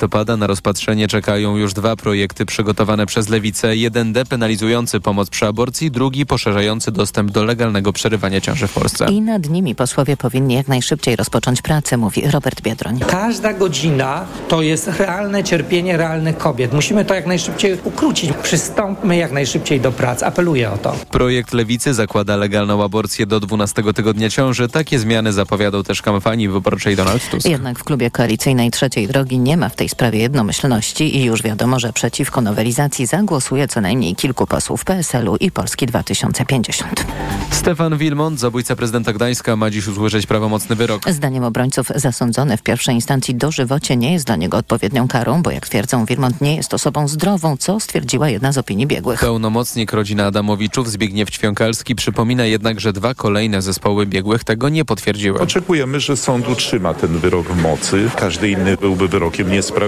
listopada 0.00 0.36
na 0.36 0.46
rozpatrzenie 0.46 1.08
czekają 1.08 1.56
już 1.56 1.72
dwa 1.72 1.96
projekty 1.96 2.46
przygotowane 2.46 3.06
przez 3.06 3.28
Lewicę. 3.28 3.76
Jeden 3.76 4.12
depenalizujący 4.12 5.00
pomoc 5.00 5.30
przy 5.30 5.46
aborcji, 5.46 5.90
drugi 5.90 6.26
poszerzający 6.26 6.92
dostęp 6.92 7.30
do 7.30 7.44
legalnego 7.44 7.92
przerywania 7.92 8.40
ciąży 8.40 8.66
w 8.66 8.72
Polsce. 8.72 9.06
I 9.10 9.20
nad 9.20 9.48
nimi 9.48 9.74
posłowie 9.74 10.16
powinni 10.16 10.54
jak 10.54 10.68
najszybciej 10.68 11.16
rozpocząć 11.16 11.62
pracę, 11.62 11.96
mówi 11.96 12.22
Robert 12.30 12.60
Biedroń. 12.62 13.00
Każda 13.08 13.52
godzina 13.52 14.24
to 14.48 14.62
jest 14.62 14.88
realne 14.88 15.44
cierpienie 15.44 15.96
realnych 15.96 16.38
kobiet. 16.38 16.72
Musimy 16.72 17.04
to 17.04 17.14
jak 17.14 17.26
najszybciej 17.26 17.78
ukrócić. 17.84 18.32
Przystąpmy 18.42 19.16
jak 19.16 19.32
najszybciej 19.32 19.80
do 19.80 19.92
prac. 19.92 20.22
Apeluję 20.22 20.70
o 20.70 20.78
to. 20.78 20.96
Projekt 21.10 21.52
Lewicy 21.52 21.94
zakłada 21.94 22.36
legalną 22.36 22.84
aborcję 22.84 23.26
do 23.26 23.40
12 23.40 23.82
tygodnia 23.94 24.30
ciąży. 24.30 24.68
Takie 24.68 24.98
zmiany 24.98 25.32
zapowiadał 25.32 25.82
też 25.82 26.02
kampanii 26.02 26.48
wyborczej 26.48 26.96
Donald 26.96 27.30
Tusk. 27.30 27.48
Jednak 27.48 27.78
w 27.78 27.84
klubie 27.84 28.10
koalicyjnej 28.10 28.70
Trzeciej 28.70 29.08
Drogi 29.08 29.38
nie 29.38 29.56
ma 29.56 29.68
w 29.68 29.76
tej 29.76 29.89
sprawie 29.90 30.18
jednomyślności 30.18 31.16
i 31.16 31.24
już 31.24 31.42
wiadomo, 31.42 31.80
że 31.80 31.92
przeciwko 31.92 32.40
nowelizacji 32.40 33.06
zagłosuje 33.06 33.68
co 33.68 33.80
najmniej 33.80 34.16
kilku 34.16 34.46
posłów 34.46 34.84
PSL-u 34.84 35.36
i 35.36 35.50
Polski 35.50 35.86
2050. 35.86 37.04
Stefan 37.50 37.98
Wilmont, 37.98 38.40
zabójca 38.40 38.76
prezydenta 38.76 39.12
Gdańska, 39.12 39.56
ma 39.56 39.70
dziś 39.70 39.86
usłyszeć 39.86 40.26
prawomocny 40.26 40.76
wyrok. 40.76 41.10
Zdaniem 41.10 41.44
obrońców 41.44 41.88
zasądzony 41.94 42.56
w 42.56 42.62
pierwszej 42.62 42.94
instancji 42.94 43.34
dożywocie 43.34 43.96
nie 43.96 44.12
jest 44.12 44.26
dla 44.26 44.36
niego 44.36 44.56
odpowiednią 44.56 45.08
karą, 45.08 45.42
bo 45.42 45.50
jak 45.50 45.68
twierdzą 45.68 46.04
Wilmont 46.04 46.40
nie 46.40 46.56
jest 46.56 46.74
osobą 46.74 47.08
zdrową, 47.08 47.56
co 47.56 47.80
stwierdziła 47.80 48.28
jedna 48.28 48.52
z 48.52 48.58
opinii 48.58 48.86
biegłych. 48.86 49.20
Pełnomocnik 49.20 49.92
rodziny 49.92 50.24
Adamowiczów 50.24 50.90
Zbigniew 50.90 51.30
Ćwiąkalski 51.30 51.94
przypomina 51.94 52.44
jednak, 52.44 52.80
że 52.80 52.92
dwa 52.92 53.14
kolejne 53.14 53.62
zespoły 53.62 54.06
biegłych 54.06 54.44
tego 54.44 54.68
nie 54.68 54.84
potwierdziły. 54.84 55.40
Oczekujemy, 55.40 56.00
że 56.00 56.16
sąd 56.16 56.48
utrzyma 56.48 56.94
ten 56.94 57.18
wyrok 57.18 57.46
w 57.46 57.62
mocy. 57.62 58.10
Każdy 58.16 58.50
inny 58.50 58.76
byłby 58.76 59.08
wyrokiem 59.08 59.50
niesprawiedliwym. 59.50 59.79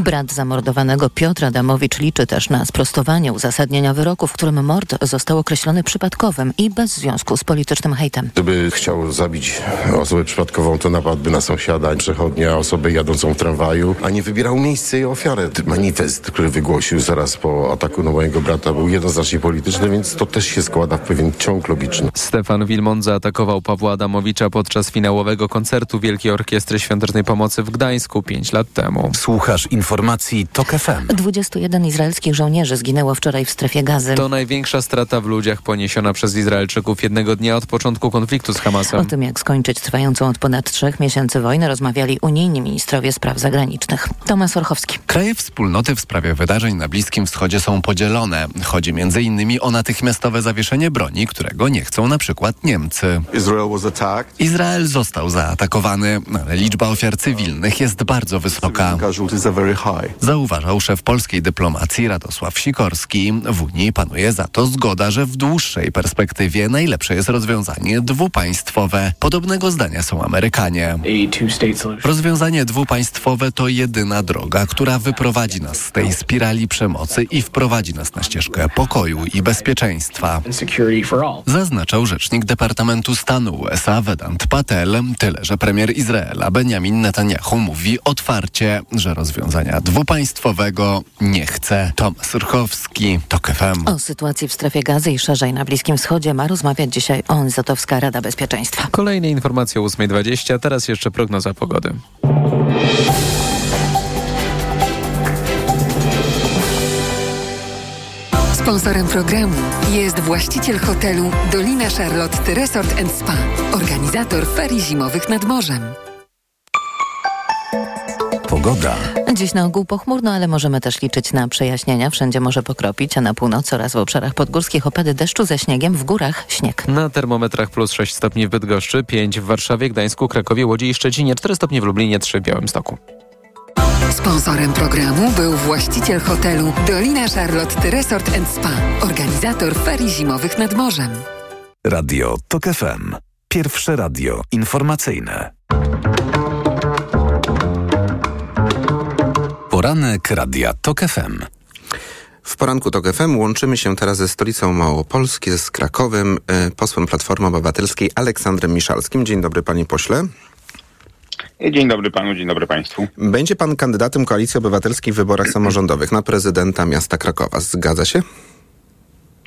Brat 0.00 0.32
zamordowanego 0.32 1.10
Piotr 1.10 1.44
Adamowicz 1.44 1.98
liczy 1.98 2.26
też 2.26 2.50
na 2.50 2.64
sprostowanie 2.64 3.32
uzasadnienia 3.32 3.94
wyroku, 3.94 4.26
w 4.26 4.32
którym 4.32 4.64
mord 4.64 4.94
został 5.02 5.38
określony 5.38 5.82
przypadkowym 5.82 6.52
i 6.58 6.70
bez 6.70 6.96
związku 6.96 7.36
z 7.36 7.44
politycznym 7.44 7.94
hejtem. 7.94 8.30
Gdyby 8.34 8.70
chciał 8.70 9.12
zabić 9.12 9.62
osobę 10.00 10.24
przypadkową, 10.24 10.78
to 10.78 10.90
napadłby 10.90 11.30
na 11.30 11.40
sąsiada, 11.40 11.96
przechodnia, 11.96 12.56
osobę 12.56 12.92
jadącą 12.92 13.34
w 13.34 13.36
tramwaju, 13.36 13.94
a 14.02 14.10
nie 14.10 14.22
wybierał 14.22 14.58
miejsce 14.58 14.98
i 14.98 15.04
ofiarę. 15.04 15.50
Manifest, 15.66 16.26
który 16.26 16.48
wygłosił 16.48 17.00
zaraz 17.00 17.36
po 17.36 17.72
ataku 17.72 18.02
na 18.02 18.10
mojego 18.10 18.40
brata 18.40 18.72
był 18.72 18.88
jednoznacznie 18.88 19.38
polityczny, 19.38 19.90
więc 19.90 20.16
to 20.16 20.26
też 20.26 20.46
się 20.46 20.62
składa 20.62 20.96
w 20.96 21.00
pewien 21.00 21.32
ciąg 21.38 21.68
logiczny. 21.68 22.10
Stefan 22.14 22.66
Wilmont 22.66 23.04
zaatakował 23.04 23.62
Pawła 23.62 23.92
Adamowicza 23.92 24.50
podczas 24.50 24.90
finałowego 24.90 25.48
koncertu 25.48 26.00
Wielkiej 26.00 26.32
Orkiestry 26.32 26.80
Świątecznej 26.80 27.24
Pomocy 27.24 27.62
w 27.62 27.70
Gdańsku 27.70 28.22
pięć 28.22 28.52
lat 28.52 28.72
temu. 28.72 29.10
Słuchasz 29.22 29.66
informacji 29.66 30.46
TOK 30.52 30.68
FM. 30.68 31.06
21 31.08 31.86
izraelskich 31.86 32.34
żołnierzy 32.34 32.76
zginęło 32.76 33.14
wczoraj 33.14 33.44
w 33.44 33.50
strefie 33.50 33.82
gazy. 33.82 34.14
To 34.14 34.28
największa 34.28 34.82
strata 34.82 35.20
w 35.20 35.26
ludziach 35.26 35.62
poniesiona 35.62 36.12
przez 36.12 36.36
Izraelczyków 36.36 37.02
jednego 37.02 37.36
dnia 37.36 37.56
od 37.56 37.66
początku 37.66 38.10
konfliktu 38.10 38.52
z 38.52 38.58
Hamasem. 38.58 39.00
O 39.00 39.04
tym, 39.04 39.22
jak 39.22 39.40
skończyć 39.40 39.80
trwającą 39.80 40.28
od 40.28 40.38
ponad 40.38 40.70
trzech 40.70 41.00
miesięcy 41.00 41.40
wojnę, 41.40 41.68
rozmawiali 41.68 42.18
unijni 42.22 42.60
ministrowie 42.60 43.12
spraw 43.12 43.38
zagranicznych. 43.38 44.08
Tomasz 44.26 44.56
Orchowski. 44.56 44.98
Kraje 45.06 45.34
wspólnoty 45.34 45.94
w 45.94 46.00
sprawie 46.00 46.34
wydarzeń 46.34 46.74
na 46.74 46.88
Bliskim 46.88 47.26
Wschodzie 47.26 47.60
są 47.60 47.82
podzielone. 47.82 48.46
Chodzi 48.64 48.90
m.in. 48.90 49.58
o 49.60 49.70
natychmiastowe 49.70 50.42
zawieszenie 50.42 50.90
broni, 50.90 51.26
którego 51.26 51.68
nie 51.68 51.84
chcą 51.84 52.08
na 52.08 52.18
przykład 52.18 52.64
Niemcy. 52.64 53.20
Izrael 54.38 54.86
został 54.86 55.30
zaatakowany, 55.30 56.20
ale 56.46 56.56
liczba 56.56 56.88
ofiar 56.88 57.16
cywilnych 57.16 57.80
jest 57.80 58.04
bardzo 58.04 58.40
wysoka. 58.40 58.98
Zauważał 60.20 60.80
szef 60.80 61.02
polskiej 61.02 61.42
dyplomacji 61.42 62.08
Radosław 62.08 62.58
Sikorski. 62.58 63.32
W 63.32 63.62
Unii 63.62 63.92
panuje 63.92 64.32
za 64.32 64.48
to 64.48 64.66
zgoda, 64.66 65.10
że 65.10 65.26
w 65.26 65.36
dłuższej 65.36 65.92
perspektywie 65.92 66.68
najlepsze 66.68 67.14
jest 67.14 67.28
rozwiązanie 67.28 68.00
dwupaństwowe. 68.00 69.12
Podobnego 69.18 69.70
zdania 69.70 70.02
są 70.02 70.22
Amerykanie. 70.22 70.98
Rozwiązanie 72.04 72.64
dwupaństwowe 72.64 73.52
to 73.52 73.68
jedyna 73.68 74.22
droga, 74.22 74.66
która 74.66 74.98
wyprowadzi 74.98 75.60
nas 75.60 75.76
z 75.76 75.92
tej 75.92 76.12
spirali 76.12 76.68
przemocy 76.68 77.22
i 77.22 77.42
wprowadzi 77.42 77.94
nas 77.94 78.14
na 78.14 78.22
ścieżkę 78.22 78.68
pokoju 78.68 79.24
i 79.34 79.42
bezpieczeństwa. 79.42 80.42
Zaznaczał 81.46 82.06
rzecznik 82.06 82.44
Departamentu 82.44 83.16
Stanu 83.16 83.54
USA 83.54 84.02
Vedant 84.02 84.46
Patel, 84.46 85.02
tyle 85.18 85.38
że 85.42 85.58
premier 85.58 85.96
Izraela 85.96 86.50
Benjamin 86.50 87.00
Netanyahu 87.00 87.58
mówi 87.58 87.98
otwarcie, 88.04 88.80
że 89.02 89.14
rozwiązania 89.14 89.80
dwupaństwowego 89.80 91.02
nie 91.20 91.46
chce. 91.46 91.92
Tomasz 91.96 92.26
Surchowski, 92.26 93.20
TOK 93.28 93.48
FM. 93.50 93.88
O 93.88 93.98
sytuacji 93.98 94.48
w 94.48 94.52
strefie 94.52 94.82
gazy 94.82 95.10
i 95.10 95.18
szerzej 95.18 95.52
na 95.52 95.64
Bliskim 95.64 95.96
Wschodzie 95.96 96.34
ma 96.34 96.46
rozmawiać 96.46 96.94
dzisiaj 96.94 97.22
ONZ-owska 97.28 98.00
Rada 98.00 98.20
Bezpieczeństwa. 98.20 98.88
Kolejne 98.90 99.30
informacje 99.30 99.80
o 99.80 99.84
8.20, 99.84 100.58
teraz 100.58 100.88
jeszcze 100.88 101.10
prognoza 101.10 101.54
pogody. 101.54 101.94
Sponsorem 108.54 109.06
programu 109.06 109.56
jest 109.92 110.20
właściciel 110.20 110.78
hotelu 110.78 111.30
Dolina 111.52 111.90
Charlotte 111.90 112.54
Resort 112.54 112.94
Spa, 113.18 113.36
organizator 113.72 114.46
ferii 114.46 114.80
zimowych 114.80 115.28
nad 115.28 115.44
morzem. 115.44 115.82
Pogoda. 118.62 118.96
Dziś 119.34 119.54
na 119.54 119.64
ogół 119.64 119.84
pochmurno, 119.84 120.32
ale 120.32 120.48
możemy 120.48 120.80
też 120.80 121.02
liczyć 121.02 121.32
na 121.32 121.48
przejaśnienia. 121.48 122.10
Wszędzie 122.10 122.40
może 122.40 122.62
pokropić, 122.62 123.18
a 123.18 123.20
na 123.20 123.34
północy 123.34 123.74
oraz 123.74 123.92
w 123.92 123.96
obszarach 123.96 124.34
podgórskich 124.34 124.86
opady 124.86 125.14
deszczu 125.14 125.44
ze 125.44 125.58
śniegiem, 125.58 125.94
w 125.94 126.04
górach 126.04 126.44
śnieg. 126.48 126.88
Na 126.88 127.10
termometrach 127.10 127.70
plus 127.70 127.92
6 127.92 128.14
stopni 128.14 128.46
w 128.46 128.50
Bydgoszczy, 128.50 129.04
5 129.04 129.40
w 129.40 129.44
Warszawie, 129.44 129.88
Gdańsku, 129.88 130.28
Krakowie, 130.28 130.66
Łodzi 130.66 130.88
i 130.88 130.94
Szczecinie, 130.94 131.34
4 131.34 131.54
stopnie 131.56 131.80
w 131.80 131.84
Lublinie, 131.84 132.18
3 132.18 132.40
w 132.40 132.42
Białymstoku. 132.42 132.98
Sponsorem 134.10 134.72
programu 134.72 135.30
był 135.30 135.52
właściciel 135.52 136.20
hotelu 136.20 136.72
Dolina 136.86 137.28
Charlotte 137.28 137.90
Resort 137.90 138.30
Spa, 138.54 138.72
organizator 139.00 139.74
ferii 139.74 140.10
zimowych 140.10 140.58
nad 140.58 140.74
morzem. 140.74 141.10
Radio 141.86 142.36
TOK 142.48 142.64
FM. 142.64 143.14
Pierwsze 143.48 143.96
radio 143.96 144.42
informacyjne. 144.52 145.50
Poranek 149.82 150.30
Radia 150.30 150.72
TOK 150.82 151.00
FM. 151.00 151.38
W 152.42 152.56
poranku 152.56 152.90
TOK 152.90 153.12
FM 153.12 153.36
łączymy 153.38 153.76
się 153.76 153.96
teraz 153.96 154.16
ze 154.16 154.28
stolicą 154.28 154.72
Małopolski, 154.72 155.50
z 155.50 155.70
Krakowem, 155.70 156.38
e, 156.46 156.70
posłem 156.70 157.06
Platformy 157.06 157.46
Obywatelskiej 157.46 158.10
Aleksandrem 158.14 158.74
Miszalskim. 158.74 159.26
Dzień 159.26 159.40
dobry 159.40 159.62
panie 159.62 159.84
pośle. 159.84 160.22
Dzień 161.70 161.88
dobry 161.88 162.10
panu, 162.10 162.34
dzień 162.34 162.46
dobry 162.46 162.66
państwu. 162.66 163.06
Będzie 163.18 163.56
pan 163.56 163.76
kandydatem 163.76 164.24
Koalicji 164.24 164.58
Obywatelskiej 164.58 165.12
w 165.12 165.16
wyborach 165.16 165.48
samorządowych 165.48 166.12
na 166.12 166.22
prezydenta 166.22 166.86
miasta 166.86 167.18
Krakowa. 167.18 167.60
Zgadza 167.60 168.04
się? 168.04 168.22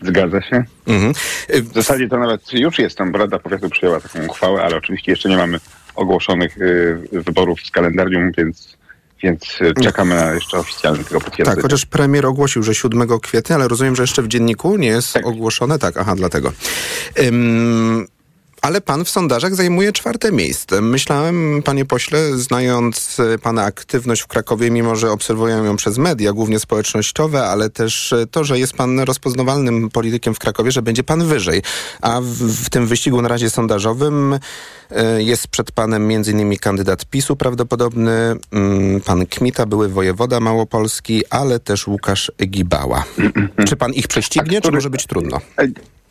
Zgadza 0.01 0.41
się. 0.41 0.63
Mhm. 0.87 1.13
W 1.49 1.73
zasadzie 1.73 2.09
to 2.09 2.17
nawet 2.17 2.53
już 2.53 2.79
jestem, 2.79 3.11
bo 3.11 3.17
Rada 3.17 3.39
Powiatu 3.39 3.69
przyjęła 3.69 3.99
taką 3.99 4.25
uchwałę, 4.25 4.63
ale 4.63 4.75
oczywiście 4.75 5.11
jeszcze 5.11 5.29
nie 5.29 5.37
mamy 5.37 5.59
ogłoszonych 5.95 6.57
y, 6.57 6.97
wyborów 7.11 7.59
z 7.61 7.71
kalendarium, 7.71 8.31
więc 8.37 8.77
więc 9.23 9.59
czekamy 9.83 10.15
na 10.15 10.33
jeszcze 10.33 10.57
oficjalne 10.57 11.03
tego 11.03 11.21
potwierdzenia. 11.21 11.55
Tak, 11.55 11.61
chociaż 11.61 11.85
premier 11.85 12.25
ogłosił, 12.25 12.63
że 12.63 12.75
7 12.75 13.19
kwietnia, 13.19 13.55
ale 13.55 13.67
rozumiem, 13.67 13.95
że 13.95 14.03
jeszcze 14.03 14.21
w 14.21 14.27
dzienniku 14.27 14.77
nie 14.77 14.87
jest 14.87 15.13
tak. 15.13 15.25
ogłoszone. 15.25 15.79
Tak, 15.79 15.97
aha, 15.97 16.15
dlatego. 16.15 16.51
Ym, 17.19 18.07
ale 18.65 18.81
pan 18.81 19.05
w 19.05 19.09
sondażach 19.09 19.55
zajmuje 19.55 19.91
czwarte 19.91 20.31
miejsce. 20.31 20.81
Myślałem, 20.81 21.61
panie 21.65 21.85
pośle, 21.85 22.37
znając 22.37 23.17
pana 23.41 23.63
aktywność 23.63 24.21
w 24.21 24.27
Krakowie, 24.27 24.71
mimo 24.71 24.95
że 24.95 25.11
obserwuję 25.11 25.55
ją 25.55 25.75
przez 25.75 25.97
media, 25.97 26.33
głównie 26.33 26.59
społecznościowe, 26.59 27.43
ale 27.43 27.69
też 27.69 28.13
to, 28.31 28.43
że 28.43 28.59
jest 28.59 28.73
pan 28.73 28.99
rozpoznawalnym 28.99 29.89
politykiem 29.89 30.33
w 30.33 30.39
Krakowie, 30.39 30.71
że 30.71 30.81
będzie 30.81 31.03
pan 31.03 31.27
wyżej. 31.27 31.61
A 32.01 32.21
w, 32.21 32.27
w 32.65 32.69
tym 32.69 32.87
wyścigu 32.87 33.21
na 33.21 33.27
razie 33.27 33.49
sondażowym 33.49 34.39
jest 35.17 35.47
przed 35.47 35.71
panem 35.71 36.11
m.in. 36.11 36.57
kandydat 36.57 37.05
PiSu 37.05 37.35
prawdopodobny, 37.35 38.35
pan 39.05 39.25
Kmita, 39.25 39.65
były 39.65 39.89
wojewoda 39.89 40.39
małopolski, 40.39 41.23
ale 41.29 41.59
też 41.59 41.87
Łukasz 41.87 42.31
Gibała. 42.47 43.03
Czy 43.67 43.75
pan 43.75 43.93
ich 43.93 44.07
prześcignie, 44.07 44.61
czy 44.61 44.71
może 44.71 44.89
być 44.89 45.05
trudno? 45.05 45.41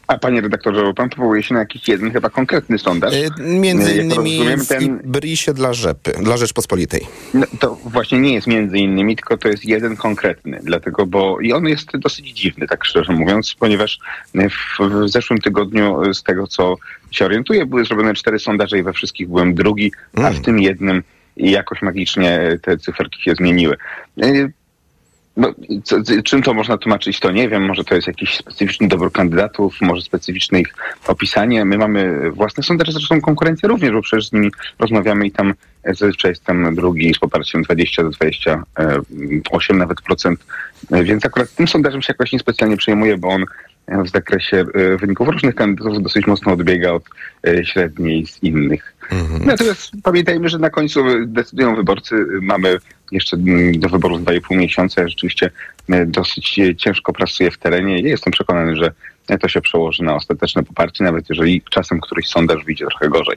A 0.06 0.18
panie 0.18 0.40
redaktorze, 0.40 0.94
pan 0.94 1.08
powołuje 1.10 1.42
się 1.42 1.54
na 1.54 1.60
jakiś 1.60 1.88
jeden 1.88 2.12
chyba 2.12 2.30
konkretny 2.30 2.78
sondaż. 2.78 3.14
Yy, 3.14 3.30
między 3.38 3.94
innymi 3.94 4.56
w 4.56 4.66
ten... 4.66 5.00
Brisie 5.04 5.54
dla 5.54 5.72
Rzepy, 5.72 6.12
dla 6.22 6.36
Rzeczpospolitej. 6.36 7.06
No, 7.34 7.46
to 7.60 7.74
właśnie 7.84 8.18
nie 8.18 8.34
jest 8.34 8.46
między 8.46 8.78
innymi, 8.78 9.16
tylko 9.16 9.36
to 9.36 9.48
jest 9.48 9.64
jeden 9.64 9.96
konkretny. 9.96 10.60
Dlatego, 10.62 11.06
bo 11.06 11.40
i 11.40 11.52
on 11.52 11.66
jest 11.66 11.96
dosyć 11.96 12.30
dziwny, 12.30 12.66
tak 12.66 12.84
szczerze 12.84 13.12
mówiąc, 13.12 13.54
ponieważ 13.58 13.98
w, 14.34 14.78
w 14.80 15.08
zeszłym 15.08 15.38
tygodniu 15.38 16.14
z 16.14 16.22
tego, 16.22 16.46
co 16.46 16.76
się 17.10 17.24
orientuję, 17.24 17.66
były 17.66 17.84
zrobione 17.84 18.14
cztery 18.14 18.38
sondaże 18.38 18.78
i 18.78 18.82
we 18.82 18.92
wszystkich 18.92 19.28
byłem 19.28 19.54
drugi, 19.54 19.92
mm. 20.14 20.26
a 20.26 20.34
w 20.34 20.40
tym 20.40 20.58
jednym 20.58 21.02
i 21.36 21.50
jakoś 21.50 21.82
magicznie 21.82 22.58
te 22.62 22.78
cyferki 22.78 23.22
się 23.22 23.34
zmieniły. 23.34 23.76
No, 25.36 25.54
co, 25.84 25.96
czym 26.24 26.42
to 26.42 26.54
można 26.54 26.78
tłumaczyć, 26.78 27.20
to 27.20 27.30
nie 27.30 27.48
wiem. 27.48 27.66
Może 27.66 27.84
to 27.84 27.94
jest 27.94 28.06
jakiś 28.06 28.36
specyficzny 28.36 28.88
dobór 28.88 29.12
kandydatów, 29.12 29.76
może 29.80 30.02
specyficzne 30.02 30.60
ich 30.60 30.74
opisanie. 31.06 31.64
My 31.64 31.78
mamy 31.78 32.30
własne 32.30 32.62
sondaże, 32.62 32.92
zresztą 32.92 33.20
konkurencja 33.20 33.68
również, 33.68 33.92
bo 33.92 34.02
przecież 34.02 34.28
z 34.28 34.32
nimi 34.32 34.50
rozmawiamy 34.78 35.26
i 35.26 35.30
tam 35.30 35.54
zazwyczaj 35.84 36.30
jest 36.30 36.44
tam 36.44 36.74
drugi 36.74 37.14
z 37.14 37.18
poparciem 37.18 37.62
20 37.62 38.02
do 38.02 38.10
28 38.10 39.78
nawet 39.78 40.00
procent. 40.00 40.44
Więc 40.90 41.26
akurat 41.26 41.54
tym 41.54 41.68
sondażem 41.68 42.02
się 42.02 42.12
jakoś 42.12 42.32
niespecjalnie 42.32 42.76
przejmuję, 42.76 43.18
bo 43.18 43.28
on 43.28 43.44
w 43.88 44.08
zakresie 44.08 44.64
e, 44.74 44.96
wyników 44.96 45.28
różnych 45.28 45.54
kandydatów 45.54 46.02
dosyć 46.02 46.26
mocno 46.26 46.52
odbiega 46.52 46.92
od 46.92 47.04
e, 47.46 47.64
średniej 47.64 48.26
z 48.26 48.42
innych. 48.42 48.94
Mhm. 49.10 49.46
Natomiast 49.46 49.92
pamiętajmy, 50.02 50.48
że 50.48 50.58
na 50.58 50.70
końcu 50.70 51.04
decydują 51.26 51.76
wyborcy. 51.76 52.26
Mamy 52.42 52.78
jeszcze 53.12 53.36
mm, 53.36 53.80
do 53.80 53.88
wyborów 53.88 54.20
2,5 54.20 54.56
miesiąca. 54.56 55.02
Ja 55.02 55.08
rzeczywiście 55.08 55.50
e, 55.90 56.06
dosyć 56.06 56.60
ciężko 56.76 57.12
pracuję 57.12 57.50
w 57.50 57.58
terenie 57.58 58.00
i 58.00 58.02
jestem 58.02 58.32
przekonany, 58.32 58.76
że 58.76 58.92
to 59.40 59.48
się 59.48 59.60
przełoży 59.60 60.02
na 60.02 60.14
ostateczne 60.14 60.62
poparcie, 60.62 61.04
nawet 61.04 61.30
jeżeli 61.30 61.62
czasem 61.70 62.00
któryś 62.00 62.28
sondaż 62.28 62.64
wyjdzie 62.64 62.86
trochę 62.86 63.08
gorzej. 63.08 63.36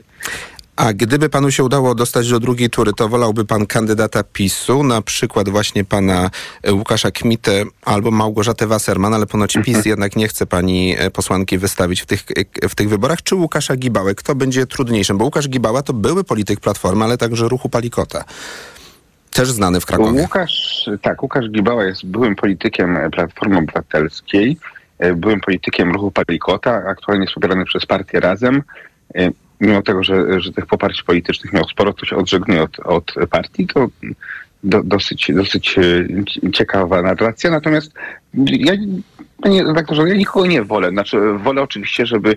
A 0.78 0.92
gdyby 0.92 1.28
panu 1.28 1.50
się 1.50 1.64
udało 1.64 1.94
dostać 1.94 2.30
do 2.30 2.40
drugiej 2.40 2.70
tury, 2.70 2.92
to 2.92 3.08
wolałby 3.08 3.44
pan 3.44 3.66
kandydata 3.66 4.22
PiSu, 4.22 4.82
na 4.82 5.02
przykład 5.02 5.48
właśnie 5.48 5.84
pana 5.84 6.30
e, 6.62 6.72
Łukasza 6.72 7.10
Kmitę 7.10 7.64
albo 7.84 8.10
Małgorzatę 8.10 8.66
Wasserman, 8.66 9.14
ale 9.14 9.26
ponoć 9.26 9.58
PiS 9.64 9.86
jednak 9.92 10.16
nie 10.16 10.28
chce 10.28 10.46
pani 10.46 10.94
e, 10.98 11.10
posłanki 11.10 11.58
wystawić 11.58 12.02
w 12.02 12.06
tych, 12.06 12.24
w 12.68 12.74
tych 12.74 12.88
wyborach, 12.88 13.22
czy 13.22 13.34
Łukasza 13.34 13.76
Gibałę? 13.76 14.14
Kto 14.14 14.34
będzie 14.34 14.66
trudniejszym? 14.66 15.18
Bo 15.18 15.24
Łukasz 15.24 15.48
Gibała 15.48 15.82
to 15.82 15.92
były 15.92 16.24
polityk 16.24 16.60
Platformy, 16.60 17.04
ale 17.04 17.18
także 17.18 17.48
ruchu 17.48 17.68
Palikota. 17.68 18.24
Też 19.30 19.50
znany 19.50 19.80
w 19.80 19.86
Krakowie. 19.86 20.22
Łukasz, 20.22 20.90
tak, 21.02 21.22
Łukasz 21.22 21.50
Gibała 21.50 21.84
jest 21.84 22.06
byłym 22.06 22.36
politykiem 22.36 22.98
Platformy 23.12 23.58
Obywatelskiej, 23.58 24.56
e, 24.98 25.14
byłym 25.14 25.40
politykiem 25.40 25.92
ruchu 25.92 26.10
Palikota, 26.10 26.82
aktualnie 26.88 27.24
jest 27.24 27.34
popierany 27.34 27.64
przez 27.64 27.86
partię 27.86 28.20
Razem 28.20 28.62
mimo 29.60 29.82
tego, 29.82 30.04
że, 30.04 30.40
że 30.40 30.52
tych 30.52 30.66
poparć 30.66 31.02
politycznych 31.02 31.52
miał 31.52 31.64
sporo, 31.64 31.92
to 31.92 32.06
się 32.06 32.16
od, 32.60 32.80
od 32.80 33.14
partii, 33.30 33.66
to 33.66 33.86
do, 34.64 34.82
dosyć, 34.82 35.30
dosyć 35.34 35.78
e, 35.78 36.52
ciekawa 36.52 37.02
narracja. 37.02 37.50
Natomiast 37.50 37.92
ja 38.46 38.72
Panie 39.42 39.64
redaktorze, 39.64 40.08
ja 40.08 40.14
nikogo 40.14 40.46
nie 40.46 40.62
wolę. 40.62 40.90
Znaczy, 40.90 41.20
wolę 41.32 41.62
oczywiście, 41.62 42.06
żeby 42.06 42.36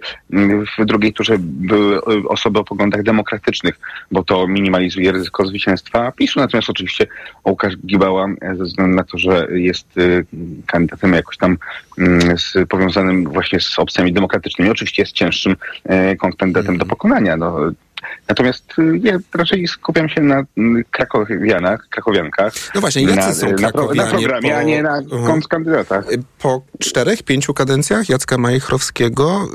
w 0.80 0.86
drugiej 0.86 1.14
turze 1.14 1.36
były 1.40 2.02
osoby 2.28 2.60
o 2.60 2.64
poglądach 2.64 3.04
demokratycznych, 3.04 3.80
bo 4.12 4.24
to 4.24 4.48
minimalizuje 4.48 5.12
ryzyko 5.12 5.46
zwycięstwa 5.46 6.12
PiSu. 6.12 6.40
Natomiast 6.40 6.70
oczywiście 6.70 7.08
Łukasz 7.46 7.78
Gibała, 7.78 8.28
ze 8.58 8.64
względu 8.64 8.96
na 8.96 9.04
to, 9.04 9.18
że 9.18 9.48
jest 9.52 9.88
kandydatem 10.68 11.14
jakoś 11.14 11.38
tam 11.38 11.58
mm, 11.98 12.38
z, 12.38 12.54
powiązanym 12.70 13.24
właśnie 13.24 13.60
z 13.60 13.80
opcjami 13.80 14.14
demokratycznymi, 14.14 14.72
oczywiście 14.72 15.02
jest 15.02 15.14
cięższym 15.14 15.56
kandydatem 16.40 16.78
do 16.78 16.86
pokonania. 16.86 17.38
No, 17.38 17.58
Natomiast 18.28 18.64
y, 18.80 19.00
ja 19.04 19.18
raczej 19.34 19.68
skupiam 19.68 20.10
się 20.10 20.22
na 20.22 20.44
mm, 20.58 20.84
krakowianach, 20.92 21.88
krakowiankach. 21.90 22.54
No 22.76 22.82
właśnie, 22.82 23.04
jacy 23.04 23.16
na, 23.16 23.34
są 23.34 23.52
na, 23.52 23.72
na 23.96 24.06
programie, 24.08 24.52
po, 24.52 24.58
a 24.58 24.64
nie 24.64 24.84
na 24.84 25.00
uh, 25.00 25.48
kandydatach. 25.48 26.06
Po 26.40 26.62
czterech, 26.80 27.24
pięciu 27.24 27.54
kadencjach 27.54 28.10
Jacka 28.10 28.38
Majchrowskiego, 28.38 29.48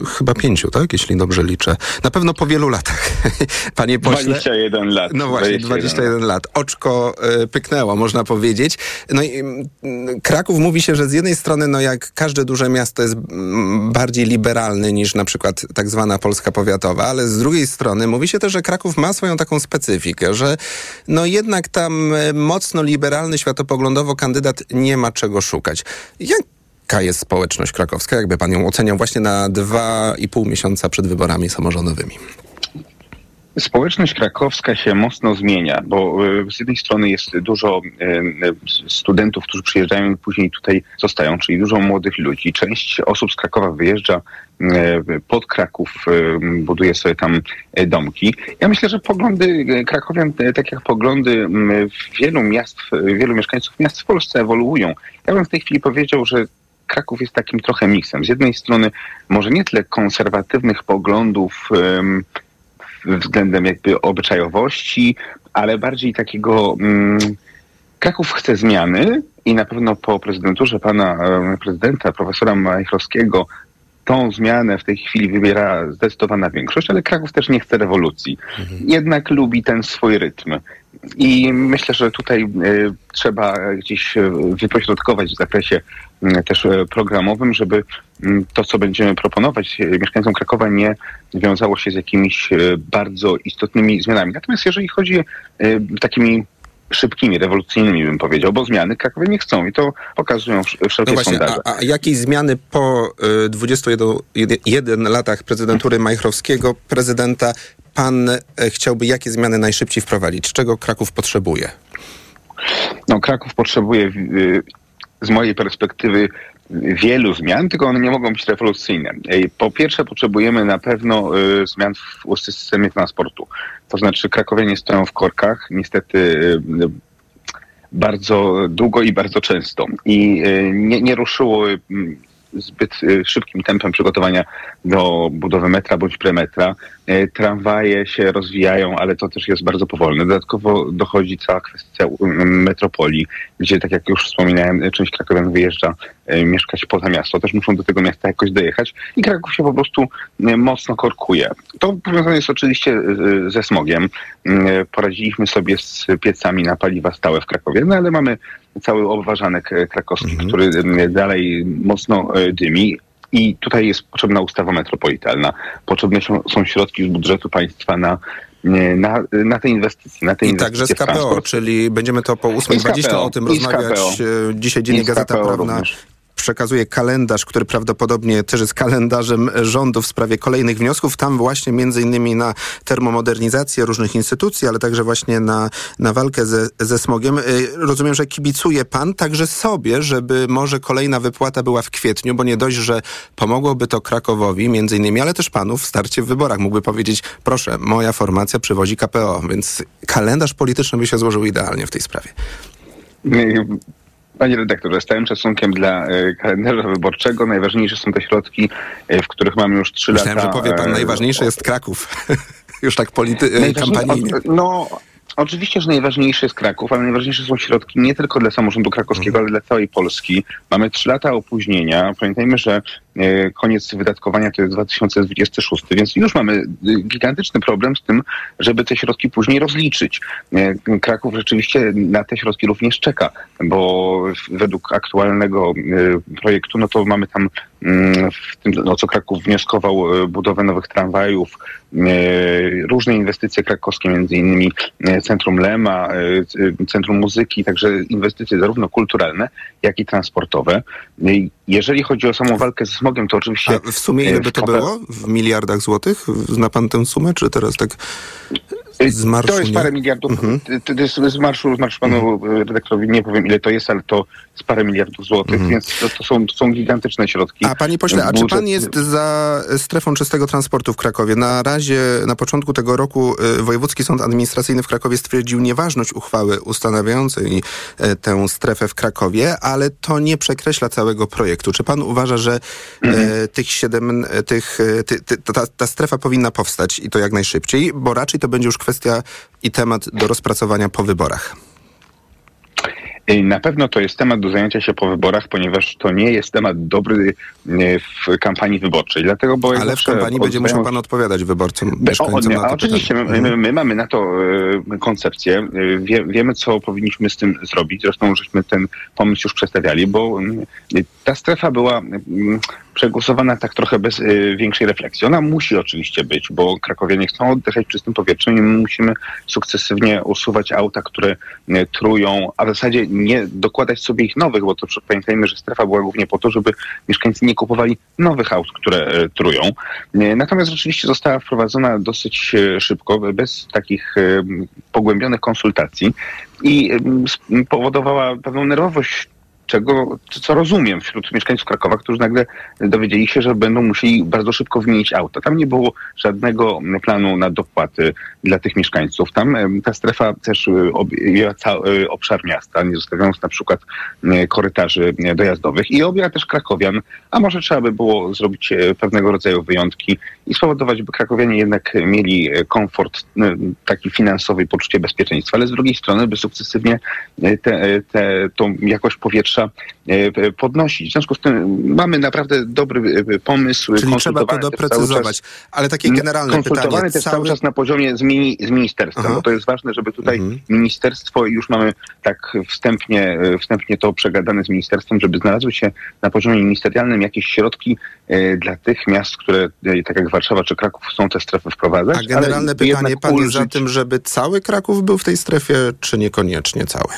yy, 0.00 0.06
chyba 0.06 0.34
pięciu, 0.34 0.70
tak? 0.70 0.92
Jeśli 0.92 1.16
dobrze 1.16 1.42
liczę. 1.42 1.76
Na 2.04 2.10
pewno 2.10 2.34
po 2.34 2.46
wielu 2.46 2.68
latach. 2.68 3.10
Panie 3.74 3.98
pośle. 3.98 4.24
21 4.24 4.88
lat. 4.88 5.12
No 5.14 5.28
właśnie, 5.28 5.58
21, 5.58 5.80
21 5.80 6.28
lat. 6.28 6.42
Oczko 6.54 7.14
yy, 7.38 7.46
pyknęło, 7.46 7.96
można 7.96 8.24
powiedzieć. 8.24 8.78
No 9.10 9.22
i 9.22 9.28
yy, 9.82 10.20
Kraków 10.22 10.58
mówi 10.58 10.82
się, 10.82 10.94
że 10.94 11.08
z 11.08 11.12
jednej 11.12 11.36
strony, 11.36 11.68
no 11.68 11.80
jak 11.80 12.12
każde 12.14 12.44
duże 12.44 12.68
miasto 12.68 13.02
jest 13.02 13.14
mm, 13.14 13.92
bardziej 13.92 14.26
liberalny 14.26 14.92
niż 14.92 15.14
na 15.14 15.24
przykład 15.24 15.66
tak 15.74 15.90
zwana 15.90 16.18
Polska 16.18 16.52
powiatowa, 16.52 17.04
ale 17.04 17.28
z 17.28 17.38
drugiej 17.38 17.61
strony 17.66 18.06
mówi 18.06 18.28
się 18.28 18.38
też, 18.38 18.52
że 18.52 18.62
Kraków 18.62 18.96
ma 18.96 19.12
swoją 19.12 19.36
taką 19.36 19.60
specyfikę, 19.60 20.34
że 20.34 20.56
no 21.08 21.26
jednak 21.26 21.68
tam 21.68 22.14
e, 22.14 22.32
mocno 22.32 22.82
liberalny 22.82 23.38
światopoglądowo 23.38 24.16
kandydat 24.16 24.62
nie 24.70 24.96
ma 24.96 25.12
czego 25.12 25.40
szukać. 25.40 25.84
Jaka 26.20 27.02
jest 27.02 27.20
społeczność 27.20 27.72
krakowska? 27.72 28.16
Jakby 28.16 28.38
pan 28.38 28.52
ją 28.52 28.66
oceniał 28.66 28.96
właśnie 28.96 29.20
na 29.20 29.48
dwa 29.48 30.14
i 30.18 30.28
pół 30.28 30.44
miesiąca 30.44 30.88
przed 30.88 31.06
wyborami 31.06 31.50
samorządowymi? 31.50 32.18
Społeczność 33.58 34.14
krakowska 34.14 34.76
się 34.76 34.94
mocno 34.94 35.34
zmienia, 35.34 35.82
bo 35.86 36.26
e, 36.26 36.50
z 36.50 36.60
jednej 36.60 36.76
strony 36.76 37.08
jest 37.08 37.38
dużo 37.38 37.80
e, 38.00 38.22
studentów, 38.88 39.44
którzy 39.44 39.62
przyjeżdżają 39.62 40.12
i 40.12 40.16
później 40.16 40.50
tutaj 40.50 40.82
zostają, 40.98 41.38
czyli 41.38 41.58
dużo 41.58 41.78
młodych 41.78 42.18
ludzi. 42.18 42.52
Część 42.52 43.00
osób 43.00 43.32
z 43.32 43.36
Krakowa 43.36 43.70
wyjeżdża 43.70 44.20
e, 44.60 45.02
pod 45.28 45.46
Kraków, 45.46 46.04
buduje 46.60 46.94
sobie 46.94 47.14
tam 47.14 47.40
domki. 47.86 48.34
Ja 48.60 48.68
myślę, 48.68 48.88
że 48.88 48.98
poglądy 48.98 49.64
krakowian, 49.86 50.32
tak 50.32 50.72
jak 50.72 50.80
poglądy 50.80 51.48
wielu 52.20 52.42
miast, 52.42 52.78
wielu 53.04 53.34
mieszkańców 53.34 53.80
miast 53.80 54.00
w 54.00 54.04
Polsce 54.04 54.40
ewoluują. 54.40 54.94
Ja 55.26 55.34
bym 55.34 55.44
w 55.44 55.48
tej 55.48 55.60
chwili 55.60 55.80
powiedział, 55.80 56.24
że 56.24 56.44
Kraków 56.86 57.20
jest 57.20 57.32
takim 57.32 57.60
trochę 57.60 57.88
miksem. 57.88 58.24
Z 58.24 58.28
jednej 58.28 58.54
strony 58.54 58.90
może 59.28 59.50
nie 59.50 59.64
tyle 59.64 59.84
konserwatywnych 59.84 60.82
poglądów, 60.82 61.68
względem 63.04 63.64
jakby 63.64 64.00
obyczajowości, 64.00 65.16
ale 65.52 65.78
bardziej 65.78 66.14
takiego... 66.14 66.76
Mm, 66.80 67.18
Kraków 67.98 68.32
chce 68.32 68.56
zmiany 68.56 69.22
i 69.44 69.54
na 69.54 69.64
pewno 69.64 69.96
po 69.96 70.18
prezydenturze 70.18 70.80
pana 70.80 71.18
prezydenta, 71.60 72.12
profesora 72.12 72.54
Majchrowskiego, 72.54 73.46
tą 74.04 74.32
zmianę 74.32 74.78
w 74.78 74.84
tej 74.84 74.96
chwili 74.96 75.28
wybiera 75.28 75.92
zdecydowana 75.92 76.50
większość, 76.50 76.90
ale 76.90 77.02
Kraków 77.02 77.32
też 77.32 77.48
nie 77.48 77.60
chce 77.60 77.78
rewolucji. 77.78 78.38
Mhm. 78.58 78.80
Jednak 78.84 79.30
lubi 79.30 79.62
ten 79.62 79.82
swój 79.82 80.18
rytm. 80.18 80.58
I 81.16 81.52
myślę, 81.52 81.94
że 81.94 82.10
tutaj 82.10 82.42
y, 82.42 82.94
trzeba 83.12 83.74
gdzieś 83.74 84.14
wypośrodkować 84.60 85.32
w 85.32 85.36
zakresie 85.36 85.76
y, 85.76 85.82
też 86.46 86.64
y, 86.64 86.86
programowym, 86.90 87.54
żeby 87.54 87.84
to, 88.54 88.64
co 88.64 88.78
będziemy 88.78 89.14
proponować 89.14 89.78
mieszkańcom 90.00 90.32
Krakowa 90.32 90.68
nie 90.68 90.94
wiązało 91.34 91.76
się 91.76 91.90
z 91.90 91.94
jakimiś 91.94 92.50
bardzo 92.78 93.36
istotnymi 93.44 94.02
zmianami. 94.02 94.32
Natomiast 94.32 94.66
jeżeli 94.66 94.88
chodzi 94.88 95.20
takimi 96.00 96.44
szybkimi, 96.90 97.38
rewolucyjnymi 97.38 98.04
bym 98.04 98.18
powiedział, 98.18 98.52
bo 98.52 98.64
zmiany 98.64 98.96
Krakowie 98.96 99.26
nie 99.26 99.38
chcą 99.38 99.66
i 99.66 99.72
to 99.72 99.92
pokazują 100.16 100.62
wszelkie 100.64 101.12
no 101.12 101.14
właśnie, 101.14 101.38
sondaże. 101.38 101.60
A, 101.64 101.76
a 101.76 101.82
jakiej 101.82 102.14
zmiany 102.14 102.56
po 102.70 103.12
y, 103.44 103.48
21 103.48 105.02
latach 105.02 105.42
prezydentury 105.42 105.98
Majchrowskiego, 105.98 106.74
prezydenta, 106.88 107.52
pan 107.94 108.30
chciałby 108.68 109.06
jakie 109.06 109.30
zmiany 109.30 109.58
najszybciej 109.58 110.02
wprowadzić? 110.02 110.52
Czego 110.52 110.78
Kraków 110.78 111.12
potrzebuje? 111.12 111.70
No, 113.08 113.20
Kraków 113.20 113.54
potrzebuje 113.54 114.12
z 115.22 115.30
mojej 115.30 115.54
perspektywy 115.54 116.28
wielu 116.70 117.34
zmian, 117.34 117.68
tylko 117.68 117.86
one 117.86 118.00
nie 118.00 118.10
mogą 118.10 118.32
być 118.32 118.48
rewolucyjne. 118.48 119.10
Po 119.58 119.70
pierwsze 119.70 120.04
potrzebujemy 120.04 120.64
na 120.64 120.78
pewno 120.78 121.38
y, 121.38 121.66
zmian 121.66 121.92
w 121.94 122.40
systemie 122.40 122.90
transportu. 122.90 123.48
To 123.88 123.98
znaczy 123.98 124.28
krakowianie 124.28 124.76
stoją 124.76 125.06
w 125.06 125.12
korkach, 125.12 125.66
niestety 125.70 126.18
y, 126.18 126.60
bardzo 127.92 128.68
długo 128.68 129.02
i 129.02 129.12
bardzo 129.12 129.40
często. 129.40 129.86
I 130.04 130.42
y, 130.46 130.70
nie, 130.74 131.02
nie 131.02 131.14
ruszyło 131.14 131.66
zbyt 132.54 133.00
szybkim 133.24 133.62
tempem 133.62 133.92
przygotowania 133.92 134.44
do 134.84 135.28
budowy 135.32 135.68
metra 135.68 135.96
bądź 135.96 136.16
premetra. 136.16 136.74
E, 137.06 137.28
tramwaje 137.28 138.06
się 138.06 138.32
rozwijają, 138.32 138.96
ale 138.96 139.16
to 139.16 139.28
też 139.28 139.48
jest 139.48 139.64
bardzo 139.64 139.86
powolne. 139.86 140.26
Dodatkowo 140.26 140.92
dochodzi 140.92 141.38
cała 141.38 141.60
kwestia 141.60 142.06
metropolii, 142.44 143.26
gdzie, 143.58 143.78
tak 143.78 143.90
jak 143.90 144.08
już 144.08 144.24
wspominałem, 144.24 144.90
część 144.90 145.10
krakowian 145.10 145.52
wyjeżdża 145.52 145.88
e, 145.88 146.21
mieszkać 146.44 146.86
poza 146.86 147.08
miasto. 147.08 147.40
Też 147.40 147.54
muszą 147.54 147.76
do 147.76 147.84
tego 147.84 148.02
miasta 148.02 148.28
jakoś 148.28 148.50
dojechać 148.50 148.94
i 149.16 149.22
Kraków 149.22 149.54
się 149.54 149.62
po 149.62 149.74
prostu 149.74 150.08
e, 150.46 150.56
mocno 150.56 150.96
korkuje. 150.96 151.50
To 151.78 151.96
powiązane 152.04 152.36
jest 152.36 152.50
oczywiście 152.50 153.02
ze 153.48 153.62
smogiem. 153.62 154.08
Poradziliśmy 154.92 155.46
sobie 155.46 155.78
z 155.78 156.06
piecami 156.20 156.62
na 156.62 156.76
paliwa 156.76 157.12
stałe 157.12 157.40
w 157.40 157.46
Krakowie, 157.46 157.84
no 157.84 157.94
ale 157.94 158.10
mamy 158.10 158.38
cały 158.82 159.08
obważanek 159.08 159.70
krakowski, 159.90 160.30
mhm. 160.30 160.48
który 160.48 160.70
dalej 161.08 161.64
mocno 161.64 162.32
dymi. 162.52 162.98
I 163.32 163.56
tutaj 163.56 163.86
jest 163.86 164.02
potrzebna 164.02 164.40
ustawa 164.40 164.72
metropolitalna. 164.72 165.52
Potrzebne 165.86 166.20
są, 166.50 166.64
środki 166.64 167.04
z 167.04 167.12
budżetu 167.12 167.48
państwa 167.48 167.96
na 167.96 168.18
na, 168.96 169.24
na 169.32 169.58
te 169.58 169.68
inwestycje. 169.68 170.26
Na 170.26 170.34
te 170.34 170.46
I 170.46 170.48
inwestycje 170.48 170.96
także 170.96 171.16
z 171.16 171.18
KPO, 171.18 171.42
czyli 171.42 171.90
będziemy 171.90 172.22
to 172.22 172.36
po 172.36 172.48
8.20 172.48 173.16
o 173.16 173.30
tym 173.30 173.46
rozmawiać. 173.46 173.92
KPO. 173.92 174.12
Dzisiaj 174.54 174.82
Dziennik 174.82 175.06
Gazeta 175.06 175.34
Prawna 175.34 175.78
również 175.78 176.11
przekazuje 176.42 176.86
kalendarz, 176.86 177.44
który 177.44 177.64
prawdopodobnie 177.64 178.42
też 178.42 178.60
jest 178.60 178.74
kalendarzem 178.74 179.50
rządu 179.62 180.02
w 180.02 180.06
sprawie 180.06 180.38
kolejnych 180.38 180.78
wniosków. 180.78 181.16
Tam 181.16 181.38
właśnie 181.38 181.72
między 181.72 182.02
innymi 182.02 182.34
na 182.34 182.54
termomodernizację 182.84 183.84
różnych 183.84 184.14
instytucji, 184.14 184.68
ale 184.68 184.78
także 184.78 185.04
właśnie 185.04 185.40
na, 185.40 185.70
na 185.98 186.12
walkę 186.12 186.46
ze, 186.46 186.68
ze 186.80 186.98
smogiem. 186.98 187.38
Y, 187.38 187.42
rozumiem, 187.76 188.14
że 188.14 188.26
kibicuje 188.26 188.84
pan 188.84 189.14
także 189.14 189.46
sobie, 189.46 190.02
żeby 190.02 190.46
może 190.48 190.80
kolejna 190.80 191.20
wypłata 191.20 191.62
była 191.62 191.82
w 191.82 191.90
kwietniu, 191.90 192.34
bo 192.34 192.44
nie 192.44 192.56
dość, 192.56 192.76
że 192.76 193.02
pomogłoby 193.36 193.86
to 193.86 194.00
Krakowowi 194.00 194.68
między 194.68 194.96
innymi, 194.96 195.20
ale 195.20 195.34
też 195.34 195.50
panu 195.50 195.76
w 195.76 195.86
starcie 195.86 196.22
w 196.22 196.26
wyborach. 196.26 196.58
Mógłby 196.58 196.82
powiedzieć, 196.82 197.22
proszę, 197.44 197.78
moja 197.78 198.12
formacja 198.12 198.60
przywozi 198.60 198.96
KPO, 198.96 199.42
więc 199.50 199.82
kalendarz 200.06 200.54
polityczny 200.54 200.98
by 200.98 201.06
się 201.06 201.18
złożył 201.18 201.44
idealnie 201.44 201.86
w 201.86 201.90
tej 201.90 202.00
sprawie. 202.00 202.28
Panie 204.42 204.56
redaktorze, 204.56 205.00
z 205.00 205.04
całym 205.04 205.26
szacunkiem 205.26 205.72
dla 205.72 206.06
e, 206.06 206.34
kalendarza 206.34 206.88
wyborczego 206.88 207.46
najważniejsze 207.46 207.96
są 207.96 208.12
te 208.12 208.22
środki, 208.22 208.70
e, 209.08 209.22
w 209.22 209.28
których 209.28 209.56
mamy 209.56 209.76
już 209.76 209.92
trzy 209.92 210.12
lata. 210.12 210.24
Myślałem, 210.24 210.52
że 210.52 210.60
powie 210.60 210.74
pan, 210.74 210.88
e, 210.88 210.92
najważniejszy 210.92 211.44
jest 211.44 211.62
Kraków. 211.62 212.26
już 212.82 212.94
tak 212.94 213.10
polity- 213.10 213.74
kampanijnie. 213.74 214.32
No, 214.44 214.88
Oczywiście, 215.36 215.80
że 215.80 215.88
najważniejszy 215.88 216.46
jest 216.46 216.54
Kraków, 216.54 216.92
ale 216.92 217.02
najważniejsze 217.02 217.44
są 217.44 217.56
środki 217.56 218.00
nie 218.00 218.14
tylko 218.14 218.40
dla 218.40 218.50
samorządu 218.50 218.90
krakowskiego, 218.90 219.38
ale 219.38 219.48
dla 219.48 219.60
całej 219.60 219.88
Polski. 219.88 220.44
Mamy 220.70 220.90
trzy 220.90 221.08
lata 221.08 221.32
opóźnienia. 221.32 222.12
Pamiętajmy, 222.20 222.58
że 222.58 222.82
koniec 223.54 223.94
wydatkowania 223.94 224.50
to 224.50 224.62
jest 224.62 224.74
2026, 224.74 225.84
więc 225.90 226.16
już 226.16 226.34
mamy 226.34 226.52
e, 226.52 226.64
gigantyczny 227.02 227.60
problem 227.60 227.96
z 227.96 228.02
tym, 228.02 228.22
żeby 228.58 228.84
te 228.84 228.96
środki 228.96 229.30
później 229.30 229.58
rozliczyć. 229.58 230.20
E, 230.54 230.98
Kraków 231.00 231.34
rzeczywiście 231.34 231.92
na 231.94 232.24
te 232.24 232.36
środki 232.36 232.66
również 232.66 233.00
czeka, 233.00 233.30
bo 233.64 234.24
według 234.50 234.92
aktualnego 234.92 235.72
projektu, 236.40 236.78
no 236.78 236.88
to 236.88 237.04
mamy 237.04 237.26
tam 237.26 237.48
mm, 237.82 238.30
w 238.30 238.56
tym, 238.56 238.72
no 238.84 238.96
co 238.96 239.06
Kraków 239.06 239.42
wnioskował, 239.42 240.04
budowę 240.28 240.62
nowych 240.62 240.88
tramwajów, 240.88 241.58
różne 242.90 243.14
inwestycje 243.14 243.62
krakowskie, 243.62 244.08
między 244.08 244.36
innymi 244.36 244.72
Centrum 245.22 245.56
Lema, 245.56 246.08
Centrum 246.88 247.18
Muzyki, 247.18 247.64
także 247.64 248.02
inwestycje 248.02 248.58
zarówno 248.58 248.88
kulturalne, 248.88 249.48
jak 249.82 249.98
i 249.98 250.06
transportowe. 250.06 250.82
Jeżeli 251.68 252.02
chodzi 252.02 252.28
o 252.28 252.34
samą 252.34 252.56
walkę 252.56 252.86
z 252.86 252.90
smogiem, 252.90 253.28
to 253.28 253.36
oczywiście... 253.36 253.80
A 253.86 253.90
w 253.90 253.98
sumie 253.98 254.24
ile 254.24 254.40
by 254.40 254.52
to 254.52 254.62
było? 254.62 254.98
W 255.08 255.28
miliardach 255.28 255.80
złotych? 255.80 256.26
Zna 256.48 256.70
pan 256.70 256.88
tę 256.88 257.06
sumę, 257.06 257.34
czy 257.34 257.50
teraz 257.50 257.76
tak 257.76 257.96
z 259.08 259.24
marszu? 259.24 259.52
To 259.52 259.58
jest 259.58 259.70
nie? 259.70 259.74
parę 259.74 259.92
miliardów. 259.92 260.30
Mhm. 260.30 260.60
To 260.84 260.92
jest 261.02 261.14
z 261.14 261.38
marszu, 261.38 261.76
z 261.76 261.78
marszu 261.78 262.00
panu 262.00 262.40
redaktorowi 262.58 263.08
nie 263.08 263.22
powiem 263.22 263.46
ile 263.46 263.60
to 263.60 263.70
jest, 263.70 263.90
ale 263.90 264.02
to 264.06 264.24
jest 264.52 264.64
parę 264.64 264.84
miliardów 264.84 265.26
złotych, 265.26 265.54
Mhm. 265.54 265.70
więc 265.70 266.00
to, 266.00 266.08
to, 266.18 266.24
są, 266.24 266.46
to 266.46 266.54
są 266.54 266.72
gigantyczne 266.72 267.28
środki. 267.28 267.64
A 267.64 267.74
panie 267.74 267.98
pośle, 267.98 268.24
a 268.24 268.32
czy 268.32 268.46
pan 268.46 268.66
jest 268.66 268.94
za 268.94 269.62
strefą 269.76 270.14
czystego 270.14 270.46
transportu 270.46 270.92
w 270.92 270.96
Krakowie? 270.96 271.36
Na 271.36 271.62
razie, 271.62 272.00
na 272.26 272.36
początku 272.36 272.72
tego 272.72 272.96
roku 272.96 273.34
y, 273.58 273.62
Wojewódzki 273.62 274.04
Sąd 274.04 274.20
Administracyjny 274.20 274.82
w 274.82 274.86
Krakowie 274.86 275.16
stwierdził 275.16 275.60
nieważność 275.60 276.12
uchwały 276.12 276.60
ustanawiającej 276.60 277.62
y, 278.00 278.16
tę 278.16 278.48
strefę 278.48 278.88
w 278.88 278.94
Krakowie, 278.94 279.60
ale 279.60 279.90
to 279.90 280.18
nie 280.18 280.36
przekreśla 280.36 280.88
całego 280.88 281.26
projektu. 281.26 281.72
Czy 281.72 281.84
pan 281.84 282.02
uważa, 282.02 282.36
że 282.36 282.60
y, 283.04 283.48
tych 283.48 283.70
siedem, 283.70 284.26
tych, 284.46 284.78
ty, 285.06 285.20
ty, 285.20 285.36
ta, 285.36 285.66
ta 285.76 285.86
strefa 285.86 286.18
powinna 286.18 286.50
powstać 286.50 286.98
i 286.98 287.10
to 287.10 287.18
jak 287.18 287.32
najszybciej, 287.32 287.92
bo 287.94 288.14
raczej 288.14 288.40
to 288.40 288.48
będzie 288.48 288.66
już 288.66 288.78
kwestia 288.82 289.22
i 289.62 289.70
temat 289.70 290.08
do 290.12 290.26
rozpracowania 290.26 290.88
po 290.88 291.02
wyborach? 291.02 291.56
Na 293.42 293.60
pewno 293.60 293.88
to 293.88 294.00
jest 294.00 294.18
temat 294.18 294.40
do 294.40 294.50
zajęcia 294.50 294.80
się 294.80 294.94
po 294.94 295.10
wyborach, 295.10 295.48
ponieważ 295.48 295.96
to 295.96 296.12
nie 296.12 296.32
jest 296.32 296.50
temat 296.50 296.86
dobry 296.88 297.34
y, 297.66 298.00
w 298.00 298.38
kampanii 298.38 298.78
wyborczej. 298.78 299.22
Dlatego, 299.22 299.56
bo 299.56 299.72
Ale 299.80 299.96
w 299.96 300.04
kampanii 300.04 300.40
będzie 300.40 300.60
musiał 300.60 300.84
pan 300.84 300.96
odpowiadać 300.96 301.44
wyborcom, 301.44 301.88
o, 301.88 301.96
mieszkańcom 302.00 302.52
na 302.52 302.62
a 302.62 302.68
to 302.68 302.74
oczywiście, 302.74 303.14
my, 303.14 303.40
my, 303.40 303.56
my 303.56 303.72
mamy 303.72 303.94
na 303.94 304.06
to 304.06 304.26
e, 304.94 304.98
koncepcję. 304.98 305.58
E, 305.58 305.98
Wie, 305.98 306.24
wiemy, 306.24 306.54
co 306.54 306.80
powinniśmy 306.80 307.30
z 307.30 307.36
tym 307.36 307.58
zrobić. 307.62 308.02
Zresztą 308.02 308.36
żeśmy 308.36 308.64
ten 308.64 308.86
pomysł 309.16 309.42
już 309.44 309.54
przedstawiali, 309.54 310.06
bo 310.06 310.38
mm, 310.38 310.66
ta 311.24 311.34
strefa 311.34 311.70
była 311.70 311.98
mm, 311.98 312.60
przegłosowana 312.94 313.56
tak 313.56 313.74
trochę 313.74 313.98
bez 313.98 314.20
e, 314.20 314.56
większej 314.56 314.86
refleksji. 314.86 315.26
Ona 315.26 315.40
musi 315.40 315.76
oczywiście 315.76 316.24
być, 316.24 316.48
bo 316.50 316.80
krakowianie 316.80 317.26
chcą 317.26 317.50
oddychać 317.50 317.86
czystym 317.86 318.14
powietrzem 318.14 318.58
i 318.58 318.60
my 318.60 318.78
musimy 318.78 319.12
sukcesywnie 319.46 320.22
usuwać 320.22 320.72
auta, 320.72 321.02
które 321.02 321.36
e, 321.68 321.86
trują, 321.86 322.48
a 322.56 322.64
w 322.64 322.68
zasadzie 322.68 323.06
nie 323.06 323.46
dokładać 323.46 324.00
sobie 324.00 324.24
ich 324.24 324.36
nowych, 324.36 324.64
bo 324.64 324.74
to 324.74 324.86
pamiętajmy, 325.08 325.46
że 325.46 325.56
strefa 325.56 325.86
była 325.86 326.00
głównie 326.00 326.26
po 326.26 326.38
to, 326.38 326.50
żeby 326.50 326.72
mieszkańcy 327.08 327.44
nie 327.44 327.54
kupowali 327.54 327.98
nowych 328.18 328.52
aut, 328.52 328.66
które 328.74 329.06
e, 329.06 329.28
trują. 329.28 329.62
Natomiast 330.36 330.70
rzeczywiście 330.70 331.06
została 331.08 331.38
wprowadzona 331.38 331.98
dosyć 331.98 332.52
szybko, 332.78 333.18
bez 333.18 333.68
takich 333.72 334.14
pogłębionych 334.92 335.40
konsultacji 335.40 336.14
i 336.62 336.92
e, 336.92 336.98
sp- 337.32 337.46
powodowała 337.68 338.36
pewną 338.36 338.64
nerwowość 338.64 339.28
czego, 339.66 340.18
co 340.30 340.54
rozumiem 340.54 341.00
wśród 341.00 341.32
mieszkańców 341.32 341.66
Krakowa, 341.66 341.96
którzy 341.96 342.18
nagle 342.18 342.46
dowiedzieli 342.80 343.28
się, 343.28 343.42
że 343.42 343.54
będą 343.54 343.82
musieli 343.82 344.24
bardzo 344.24 344.52
szybko 344.52 344.80
wymienić 344.80 345.12
auto. 345.12 345.40
Tam 345.40 345.56
nie 345.56 345.66
było 345.66 345.92
żadnego 346.16 346.78
planu 347.02 347.36
na 347.36 347.50
dopłaty 347.50 348.14
dla 348.44 348.58
tych 348.58 348.76
mieszkańców. 348.76 349.32
Tam 349.32 349.56
ta 349.84 349.94
strefa 349.94 350.34
też 350.34 350.66
y, 350.66 350.92
objęła 350.92 351.54
cały 351.54 352.10
obszar 352.10 352.44
miasta, 352.44 352.82
nie 352.82 352.94
zostawiając 352.94 353.42
na 353.42 353.48
przykład 353.48 353.80
e, 354.24 354.46
korytarzy 354.46 355.14
e, 355.24 355.34
dojazdowych 355.34 355.90
i 355.90 356.02
objęła 356.02 356.30
też 356.30 356.46
krakowian, 356.46 357.00
a 357.30 357.40
może 357.40 357.60
trzeba 357.60 357.80
by 357.80 357.92
było 357.92 358.34
zrobić 358.34 358.72
e, 358.72 358.94
pewnego 358.94 359.32
rodzaju 359.32 359.62
wyjątki 359.62 360.18
i 360.46 360.54
spowodować, 360.54 361.02
by 361.02 361.12
krakowianie 361.12 361.58
jednak 361.58 361.92
mieli 362.06 362.50
e, 362.52 362.64
komfort 362.64 363.18
e, 363.40 363.56
taki 363.84 364.10
finansowy 364.10 364.66
poczucie 364.66 365.00
bezpieczeństwa, 365.00 365.56
ale 365.56 365.66
z 365.66 365.70
drugiej 365.70 365.94
strony 365.94 366.26
by 366.26 366.36
sukcesywnie 366.36 367.00
e, 367.42 367.48
e, 367.50 368.48
tą 368.56 368.74
jakość 368.80 369.16
powietrza 369.16 369.51
e, 370.08 370.52
podnosić. 370.52 371.08
W 371.10 371.12
związku 371.12 371.34
z 371.34 371.40
tym 371.40 371.84
mamy 371.94 372.18
naprawdę 372.18 372.66
dobry 372.66 373.24
e, 373.34 373.38
pomysł. 373.38 373.94
Czyli 373.96 374.16
trzeba 374.16 374.40
to 374.40 374.46
konsultowany 374.46 374.60
doprecyzować. 374.60 375.40
czas- 375.40 375.48
Ale 375.72 375.88
takie 375.88 376.10
generalne 376.10 376.52
konsultowany 376.52 376.90
pytanie. 376.92 377.12
też 377.12 377.22
cały 377.24 377.46
czas 377.48 377.62
na 377.62 377.72
poziomie 377.72 378.16
z, 378.16 378.22
mini, 378.22 378.56
z 378.60 378.70
ministerstwem, 378.70 379.24
Aha. 379.26 379.34
bo 379.34 379.42
to 379.42 379.50
jest 379.50 379.66
ważne, 379.66 379.94
żeby 379.94 380.12
tutaj 380.12 380.36
Mhm. 380.38 380.60
ministerstwo 380.68 381.46
i 381.46 381.52
już 381.52 381.68
mamy 381.68 381.92
tak 382.22 382.52
wstępnie, 382.68 383.40
e, 383.40 383.58
wstępnie 383.58 383.98
to 383.98 384.12
przegadane 384.12 384.64
z 384.64 384.68
ministerstwem, 384.68 385.20
żeby 385.20 385.38
znalazły 385.38 385.72
się 385.72 385.90
na 386.22 386.30
poziomie 386.30 386.62
ministerialnym 386.62 387.22
jakieś 387.22 387.46
środki 387.46 387.98
e, 388.28 388.56
dla 388.56 388.76
tych 388.76 389.06
miast, 389.06 389.36
które 389.36 389.68
e, 389.84 390.02
tak 390.02 390.16
jak 390.16 390.30
Warszawa 390.30 390.64
czy 390.64 390.76
Kraków 390.76 391.02
chcą 391.06 391.28
te 391.28 391.40
strefy 391.40 391.70
wprowadzać. 391.70 392.16
A 392.20 392.34
generalne 392.34 392.74
pytanie, 392.74 393.16
pan 393.16 393.34
jest 393.36 393.52
za 393.52 393.60
ulżyć- 393.60 393.72
tym, 393.72 393.88
żeby 393.88 394.20
cały 394.20 394.60
Kraków 394.60 395.02
był 395.04 395.18
w 395.18 395.24
tej 395.24 395.36
strefie, 395.36 395.74
czy 396.00 396.18
niekoniecznie 396.18 396.84
cały? 396.84 397.14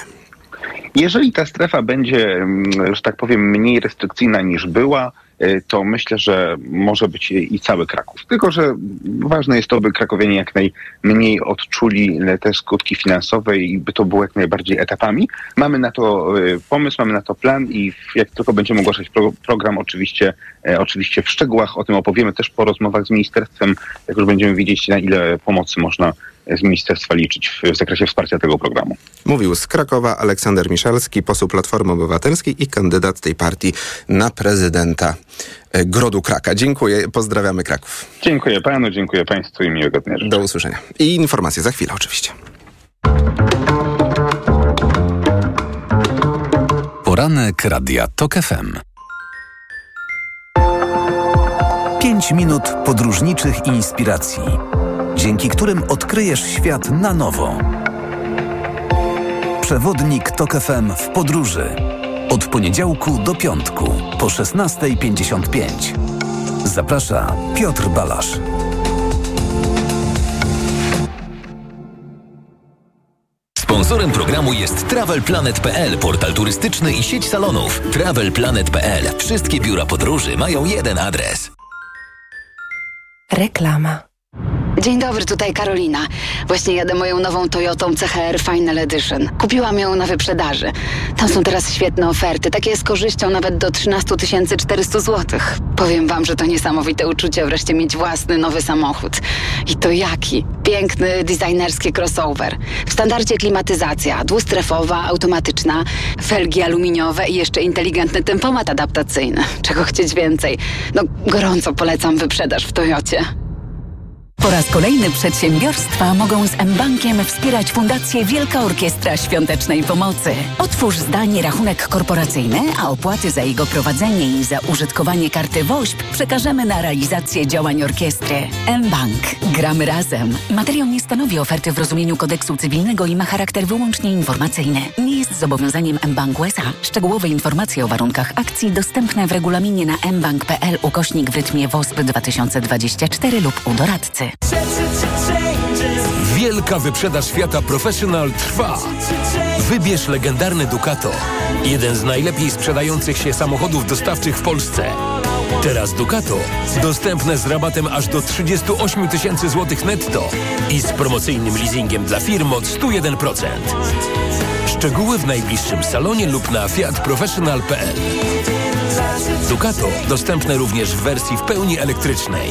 Jeżeli 0.95 1.33
ta 1.33 1.47
strefa 1.47 1.83
będzie, 1.83 2.37
mm, 2.37 2.95
że 2.95 3.03
tak 3.03 3.17
powiem, 3.17 3.51
mniej 3.51 3.81
restrykcyjna 3.81 4.41
niż 4.41 4.67
była, 4.67 5.13
y, 5.43 5.63
to 5.69 5.85
myślę, 5.85 6.19
że 6.19 6.57
może 6.71 7.09
być 7.09 7.31
i 7.31 7.61
cały 7.61 7.87
Kraków. 7.87 8.27
Tylko, 8.27 8.51
że 8.51 8.75
ważne 9.05 9.57
jest 9.57 9.69
to, 9.69 9.81
by 9.81 9.93
krakowianie 9.93 10.37
jak 10.37 10.53
najmniej 10.55 11.41
odczuli 11.41 12.19
te 12.41 12.55
skutki 12.55 12.95
finansowe 12.95 13.59
i 13.59 13.79
by 13.79 13.93
to 13.93 14.05
było 14.05 14.23
jak 14.23 14.37
najbardziej 14.37 14.79
etapami. 14.79 15.29
Mamy 15.57 15.79
na 15.79 15.91
to 15.91 16.39
y, 16.39 16.61
pomysł, 16.71 16.97
mamy 16.99 17.13
na 17.13 17.23
to 17.23 17.35
plan 17.35 17.67
i 17.67 17.93
jak 18.15 18.31
tylko 18.31 18.53
będziemy 18.53 18.81
ogłaszać 18.81 19.09
pro, 19.09 19.33
program, 19.47 19.79
oczywiście, 19.79 20.35
e, 20.69 20.81
oczywiście 20.81 21.23
w 21.23 21.31
szczegółach 21.31 21.79
o 21.79 21.85
tym 21.85 21.95
opowiemy 21.95 22.33
też 22.33 22.51
po 22.51 22.65
rozmowach 22.65 23.07
z 23.07 23.11
ministerstwem, 23.11 23.75
jak 24.09 24.17
już 24.17 24.27
będziemy 24.27 24.55
wiedzieć, 24.55 24.89
na 24.89 24.99
ile 24.99 25.39
pomocy 25.39 25.81
można 25.81 26.13
z 26.47 26.63
ministerstwa 26.63 27.15
liczyć 27.15 27.49
w, 27.49 27.71
w 27.73 27.77
zakresie 27.77 28.07
wsparcia 28.07 28.39
tego 28.39 28.59
programu. 28.59 28.97
Mówił 29.25 29.55
z 29.55 29.67
Krakowa 29.67 30.17
Aleksander 30.17 30.71
Miszalski, 30.71 31.23
poseł 31.23 31.49
Platformy 31.49 31.93
Obywatelskiej 31.93 32.63
i 32.63 32.67
kandydat 32.67 33.21
tej 33.21 33.35
partii 33.35 33.73
na 34.09 34.31
prezydenta 34.31 35.15
e, 35.73 35.85
Grodu 35.85 36.23
Kraka. 36.23 36.55
Dziękuję, 36.55 37.09
pozdrawiamy 37.09 37.63
Kraków. 37.63 38.07
Dziękuję 38.23 38.61
panu, 38.61 38.91
dziękuję 38.91 39.25
państwu 39.25 39.63
i 39.63 39.71
miłego 39.71 40.01
dnia. 40.01 40.19
życzę. 40.19 40.29
Do 40.29 40.39
usłyszenia. 40.39 40.79
I 40.99 41.15
informacje 41.15 41.63
za 41.63 41.71
chwilę 41.71 41.93
oczywiście. 41.95 42.31
Poranek 47.05 47.65
Radia 47.65 48.09
TOK 48.17 48.35
FM. 48.35 48.79
5 52.05 52.33
minut 52.33 52.63
podróżniczych 52.85 53.67
inspiracji, 53.67 54.43
dzięki 55.17 55.49
którym 55.49 55.83
odkryjesz 55.89 56.47
świat 56.47 56.91
na 56.91 57.15
nowo. 57.15 57.59
Przewodnik 59.61 60.31
TOK 60.31 60.53
FM 60.55 60.91
w 60.91 61.09
podróży. 61.09 61.77
Od 62.31 62.47
poniedziałku 62.47 63.19
do 63.19 63.35
piątku 63.35 63.85
po 64.19 64.27
16.55. 64.27 65.69
Zaprasza 66.65 67.37
Piotr 67.57 67.89
Balasz. 67.89 68.39
Sponsorem 73.59 74.11
programu 74.11 74.53
jest 74.53 74.89
TravelPlanet.pl, 74.89 75.99
portal 75.99 76.35
turystyczny 76.35 76.93
i 76.93 77.03
sieć 77.03 77.29
salonów. 77.29 77.81
TravelPlanet.pl. 77.93 79.19
Wszystkie 79.19 79.61
biura 79.61 79.87
podróży 79.87 80.37
mają 80.37 80.65
jeden 80.65 80.99
adres. 80.99 81.51
Reklama. 83.33 84.14
Dzień 84.79 84.99
dobry, 84.99 85.25
tutaj 85.25 85.53
Karolina. 85.53 85.99
Właśnie 86.47 86.75
jadę 86.75 86.95
moją 86.95 87.19
nową 87.19 87.49
Toyotą 87.49 87.95
CHR 87.95 88.41
Final 88.41 88.79
Edition. 88.79 89.29
Kupiłam 89.39 89.79
ją 89.79 89.97
na 89.97 90.07
wyprzedaży. 90.07 90.73
Tam 91.17 91.29
są 91.29 91.43
teraz 91.43 91.73
świetne 91.73 92.09
oferty, 92.09 92.51
takie 92.51 92.77
z 92.77 92.85
korzyścią 92.85 93.31
nawet 93.31 93.59
do 93.59 93.71
13 93.71 94.17
400 94.59 95.01
zł. 95.01 95.41
Powiem 95.77 96.07
wam, 96.07 96.25
że 96.25 96.37
to 96.37 96.45
niesamowite 96.45 97.09
uczucie 97.09 97.47
wreszcie 97.47 97.75
mieć 97.75 97.97
własny 97.97 98.39
nowy 98.39 98.63
samochód. 98.63 99.17
I 99.69 99.77
to 99.77 99.91
jaki? 99.91 100.45
Piękny, 100.63 101.25
designerski 101.25 101.93
crossover. 101.99 102.57
W 102.87 102.93
standardzie 102.93 103.37
klimatyzacja, 103.37 104.25
dwustrefowa, 104.25 105.05
automatyczna, 105.05 105.85
felgi 106.23 106.63
aluminiowe 106.63 107.29
i 107.29 107.35
jeszcze 107.35 107.63
inteligentny 107.63 108.23
tempomat 108.23 108.71
adaptacyjny. 108.71 109.45
Czego 109.63 109.85
chcieć 109.85 110.15
więcej? 110.15 110.59
No, 110.95 111.03
gorąco 111.27 111.73
polecam 111.73 112.17
wyprzedaż 112.17 112.65
w 112.67 112.73
Toyocie. 112.73 113.25
Po 114.45 114.51
raz 114.51 114.71
kolejny 114.71 115.11
przedsiębiorstwa 115.11 116.15
mogą 116.15 116.47
z 116.47 116.57
mBankiem 116.65 117.25
wspierać 117.25 117.73
Fundację 117.73 118.25
Wielka 118.25 118.61
Orkiestra 118.61 119.17
Świątecznej 119.17 119.83
Pomocy. 119.83 120.35
Otwórz 120.59 120.99
zdalnie 120.99 121.43
rachunek 121.43 121.89
korporacyjny, 121.89 122.61
a 122.81 122.91
opłaty 122.91 123.31
za 123.31 123.43
jego 123.43 123.67
prowadzenie 123.67 124.27
i 124.27 124.45
za 124.45 124.59
użytkowanie 124.69 125.31
karty 125.31 125.65
WOŚP 125.65 126.03
przekażemy 126.13 126.65
na 126.65 126.83
realizację 126.83 127.47
działań 127.47 127.83
orkiestry. 127.83 128.37
mBank. 128.79 129.23
Gramy 129.57 129.87
razem. 129.87 130.37
Materiał 130.51 130.87
nie 130.87 131.01
stanowi 131.01 131.39
oferty 131.39 131.73
w 131.73 131.79
rozumieniu 131.79 132.17
kodeksu 132.17 132.57
cywilnego 132.57 133.07
i 133.07 133.17
ma 133.17 133.25
charakter 133.25 133.67
wyłącznie 133.67 134.13
informacyjny. 134.13 134.81
Nie 134.99 135.19
jest 135.19 135.39
zobowiązaniem 135.39 135.99
mBank 136.09 136.41
USA. 136.41 136.63
Szczegółowe 136.83 137.29
informacje 137.29 137.85
o 137.85 137.89
warunkach 137.89 138.33
akcji 138.37 138.71
dostępne 138.71 139.27
w 139.27 139.33
regulaminie 139.33 139.87
na 139.87 139.97
mbank.pl 140.13 140.79
ukośnik 140.83 141.31
w 141.31 141.37
rytmie 141.37 141.69
WOSP 141.69 142.03
2024 142.03 143.41
lub 143.41 143.67
u 143.67 143.75
doradcy. 143.75 144.34
Wielka 146.35 146.79
wyprzedaż 146.79 147.27
świata 147.27 147.63
Professional 147.63 148.33
trwa. 148.33 148.79
Wybierz 149.59 150.09
legendarny 150.09 150.67
Ducato. 150.67 151.11
Jeden 151.65 151.97
z 151.97 152.03
najlepiej 152.03 152.51
sprzedających 152.51 153.19
się 153.19 153.33
samochodów 153.33 153.87
dostawczych 153.87 154.39
w 154.39 154.43
Polsce. 154.43 154.91
Teraz 155.63 155.93
Ducato 155.93 156.37
dostępne 156.83 157.39
z 157.39 157.47
rabatem 157.47 157.87
aż 157.87 158.09
do 158.09 158.23
38 158.23 159.09
tysięcy 159.09 159.49
złotych 159.49 159.85
netto 159.85 160.29
i 160.71 160.81
z 160.81 160.93
promocyjnym 160.93 161.57
leasingiem 161.57 162.05
dla 162.05 162.21
firm 162.21 162.53
od 162.53 162.65
101%. 162.65 163.47
Szczegóły 164.67 165.19
w 165.19 165.27
najbliższym 165.27 165.85
salonie 165.85 166.27
lub 166.27 166.51
na 166.51 166.69
fiatprofessional.pl 166.69 167.95
Ducato 169.49 169.89
dostępne 170.09 170.57
również 170.57 170.97
w 170.97 171.01
wersji 171.01 171.37
w 171.37 171.43
pełni 171.43 171.79
elektrycznej. 171.79 172.51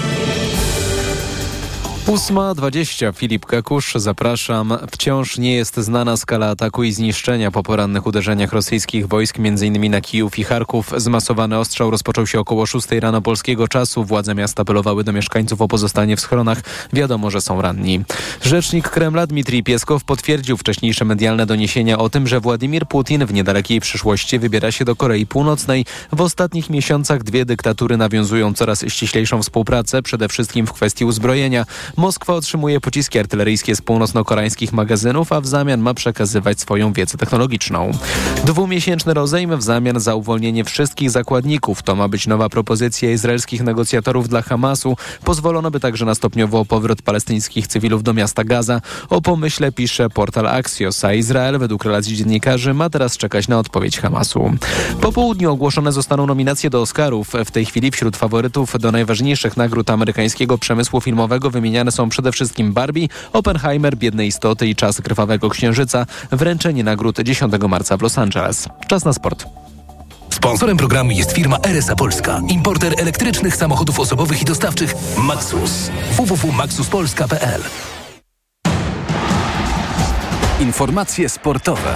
8.20 2.07 3.13
Filip 3.15 3.45
Kekusz, 3.45 3.93
zapraszam. 3.95 4.77
Wciąż 4.91 5.37
nie 5.37 5.55
jest 5.55 5.77
znana 5.77 6.17
skala 6.17 6.49
ataku 6.49 6.83
i 6.83 6.91
zniszczenia 6.91 7.51
po 7.51 7.63
porannych 7.63 8.07
uderzeniach 8.07 8.53
rosyjskich 8.53 9.07
wojsk, 9.07 9.35
m.in. 9.39 9.91
na 9.91 10.01
Kijów 10.01 10.39
i 10.39 10.43
Charków. 10.43 10.93
Zmasowany 10.97 11.57
ostrzał 11.57 11.91
rozpoczął 11.91 12.27
się 12.27 12.39
około 12.39 12.65
6 12.65 12.91
rano 12.91 13.21
polskiego 13.21 13.67
czasu. 13.67 14.03
Władze 14.03 14.35
miasta 14.35 14.61
apelowały 14.61 15.03
do 15.03 15.13
mieszkańców 15.13 15.61
o 15.61 15.67
pozostanie 15.67 16.17
w 16.17 16.19
schronach. 16.19 16.61
Wiadomo, 16.93 17.31
że 17.31 17.41
są 17.41 17.61
ranni. 17.61 18.01
Rzecznik 18.41 18.89
Kremla 18.89 19.27
Dmitrij 19.27 19.63
Pieskow 19.63 20.03
potwierdził 20.03 20.57
wcześniejsze 20.57 21.05
medialne 21.05 21.45
doniesienia 21.45 21.97
o 21.97 22.09
tym, 22.09 22.27
że 22.27 22.39
Władimir 22.39 22.85
Putin 22.87 23.25
w 23.25 23.33
niedalekiej 23.33 23.79
przyszłości 23.79 24.39
wybiera 24.39 24.71
się 24.71 24.85
do 24.85 24.95
Korei 24.95 25.25
Północnej. 25.25 25.85
W 26.11 26.21
ostatnich 26.21 26.69
miesiącach 26.69 27.23
dwie 27.23 27.45
dyktatury 27.45 27.97
nawiązują 27.97 28.53
coraz 28.53 28.85
ściślejszą 28.87 29.41
współpracę, 29.41 30.01
przede 30.01 30.29
wszystkim 30.29 30.67
w 30.67 30.73
kwestii 30.73 31.05
uzbrojenia. 31.05 31.65
Moskwa 31.97 32.33
otrzymuje 32.33 32.79
pociski 32.81 33.19
artyleryjskie 33.19 33.75
z 33.75 33.81
północno-koreańskich 33.81 34.73
magazynów, 34.73 35.31
a 35.31 35.41
w 35.41 35.47
zamian 35.47 35.79
ma 35.79 35.93
przekazywać 35.93 36.59
swoją 36.59 36.93
wiedzę 36.93 37.17
technologiczną. 37.17 37.91
Dwumiesięczny 38.45 39.13
rozejm 39.13 39.57
w 39.57 39.63
zamian 39.63 39.99
za 39.99 40.15
uwolnienie 40.15 40.63
wszystkich 40.63 41.11
zakładników. 41.11 41.83
To 41.83 41.95
ma 41.95 42.07
być 42.07 42.27
nowa 42.27 42.49
propozycja 42.49 43.11
izraelskich 43.11 43.63
negocjatorów 43.63 44.29
dla 44.29 44.41
Hamasu. 44.41 44.95
Pozwolono 45.23 45.71
by 45.71 45.79
także 45.79 46.05
na 46.05 46.15
stopniowo 46.15 46.65
powrót 46.65 47.01
palestyńskich 47.01 47.67
cywilów 47.67 48.03
do 48.03 48.13
miasta 48.13 48.43
Gaza. 48.43 48.81
O 49.09 49.21
pomyśle 49.21 49.71
pisze 49.71 50.09
portal 50.09 50.47
Axios, 50.47 51.05
a 51.05 51.13
Izrael 51.13 51.59
według 51.59 51.83
relacji 51.83 52.15
dziennikarzy 52.15 52.73
ma 52.73 52.89
teraz 52.89 53.17
czekać 53.17 53.47
na 53.47 53.59
odpowiedź 53.59 53.99
Hamasu. 53.99 54.51
Po 55.01 55.11
południu 55.11 55.51
ogłoszone 55.51 55.91
zostaną 55.91 56.27
nominacje 56.27 56.69
do 56.69 56.81
Oscarów. 56.81 57.31
W 57.45 57.51
tej 57.51 57.65
chwili 57.65 57.91
wśród 57.91 58.17
faworytów 58.17 58.79
do 58.79 58.91
najważniejszych 58.91 59.57
nagród 59.57 59.89
amerykańskiego 59.89 60.57
przemysłu 60.57 61.01
filmowego 61.01 61.49
wymieniane 61.81 61.91
są 61.91 62.09
przede 62.09 62.31
wszystkim 62.31 62.73
Barbie, 62.73 63.07
Oppenheimer, 63.33 63.97
Biedne 63.97 64.25
Istoty 64.25 64.67
i 64.67 64.75
Czas 64.75 65.01
Krwawego 65.01 65.49
Księżyca. 65.49 66.05
Wręczenie 66.31 66.83
nagród 66.83 67.19
10 67.19 67.53
marca 67.69 67.97
w 67.97 68.01
Los 68.01 68.17
Angeles. 68.17 68.67
Czas 68.87 69.05
na 69.05 69.13
sport. 69.13 69.45
Sponsorem 70.29 70.77
programu 70.77 71.11
jest 71.11 71.31
firma 71.31 71.57
RSA 71.63 71.95
Polska, 71.95 72.41
importer 72.49 72.93
elektrycznych 72.97 73.55
samochodów 73.55 73.99
osobowych 73.99 74.41
i 74.41 74.45
dostawczych 74.45 74.95
Maxus. 75.17 75.89
www.maxuspolska.pl 76.17 77.61
Informacje 80.59 81.29
sportowe. 81.29 81.95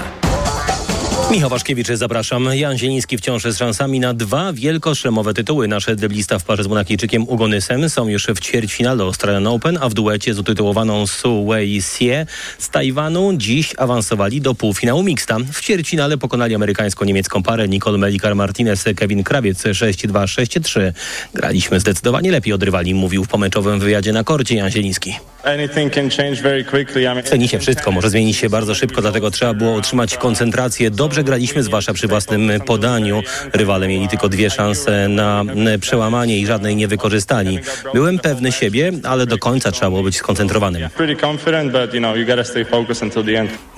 Michał 1.32 1.50
Waszkiewicz, 1.50 1.88
zapraszam. 1.88 2.50
Jan 2.54 2.78
Zieliński 2.78 3.18
wciąż 3.18 3.44
z 3.44 3.58
szansami 3.58 4.00
na 4.00 4.14
dwa 4.14 4.54
wielkoszlemowe 4.54 5.34
tytuły. 5.34 5.68
Nasze 5.68 5.96
deblista 5.96 6.40
w 6.40 6.44
parze 6.44 6.64
z 6.64 6.68
Monakijczykiem 6.68 7.30
Ugonysem 7.30 7.90
są 7.90 8.08
już 8.08 8.28
w 8.28 8.40
ćwierćfinale 8.40 9.04
Australian 9.04 9.48
Open, 9.48 9.78
a 9.82 9.90
w 9.90 9.94
duecie 9.94 10.34
z 10.34 10.40
utytułowaną 10.40 11.08
Su 11.08 11.46
Wei 11.46 11.82
Sie 11.82 12.26
z 12.60 12.70
Tajwanu 12.70 13.34
dziś 13.34 13.74
awansowali 13.78 14.42
do 14.42 14.56
półfinału 14.56 15.04
mixta. 15.04 15.38
W 15.54 15.62
ćwierćfinale 15.62 16.18
pokonali 16.18 16.56
amerykańsko-niemiecką 16.56 17.44
parę 17.44 17.68
Nicole 17.68 17.98
Melikar-Martinez, 17.98 18.94
Kevin 18.96 19.24
Krawiec 19.24 19.64
6-2, 19.64 20.08
6-3. 20.08 20.94
Graliśmy 21.34 21.80
zdecydowanie 21.80 22.32
lepiej 22.32 22.54
od 22.54 22.64
rywali, 22.64 22.94
mówił 22.94 23.24
w 23.24 23.28
pomeczowym 23.28 23.80
wywiadzie 23.80 24.14
na 24.14 24.24
korcie 24.24 24.56
Jan 24.56 24.72
Zieliński. 24.72 25.16
W 27.24 27.30
tenisie 27.30 27.60
wszystko 27.60 27.92
może 27.92 28.10
zmienić 28.10 28.38
się 28.38 28.50
bardzo 28.50 28.76
szybko, 28.76 29.02
dlatego 29.02 29.32
trzeba 29.32 29.54
było 29.54 29.72
utrzymać 29.72 30.18
koncentrację. 30.18 30.92
Dobrze 30.92 31.24
graliśmy, 31.24 31.64
zwłaszcza 31.64 31.94
przy 31.94 32.08
własnym 32.08 32.52
podaniu. 32.66 33.24
Rywale 33.54 33.88
mieli 33.88 34.08
tylko 34.08 34.30
dwie 34.30 34.50
szanse 34.50 35.08
na 35.08 35.44
przełamanie 35.82 36.40
i 36.40 36.46
żadnej 36.46 36.76
nie 36.76 36.88
wykorzystali. 36.88 37.60
Byłem 37.94 38.20
pewny 38.20 38.52
siebie, 38.52 38.92
ale 39.04 39.26
do 39.26 39.38
końca 39.38 39.72
trzeba 39.72 39.90
było 39.90 40.04
być 40.04 40.18
skoncentrowanym. 40.18 40.90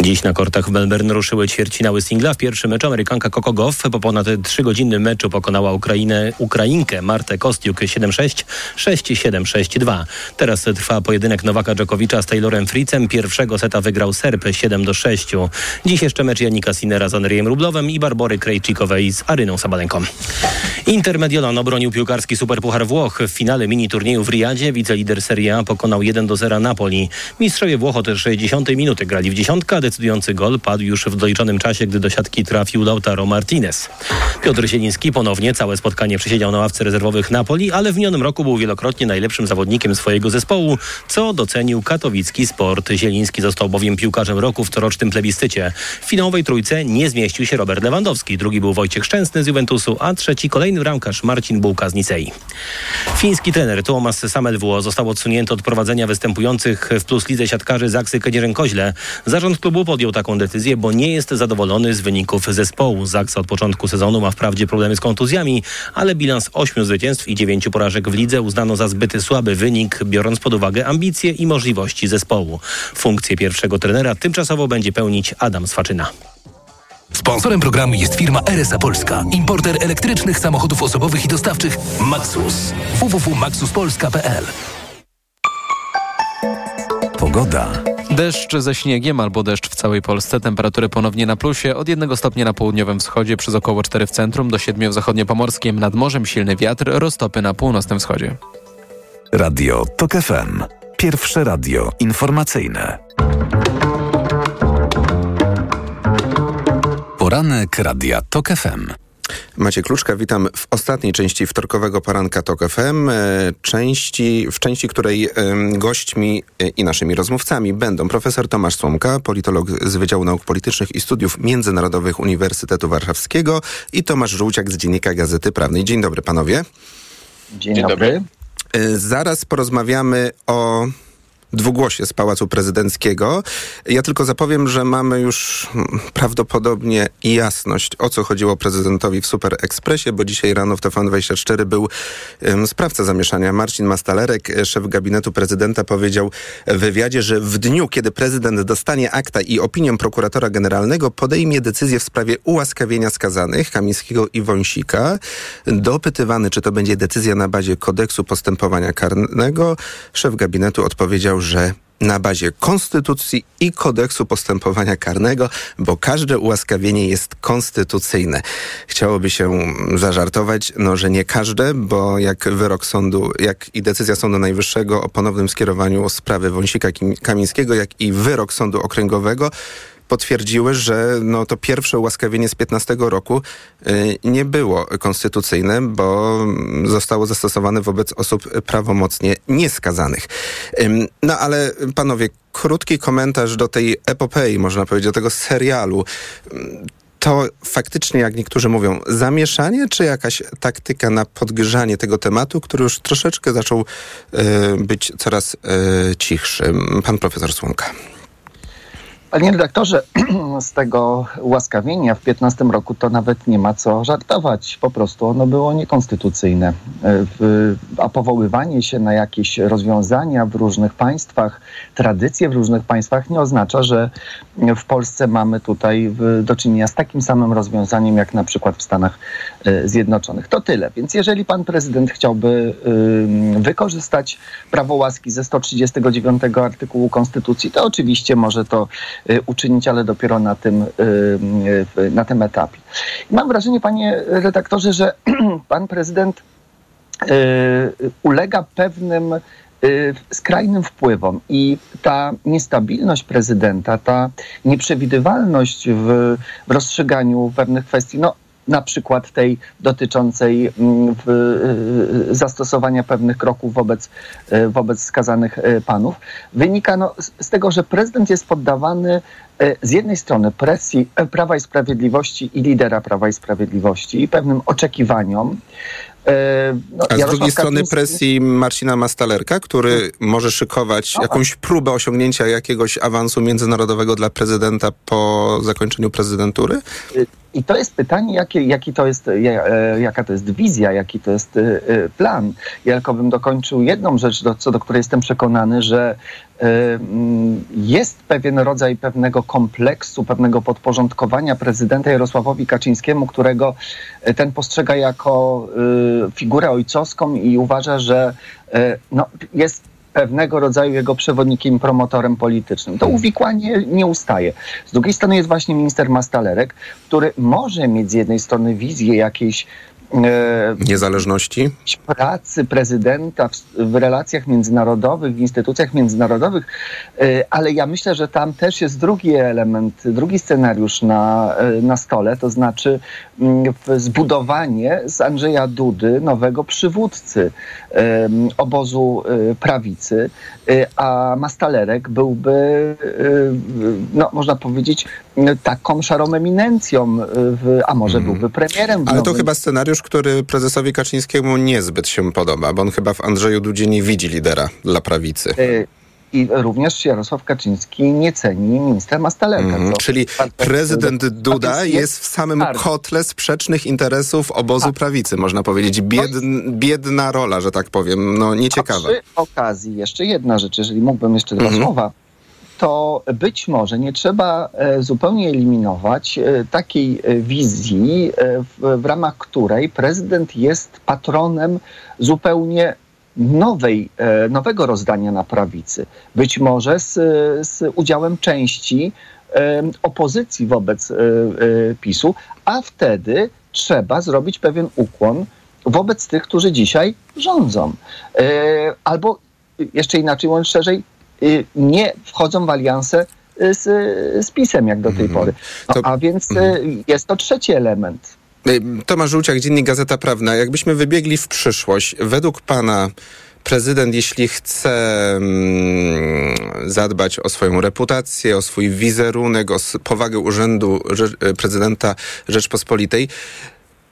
Dziś 0.01 0.23
na 0.23 0.33
kortach 0.33 0.65
w 0.65 0.71
Melbourne 0.71 1.13
ruszyły 1.13 1.47
ćwierćfinały 1.47 2.01
singla. 2.01 2.33
W 2.33 2.37
pierwszym 2.37 2.71
meczu 2.71 2.87
Amerykanka 2.87 3.29
Coco 3.29 3.53
Goff 3.53 3.81
po 3.91 3.99
ponad 3.99 4.27
trzygodzinnym 4.43 5.01
meczu 5.01 5.29
pokonała 5.29 5.73
Ukrainę, 5.73 6.33
Ukrainkę 6.37 7.01
Martę 7.01 7.37
Kostiuk 7.37 7.81
7-6, 7.81 8.43
6-7, 8.77 9.41
6-2. 9.41 10.03
Teraz 10.37 10.63
trwa 10.63 11.01
pojedynek 11.01 11.43
Nowaka 11.57 11.75
Dżokowicza 11.75 12.21
z 12.21 12.25
Taylorem 12.25 12.67
Fritzem. 12.67 13.07
Pierwszego 13.07 13.59
seta 13.59 13.81
wygrał 13.81 14.13
Serb 14.13 14.45
7-6. 14.45 15.49
Dziś 15.85 16.01
jeszcze 16.01 16.23
mecz 16.23 16.39
Janika 16.39 16.73
Sinera 16.73 17.09
z 17.09 17.13
Andrzejem 17.13 17.47
Rublowem 17.47 17.89
i 17.89 17.99
Barbory 17.99 18.37
Krejcikowej 18.37 19.11
z 19.11 19.23
Aryną 19.27 19.57
Sabalenką. 19.57 20.01
Inter 20.87 21.19
Mediolan 21.19 21.57
obronił 21.57 21.91
piłkarski 21.91 22.37
Superpuchar 22.37 22.87
Włoch. 22.87 23.19
W 23.27 23.31
finale 23.31 23.67
mini 23.67 23.89
turnieju 23.89 24.23
w 24.23 24.29
Riyadzie 24.29 24.73
wicelider 24.73 25.21
Serie 25.21 25.57
A 25.57 25.63
pokonał 25.63 25.99
1-0 25.99 26.61
Napoli. 26.61 27.09
Mistrzowie 27.39 27.77
Włoch 27.77 27.95
od 27.95 28.07
60 28.15 28.69
minuty 28.69 29.05
grali 29.05 29.31
w 29.31 29.33
dziesiątkę, 29.33 29.81
decydujący 29.81 30.33
gol 30.33 30.59
padł 30.59 30.83
już 30.83 31.05
w 31.05 31.15
doliczonym 31.15 31.59
czasie, 31.59 31.87
gdy 31.87 31.99
do 31.99 32.09
siatki 32.09 32.43
trafił 32.43 32.83
Lautaro 32.83 33.25
Martinez. 33.25 33.89
Piotr 34.43 34.67
Zieliński 34.67 35.11
ponownie 35.11 35.53
całe 35.53 35.77
spotkanie 35.77 36.17
przesiedział 36.17 36.51
na 36.51 36.57
ławce 36.57 36.83
rezerwowych 36.83 37.31
Napoli, 37.31 37.71
ale 37.71 37.93
w 37.93 37.95
minionym 37.95 38.23
roku 38.23 38.43
był 38.43 38.57
wielokrotnie 38.57 39.07
najlepszym 39.07 39.47
zawodnikiem 39.47 39.95
swojego 39.95 40.29
zespołu, 40.29 40.77
co 41.07 41.33
docenił 41.47 41.81
katowicki 41.81 42.47
sport. 42.47 42.89
Zieliński 42.91 43.41
został 43.41 43.69
bowiem 43.69 43.95
piłkarzem 43.95 44.39
roku 44.39 44.65
w 44.65 44.69
corocznym 44.69 45.09
plebiscycie. 45.09 45.71
W 46.01 46.05
finałowej 46.05 46.43
trójce 46.43 46.85
nie 46.85 47.09
zmieścił 47.09 47.45
się 47.45 47.57
Robert 47.57 47.83
Lewandowski. 47.83 48.37
Drugi 48.37 48.61
był 48.61 48.73
Wojciech 48.73 49.05
Szczęsny 49.05 49.43
z 49.43 49.47
Juventusu, 49.47 49.97
a 49.99 50.13
trzeci 50.13 50.49
kolejny 50.49 50.79
bramkarz 50.79 51.23
Marcin 51.23 51.61
Bułka 51.61 51.89
z 51.89 51.93
Nicei. 51.93 52.31
Fiński 53.17 53.53
trener 53.53 53.83
Tomas 53.83 54.31
Samelwło 54.31 54.81
został 54.81 55.09
odsunięty 55.09 55.53
od 55.53 55.61
prowadzenia 55.61 56.07
występujących 56.07 56.89
w 56.99 57.05
Plus 57.05 57.29
Lidze 57.29 57.47
siatkarzy 57.47 57.89
Zaksy 57.89 58.19
Kedzierzyn-Koźle. 58.19 58.93
Zarząd 59.25 59.57
klubu 59.57 59.85
podjął 59.85 60.11
taką 60.11 60.37
decyzję, 60.37 60.77
bo 60.77 60.91
nie 60.91 61.13
jest 61.13 61.29
zadowolony 61.29 61.93
z 61.93 62.01
wyników 62.01 62.45
zespołu. 62.45 63.05
Zaksa 63.05 63.39
od 63.39 63.47
początku 63.47 63.87
sezonu 63.87 64.21
ma 64.21 64.31
wprawdzie 64.31 64.67
problemy 64.67 64.95
z 64.95 64.99
kontuzjami, 64.99 65.63
ale 65.93 66.15
bilans 66.15 66.49
ośmiu 66.53 66.85
zwycięstw 66.85 67.27
i 67.27 67.35
dziewięciu 67.35 67.71
porażek 67.71 68.09
w 68.09 68.13
lidze 68.13 68.41
uznano 68.41 68.75
za 68.75 68.87
zbyt 68.87 69.23
słaby 69.23 69.55
wynik, 69.55 69.99
biorąc 70.03 70.39
pod 70.39 70.53
uwagę 70.53 70.85
ambicje 70.85 71.36
i 71.41 71.47
możliwości 71.47 72.07
zespołu. 72.07 72.59
Funkcję 72.95 73.37
pierwszego 73.37 73.79
trenera 73.79 74.15
tymczasowo 74.15 74.67
będzie 74.67 74.91
pełnić 74.91 75.35
Adam 75.39 75.67
Swaczyna. 75.67 76.09
Sponsorem 77.13 77.59
programu 77.59 77.93
jest 77.93 78.15
firma 78.15 78.41
RSA 78.47 78.79
Polska, 78.79 79.23
importer 79.31 79.77
elektrycznych 79.83 80.39
samochodów 80.39 80.83
osobowych 80.83 81.25
i 81.25 81.27
dostawczych 81.27 81.77
Maxus. 81.99 82.73
www.maxuspolska.pl 82.99 84.45
Pogoda. 87.19 87.67
Deszcz 88.11 88.57
ze 88.57 88.75
śniegiem 88.75 89.19
albo 89.19 89.43
deszcz 89.43 89.69
w 89.69 89.75
całej 89.75 90.01
Polsce. 90.01 90.39
Temperatury 90.39 90.89
ponownie 90.89 91.25
na 91.25 91.35
plusie. 91.35 91.75
Od 91.75 91.89
1 91.89 92.17
stopnia 92.17 92.45
na 92.45 92.53
południowym 92.53 92.99
wschodzie 92.99 93.37
przez 93.37 93.55
około 93.55 93.83
4 93.83 94.07
w 94.07 94.11
centrum 94.11 94.49
do 94.49 94.57
7 94.57 94.89
w 94.89 94.93
zachodniopomorskim. 94.93 95.79
Nad 95.79 95.95
morzem 95.95 96.25
silny 96.25 96.55
wiatr, 96.55 96.85
roztopy 96.87 97.41
na 97.41 97.53
północnym 97.53 97.99
wschodzie. 97.99 98.37
Radio 99.31 99.85
TOK 99.97 100.11
FM. 100.11 100.76
Pierwsze 100.97 101.43
radio 101.43 101.91
informacyjne. 101.99 102.97
Poranek 107.17 107.79
Radia 107.79 108.21
TOK 108.29 108.47
FM. 108.49 108.93
Macie 109.57 109.81
Kluczka, 109.81 110.15
witam 110.15 110.47
w 110.55 110.67
ostatniej 110.71 111.13
części 111.13 111.47
wtorkowego 111.47 112.01
poranka 112.01 112.41
TOK 112.41 112.69
FM, 112.69 113.09
e, 113.09 113.13
części, 113.61 114.47
w 114.51 114.59
części 114.59 114.87
której 114.87 115.29
gośćmi 115.71 116.43
e, 116.59 116.67
i 116.67 116.83
naszymi 116.83 117.15
rozmówcami 117.15 117.73
będą 117.73 118.07
profesor 118.07 118.47
Tomasz 118.47 118.75
Słomka, 118.75 119.19
politolog 119.19 119.69
z 119.69 119.95
Wydziału 119.95 120.25
Nauk 120.25 120.45
Politycznych 120.45 120.95
i 120.95 121.01
Studiów 121.01 121.37
Międzynarodowych 121.37 122.19
Uniwersytetu 122.19 122.89
Warszawskiego 122.89 123.61
i 123.93 124.03
Tomasz 124.03 124.31
Żółciak 124.31 124.71
z 124.71 124.77
Dziennika 124.77 125.13
Gazety 125.13 125.51
Prawnej. 125.51 125.83
Dzień 125.83 126.01
dobry 126.01 126.21
panowie. 126.21 126.63
Dzień, 127.59 127.75
Dzień 127.75 127.87
dobry. 127.87 128.07
E, 128.07 128.36
zaraz 128.95 129.45
porozmawiamy 129.45 130.31
o 130.47 130.87
dwugłosie 131.53 132.05
z 132.05 132.13
Pałacu 132.13 132.47
Prezydenckiego. 132.47 133.43
Ja 133.85 134.01
tylko 134.01 134.25
zapowiem, 134.25 134.67
że 134.67 134.83
mamy 134.83 135.19
już 135.19 135.67
prawdopodobnie 136.13 137.07
jasność, 137.23 137.91
o 137.99 138.09
co 138.09 138.23
chodziło 138.23 138.57
prezydentowi 138.57 139.21
w 139.21 139.25
Super 139.25 139.57
Expressie, 139.61 140.11
bo 140.11 140.25
dzisiaj 140.25 140.53
rano 140.53 140.77
w 140.77 140.81
TVN24 140.81 141.65
był 141.65 141.87
um, 142.41 142.67
sprawca 142.67 143.03
zamieszania. 143.03 143.53
Marcin 143.53 143.85
Mastalerek, 143.85 144.51
szef 144.63 144.87
gabinetu 144.87 145.31
prezydenta, 145.31 145.83
powiedział 145.83 146.31
w 146.67 146.77
wywiadzie, 146.77 147.21
że 147.21 147.39
w 147.39 147.57
dniu, 147.57 147.87
kiedy 147.87 148.11
prezydent 148.11 148.61
dostanie 148.61 149.11
akta 149.11 149.41
i 149.41 149.59
opinię 149.59 149.97
prokuratora 149.97 150.49
generalnego, 150.49 151.11
podejmie 151.11 151.61
decyzję 151.61 151.99
w 151.99 152.03
sprawie 152.03 152.35
ułaskawienia 152.43 153.09
skazanych 153.09 153.71
Kamińskiego 153.71 154.27
i 154.33 154.41
Wąsika. 154.41 155.19
Dopytywany, 155.65 156.49
czy 156.49 156.61
to 156.61 156.71
będzie 156.71 156.97
decyzja 156.97 157.35
na 157.35 157.47
bazie 157.47 157.77
kodeksu 157.77 158.23
postępowania 158.23 158.93
karnego, 158.93 159.77
szef 160.13 160.35
gabinetu 160.35 160.85
odpowiedział, 160.85 161.36
że 161.41 161.73
na 162.01 162.19
bazie 162.19 162.51
konstytucji 162.51 163.45
i 163.59 163.71
kodeksu 163.71 164.25
postępowania 164.25 164.97
karnego, 164.97 165.49
bo 165.79 165.97
każde 165.97 166.39
ułaskawienie 166.39 167.07
jest 167.07 167.35
konstytucyjne. 167.35 168.41
Chciałoby 168.87 169.29
się 169.29 169.73
zażartować, 169.95 170.73
no, 170.77 170.97
że 170.97 171.09
nie 171.09 171.25
każde, 171.25 171.73
bo 171.73 172.19
jak 172.19 172.49
wyrok 172.49 172.85
sądu, 172.85 173.31
jak 173.39 173.75
i 173.75 173.81
decyzja 173.81 174.15
Sądu 174.15 174.39
Najwyższego 174.39 175.03
o 175.03 175.09
ponownym 175.09 175.49
skierowaniu 175.49 176.09
sprawy 176.09 176.49
Wąsika 176.49 176.87
Kamińskiego, 177.21 177.73
jak 177.73 178.01
i 178.01 178.11
wyrok 178.11 178.53
Sądu 178.53 178.81
Okręgowego 178.81 179.51
potwierdziły, 180.07 180.73
że 180.73 181.19
no, 181.21 181.45
to 181.45 181.57
pierwsze 181.57 181.99
ułaskawienie 181.99 182.49
z 182.49 182.55
15 182.55 182.95
roku 182.99 183.41
y, 183.87 184.17
nie 184.23 184.45
było 184.45 184.85
konstytucyjne, 184.85 185.81
bo 185.81 186.39
zostało 186.85 187.25
zastosowane 187.25 187.81
wobec 187.81 188.13
osób 188.13 188.61
prawomocnie 188.61 189.35
nieskazanych. 189.47 190.27
No 191.23 191.39
ale 191.39 191.71
panowie, 191.95 192.29
krótki 192.51 192.99
komentarz 192.99 193.55
do 193.55 193.67
tej 193.67 193.97
epopei, 194.05 194.59
można 194.59 194.85
powiedzieć, 194.85 195.05
do 195.05 195.11
tego 195.11 195.29
serialu 195.29 196.05
to 197.19 197.45
faktycznie, 197.65 198.19
jak 198.19 198.35
niektórzy 198.35 198.69
mówią, 198.69 198.99
zamieszanie, 199.07 199.89
czy 199.89 200.03
jakaś 200.03 200.43
taktyka 200.59 201.09
na 201.09 201.25
podgrzanie 201.25 201.97
tego 201.97 202.17
tematu, 202.17 202.61
który 202.61 202.83
już 202.83 202.99
troszeczkę 202.99 203.53
zaczął 203.53 203.85
y, 204.33 204.37
być 204.77 205.11
coraz 205.17 205.53
y, 206.11 206.15
cichszy? 206.15 206.73
Pan 207.03 207.17
profesor 207.17 207.53
Słomka. 207.53 207.93
Panie 209.31 209.51
redaktorze, 209.51 210.03
z 210.59 210.71
tego 210.71 211.25
ułaskawienia 211.41 212.15
w 212.15 212.21
15 212.21 212.63
roku 212.63 212.95
to 212.95 213.09
nawet 213.09 213.47
nie 213.47 213.59
ma 213.59 213.73
co 213.73 214.03
żartować. 214.03 214.77
Po 214.81 214.91
prostu 214.91 215.25
ono 215.25 215.47
było 215.47 215.73
niekonstytucyjne. 215.73 216.73
A 217.97 218.09
powoływanie 218.09 218.81
się 218.81 218.99
na 218.99 219.13
jakieś 219.13 219.57
rozwiązania 219.57 220.45
w 220.45 220.55
różnych 220.55 220.93
państwach, 220.93 221.61
tradycje 221.95 222.49
w 222.49 222.53
różnych 222.53 222.83
państwach 222.83 223.29
nie 223.29 223.39
oznacza, 223.39 223.83
że 223.83 224.09
w 224.75 224.85
Polsce 224.85 225.27
mamy 225.27 225.59
tutaj 225.59 226.15
do 226.43 226.55
czynienia 226.55 226.87
z 226.87 226.93
takim 226.93 227.21
samym 227.21 227.53
rozwiązaniem, 227.53 228.17
jak 228.17 228.33
na 228.33 228.43
przykład 228.43 228.75
w 228.77 228.81
Stanach 228.81 229.19
e, 229.65 229.87
Zjednoczonych. 229.87 230.47
To 230.47 230.61
tyle. 230.61 230.91
Więc 230.95 231.13
jeżeli 231.13 231.45
pan 231.45 231.63
prezydent 231.65 232.11
chciałby 232.11 232.75
wykorzystać 233.59 234.37
prawo 234.71 234.95
łaski 234.95 235.31
ze 235.31 235.43
139 235.43 236.43
artykułu 236.63 237.09
Konstytucji, 237.09 237.71
to 237.71 237.85
oczywiście 237.85 238.35
może 238.35 238.65
to 238.65 238.87
uczynić, 239.45 239.87
ale 239.87 240.03
dopiero 240.03 240.39
na 240.39 240.55
tym, 240.55 240.85
y, 241.97 242.11
na 242.11 242.25
tym 242.25 242.41
etapie. 242.41 242.79
Mam 243.31 243.47
wrażenie, 243.47 243.79
panie 243.79 244.23
redaktorze, 244.27 244.93
że 244.93 245.13
pan 245.69 245.87
prezydent 245.87 246.41
y, 247.23 247.31
ulega 248.23 248.65
pewnym 248.75 249.35
skrajnym 250.33 250.83
wpływom 250.83 251.39
i 251.49 251.77
ta 252.01 252.31
niestabilność 252.45 253.23
prezydenta, 253.23 253.97
ta 253.97 254.29
nieprzewidywalność 254.65 255.89
w, 255.89 256.37
w 256.67 256.71
rozstrzyganiu 256.71 257.53
pewnych 257.55 257.85
kwestii, 257.85 258.19
no 258.19 258.33
na 258.67 258.81
przykład 258.81 259.31
tej 259.31 259.57
dotyczącej 259.79 260.73
mm, 260.79 261.15
zastosowania 262.31 263.03
pewnych 263.03 263.37
kroków 263.37 263.73
wobec, 263.73 264.09
e, 264.49 264.67
wobec 264.67 265.03
skazanych 265.03 265.59
e, 265.59 265.81
panów, 265.81 266.15
wynika 266.53 266.97
no, 266.97 267.15
z 267.39 267.49
tego, 267.49 267.71
że 267.71 267.83
prezydent 267.83 268.29
jest 268.29 268.47
poddawany 268.47 269.21
e, 269.59 269.75
z 269.81 269.91
jednej 269.91 270.17
strony 270.17 270.51
presji 270.51 271.09
Prawa 271.31 271.55
i 271.55 271.59
Sprawiedliwości 271.59 272.49
i 272.53 272.61
lidera 272.61 273.01
Prawa 273.01 273.29
i 273.29 273.33
Sprawiedliwości 273.33 274.23
i 274.23 274.27
pewnym 274.27 274.61
oczekiwaniom, 274.65 275.57
no, 276.97 277.05
A 277.09 277.15
z 277.15 277.19
Jarosław 277.19 277.29
drugiej 277.29 277.51
strony 277.51 277.83
presji 277.83 278.41
Marcina 278.41 278.95
Mastalerka, 278.95 279.59
który 279.59 280.11
może 280.19 280.51
szykować 280.51 281.15
no, 281.15 281.21
jakąś 281.21 281.55
próbę 281.55 281.91
osiągnięcia 281.91 282.47
jakiegoś 282.47 282.97
awansu 282.97 283.41
międzynarodowego 283.41 284.15
dla 284.15 284.29
prezydenta 284.29 284.91
po 285.05 285.59
zakończeniu 285.63 286.09
prezydentury? 286.09 286.81
I 287.53 287.63
to 287.63 287.77
jest 287.77 287.95
pytanie, 287.95 288.33
jaki, 288.35 288.67
jaki 288.67 288.93
to 288.93 289.07
jest, 289.07 289.27
e, 289.27 289.41
jaka 289.99 290.23
to 290.23 290.33
jest 290.33 290.51
wizja, 290.51 290.91
jaki 290.91 291.19
to 291.19 291.31
jest 291.31 291.57
e, 291.57 291.61
e, 291.87 292.09
plan. 292.09 292.53
Ja 292.85 292.93
tylko 292.93 293.13
bym 293.13 293.29
dokończył 293.29 293.81
jedną 293.81 294.17
rzecz, 294.17 294.43
do, 294.43 294.55
co 294.55 294.71
do 294.71 294.79
której 294.79 294.99
jestem 294.99 295.19
przekonany, 295.19 295.81
że 295.81 296.15
jest 297.75 298.19
pewien 298.19 298.59
rodzaj 298.59 298.95
pewnego 298.95 299.43
kompleksu, 299.43 300.23
pewnego 300.23 300.61
podporządkowania 300.61 301.55
prezydenta 301.55 302.11
Jarosławowi 302.11 302.67
Kaczyńskiemu, 302.67 303.27
którego 303.27 303.75
ten 304.35 304.51
postrzega 304.51 304.95
jako 304.95 305.67
figurę 306.35 306.71
ojcowską 306.71 307.35
i 307.35 307.57
uważa, 307.57 307.99
że 307.99 308.33
no, 309.11 309.25
jest 309.53 309.83
pewnego 310.13 310.59
rodzaju 310.59 310.93
jego 310.93 311.15
przewodnikiem 311.15 311.79
promotorem 311.79 312.35
politycznym. 312.35 312.97
To 312.97 313.05
hmm. 313.05 313.15
uwikłanie 313.15 313.83
nie 313.87 314.05
ustaje. 314.05 314.53
Z 314.85 314.91
drugiej 314.91 315.13
strony 315.13 315.35
jest 315.35 315.47
właśnie 315.47 315.75
minister 315.75 316.09
Mastalerek, 316.09 316.73
który 317.07 317.33
może 317.37 317.87
mieć 317.87 318.11
z 318.11 318.13
jednej 318.13 318.39
strony 318.39 318.75
wizję 318.75 319.15
jakiejś 319.15 319.67
niezależności 320.87 321.69
pracy 322.05 322.65
prezydenta 322.65 323.47
w, 323.47 323.61
w, 323.77 323.95
relacjach 323.95 324.47
międzynarodowych, 324.47 325.35
w 325.35 325.39
instytucjach 325.39 325.93
międzynarodowych, 325.93 326.65
e, 327.19 327.45
ale 327.49 327.71
ja 327.71 327.85
myślę, 327.85 328.15
że 328.15 328.27
tam 328.27 328.53
też 328.53 328.81
jest 328.81 328.99
drugi 328.99 329.35
element, 329.35 330.01
drugi 330.05 330.39
scenariusz 330.39 331.01
na, 331.01 331.55
e, 331.55 331.81
na 331.81 331.97
stole, 331.97 332.37
to 332.37 332.49
znaczy 332.49 332.99
mm, 333.39 333.73
zbudowanie 333.97 335.01
z 335.05 335.21
Andrzeja 335.21 335.67
Dudy 335.67 336.21
nowego 336.21 336.63
przywódcy 336.63 337.51
obozu 338.57 339.23
prawicy, 339.59 340.29
a 340.95 341.35
Mastalerek 341.37 342.09
byłby, 342.09 342.95
no, 344.13 344.29
można 344.33 344.55
powiedzieć, 344.55 345.05
taką 345.63 346.01
szarą 346.01 346.33
eminencją, 346.33 347.17
a 347.87 347.95
może 347.95 348.17
hmm. 348.17 348.33
byłby 348.33 348.49
premierem. 348.49 349.03
Ale 349.05 349.21
to 349.21 349.33
chyba 349.33 349.53
scenariusz 349.53 349.96
scenariusz, 349.97 350.01
który 350.01 350.43
prezesowi 350.43 350.93
Kaczyńskiemu 350.93 351.57
niezbyt 351.57 352.07
się 352.07 352.31
podoba, 352.31 352.73
bo 352.73 352.81
on 352.81 352.91
chyba 352.91 353.13
w 353.13 353.21
Andrzeju 353.21 353.61
Dudzie 353.61 353.87
nie 353.87 354.03
widzi 354.03 354.27
lidera 354.29 354.69
dla 354.83 355.01
prawicy. 355.01 355.53
Y, 355.59 355.87
I 356.33 356.47
również 356.51 357.05
Jarosław 357.05 357.43
Kaczyński 357.43 358.03
nie 358.03 358.33
ceni 358.33 358.79
ministra 358.79 359.19
Mastalerka. 359.19 359.77
Co 359.91 359.97
czyli 359.97 360.25
bardzo- 360.37 360.55
prezydent 360.57 361.25
Duda 361.27 361.85
jest 361.85 362.19
w 362.19 362.25
samym 362.25 362.59
bardzo. 362.59 362.83
kotle 362.83 363.23
sprzecznych 363.23 363.85
interesów 363.85 364.51
obozu 364.51 364.93
prawicy, 364.93 365.37
można 365.37 365.63
powiedzieć. 365.63 366.01
Biedn, 366.01 366.71
biedna 366.71 367.31
rola, 367.31 367.61
że 367.61 367.71
tak 367.71 367.89
powiem, 367.89 368.37
no 368.37 368.55
nieciekawa. 368.55 369.09
A 369.09 369.11
przy 369.11 369.21
okazji 369.35 369.95
jeszcze 369.97 370.25
jedna 370.25 370.59
rzecz, 370.59 370.77
jeżeli 370.77 371.01
mógłbym 371.01 371.33
jeszcze 371.33 371.55
dwa 371.55 371.65
Mhm. 371.65 371.83
słowa, 371.83 372.11
to 372.77 373.23
być 373.33 373.67
może 373.67 373.99
nie 373.99 374.13
trzeba 374.13 374.69
e, 374.73 375.03
zupełnie 375.03 375.49
eliminować 375.49 376.37
e, 376.37 376.65
takiej 376.71 377.21
e, 377.23 377.35
wizji, 377.35 378.31
w, 378.77 379.05
ramach 379.05 379.37
której 379.37 379.89
prezydent 379.89 380.55
jest 380.55 380.99
patronem 381.05 381.79
zupełnie 382.19 382.95
nowej, 383.37 384.09
nowego 384.49 384.85
rozdania 384.85 385.31
na 385.31 385.43
prawicy. 385.43 386.05
Być 386.35 386.59
może 386.59 386.99
z, 386.99 387.13
z 387.67 387.91
udziałem 387.95 388.37
części 388.37 389.11
opozycji 390.03 390.67
wobec 390.67 391.13
PiSu, 392.01 392.35
a 392.65 392.81
wtedy 392.81 393.49
trzeba 393.71 394.21
zrobić 394.21 394.59
pewien 394.59 394.89
ukłon 394.95 395.45
wobec 395.85 396.27
tych, 396.27 396.43
którzy 396.43 396.71
dzisiaj 396.71 397.15
rządzą. 397.37 397.93
Albo 399.03 399.39
jeszcze 399.93 400.17
inaczej 400.17 400.49
mówiąc 400.49 400.67
szerzej, 400.67 401.03
nie 401.75 402.13
wchodzą 402.25 402.65
w 402.65 402.69
alianse 402.69 403.25
y, 403.61 403.73
z, 403.73 403.83
z 404.45 404.51
PiSem 404.51 404.87
jak 404.87 405.01
do 405.01 405.11
tej 405.11 405.29
pory. 405.29 405.53
No, 405.95 406.01
a 406.03 406.17
więc 406.17 406.51
y, 406.51 406.55
jest 407.07 407.27
to 407.27 407.35
trzeci 407.35 407.71
element. 407.71 408.37
Y, 408.67 408.81
Tomasz 409.05 409.29
Żółciak, 409.29 409.59
Dziennik 409.59 409.85
Gazeta 409.85 410.17
Prawna. 410.17 410.55
Jakbyśmy 410.55 410.95
wybiegli 410.95 411.37
w 411.37 411.47
przyszłość, 411.47 412.15
według 412.19 412.61
pana 412.61 413.09
prezydent, 413.63 414.15
jeśli 414.15 414.47
chce 414.47 415.35
mm, 415.35 416.55
zadbać 416.85 417.39
o 417.39 417.49
swoją 417.49 417.81
reputację, 417.81 418.57
o 418.57 418.61
swój 418.61 418.89
wizerunek, 418.89 419.71
o 419.71 419.77
powagę 420.03 420.39
urzędu 420.39 420.99
prezydenta 421.57 422.15
Rzeczpospolitej, 422.47 423.27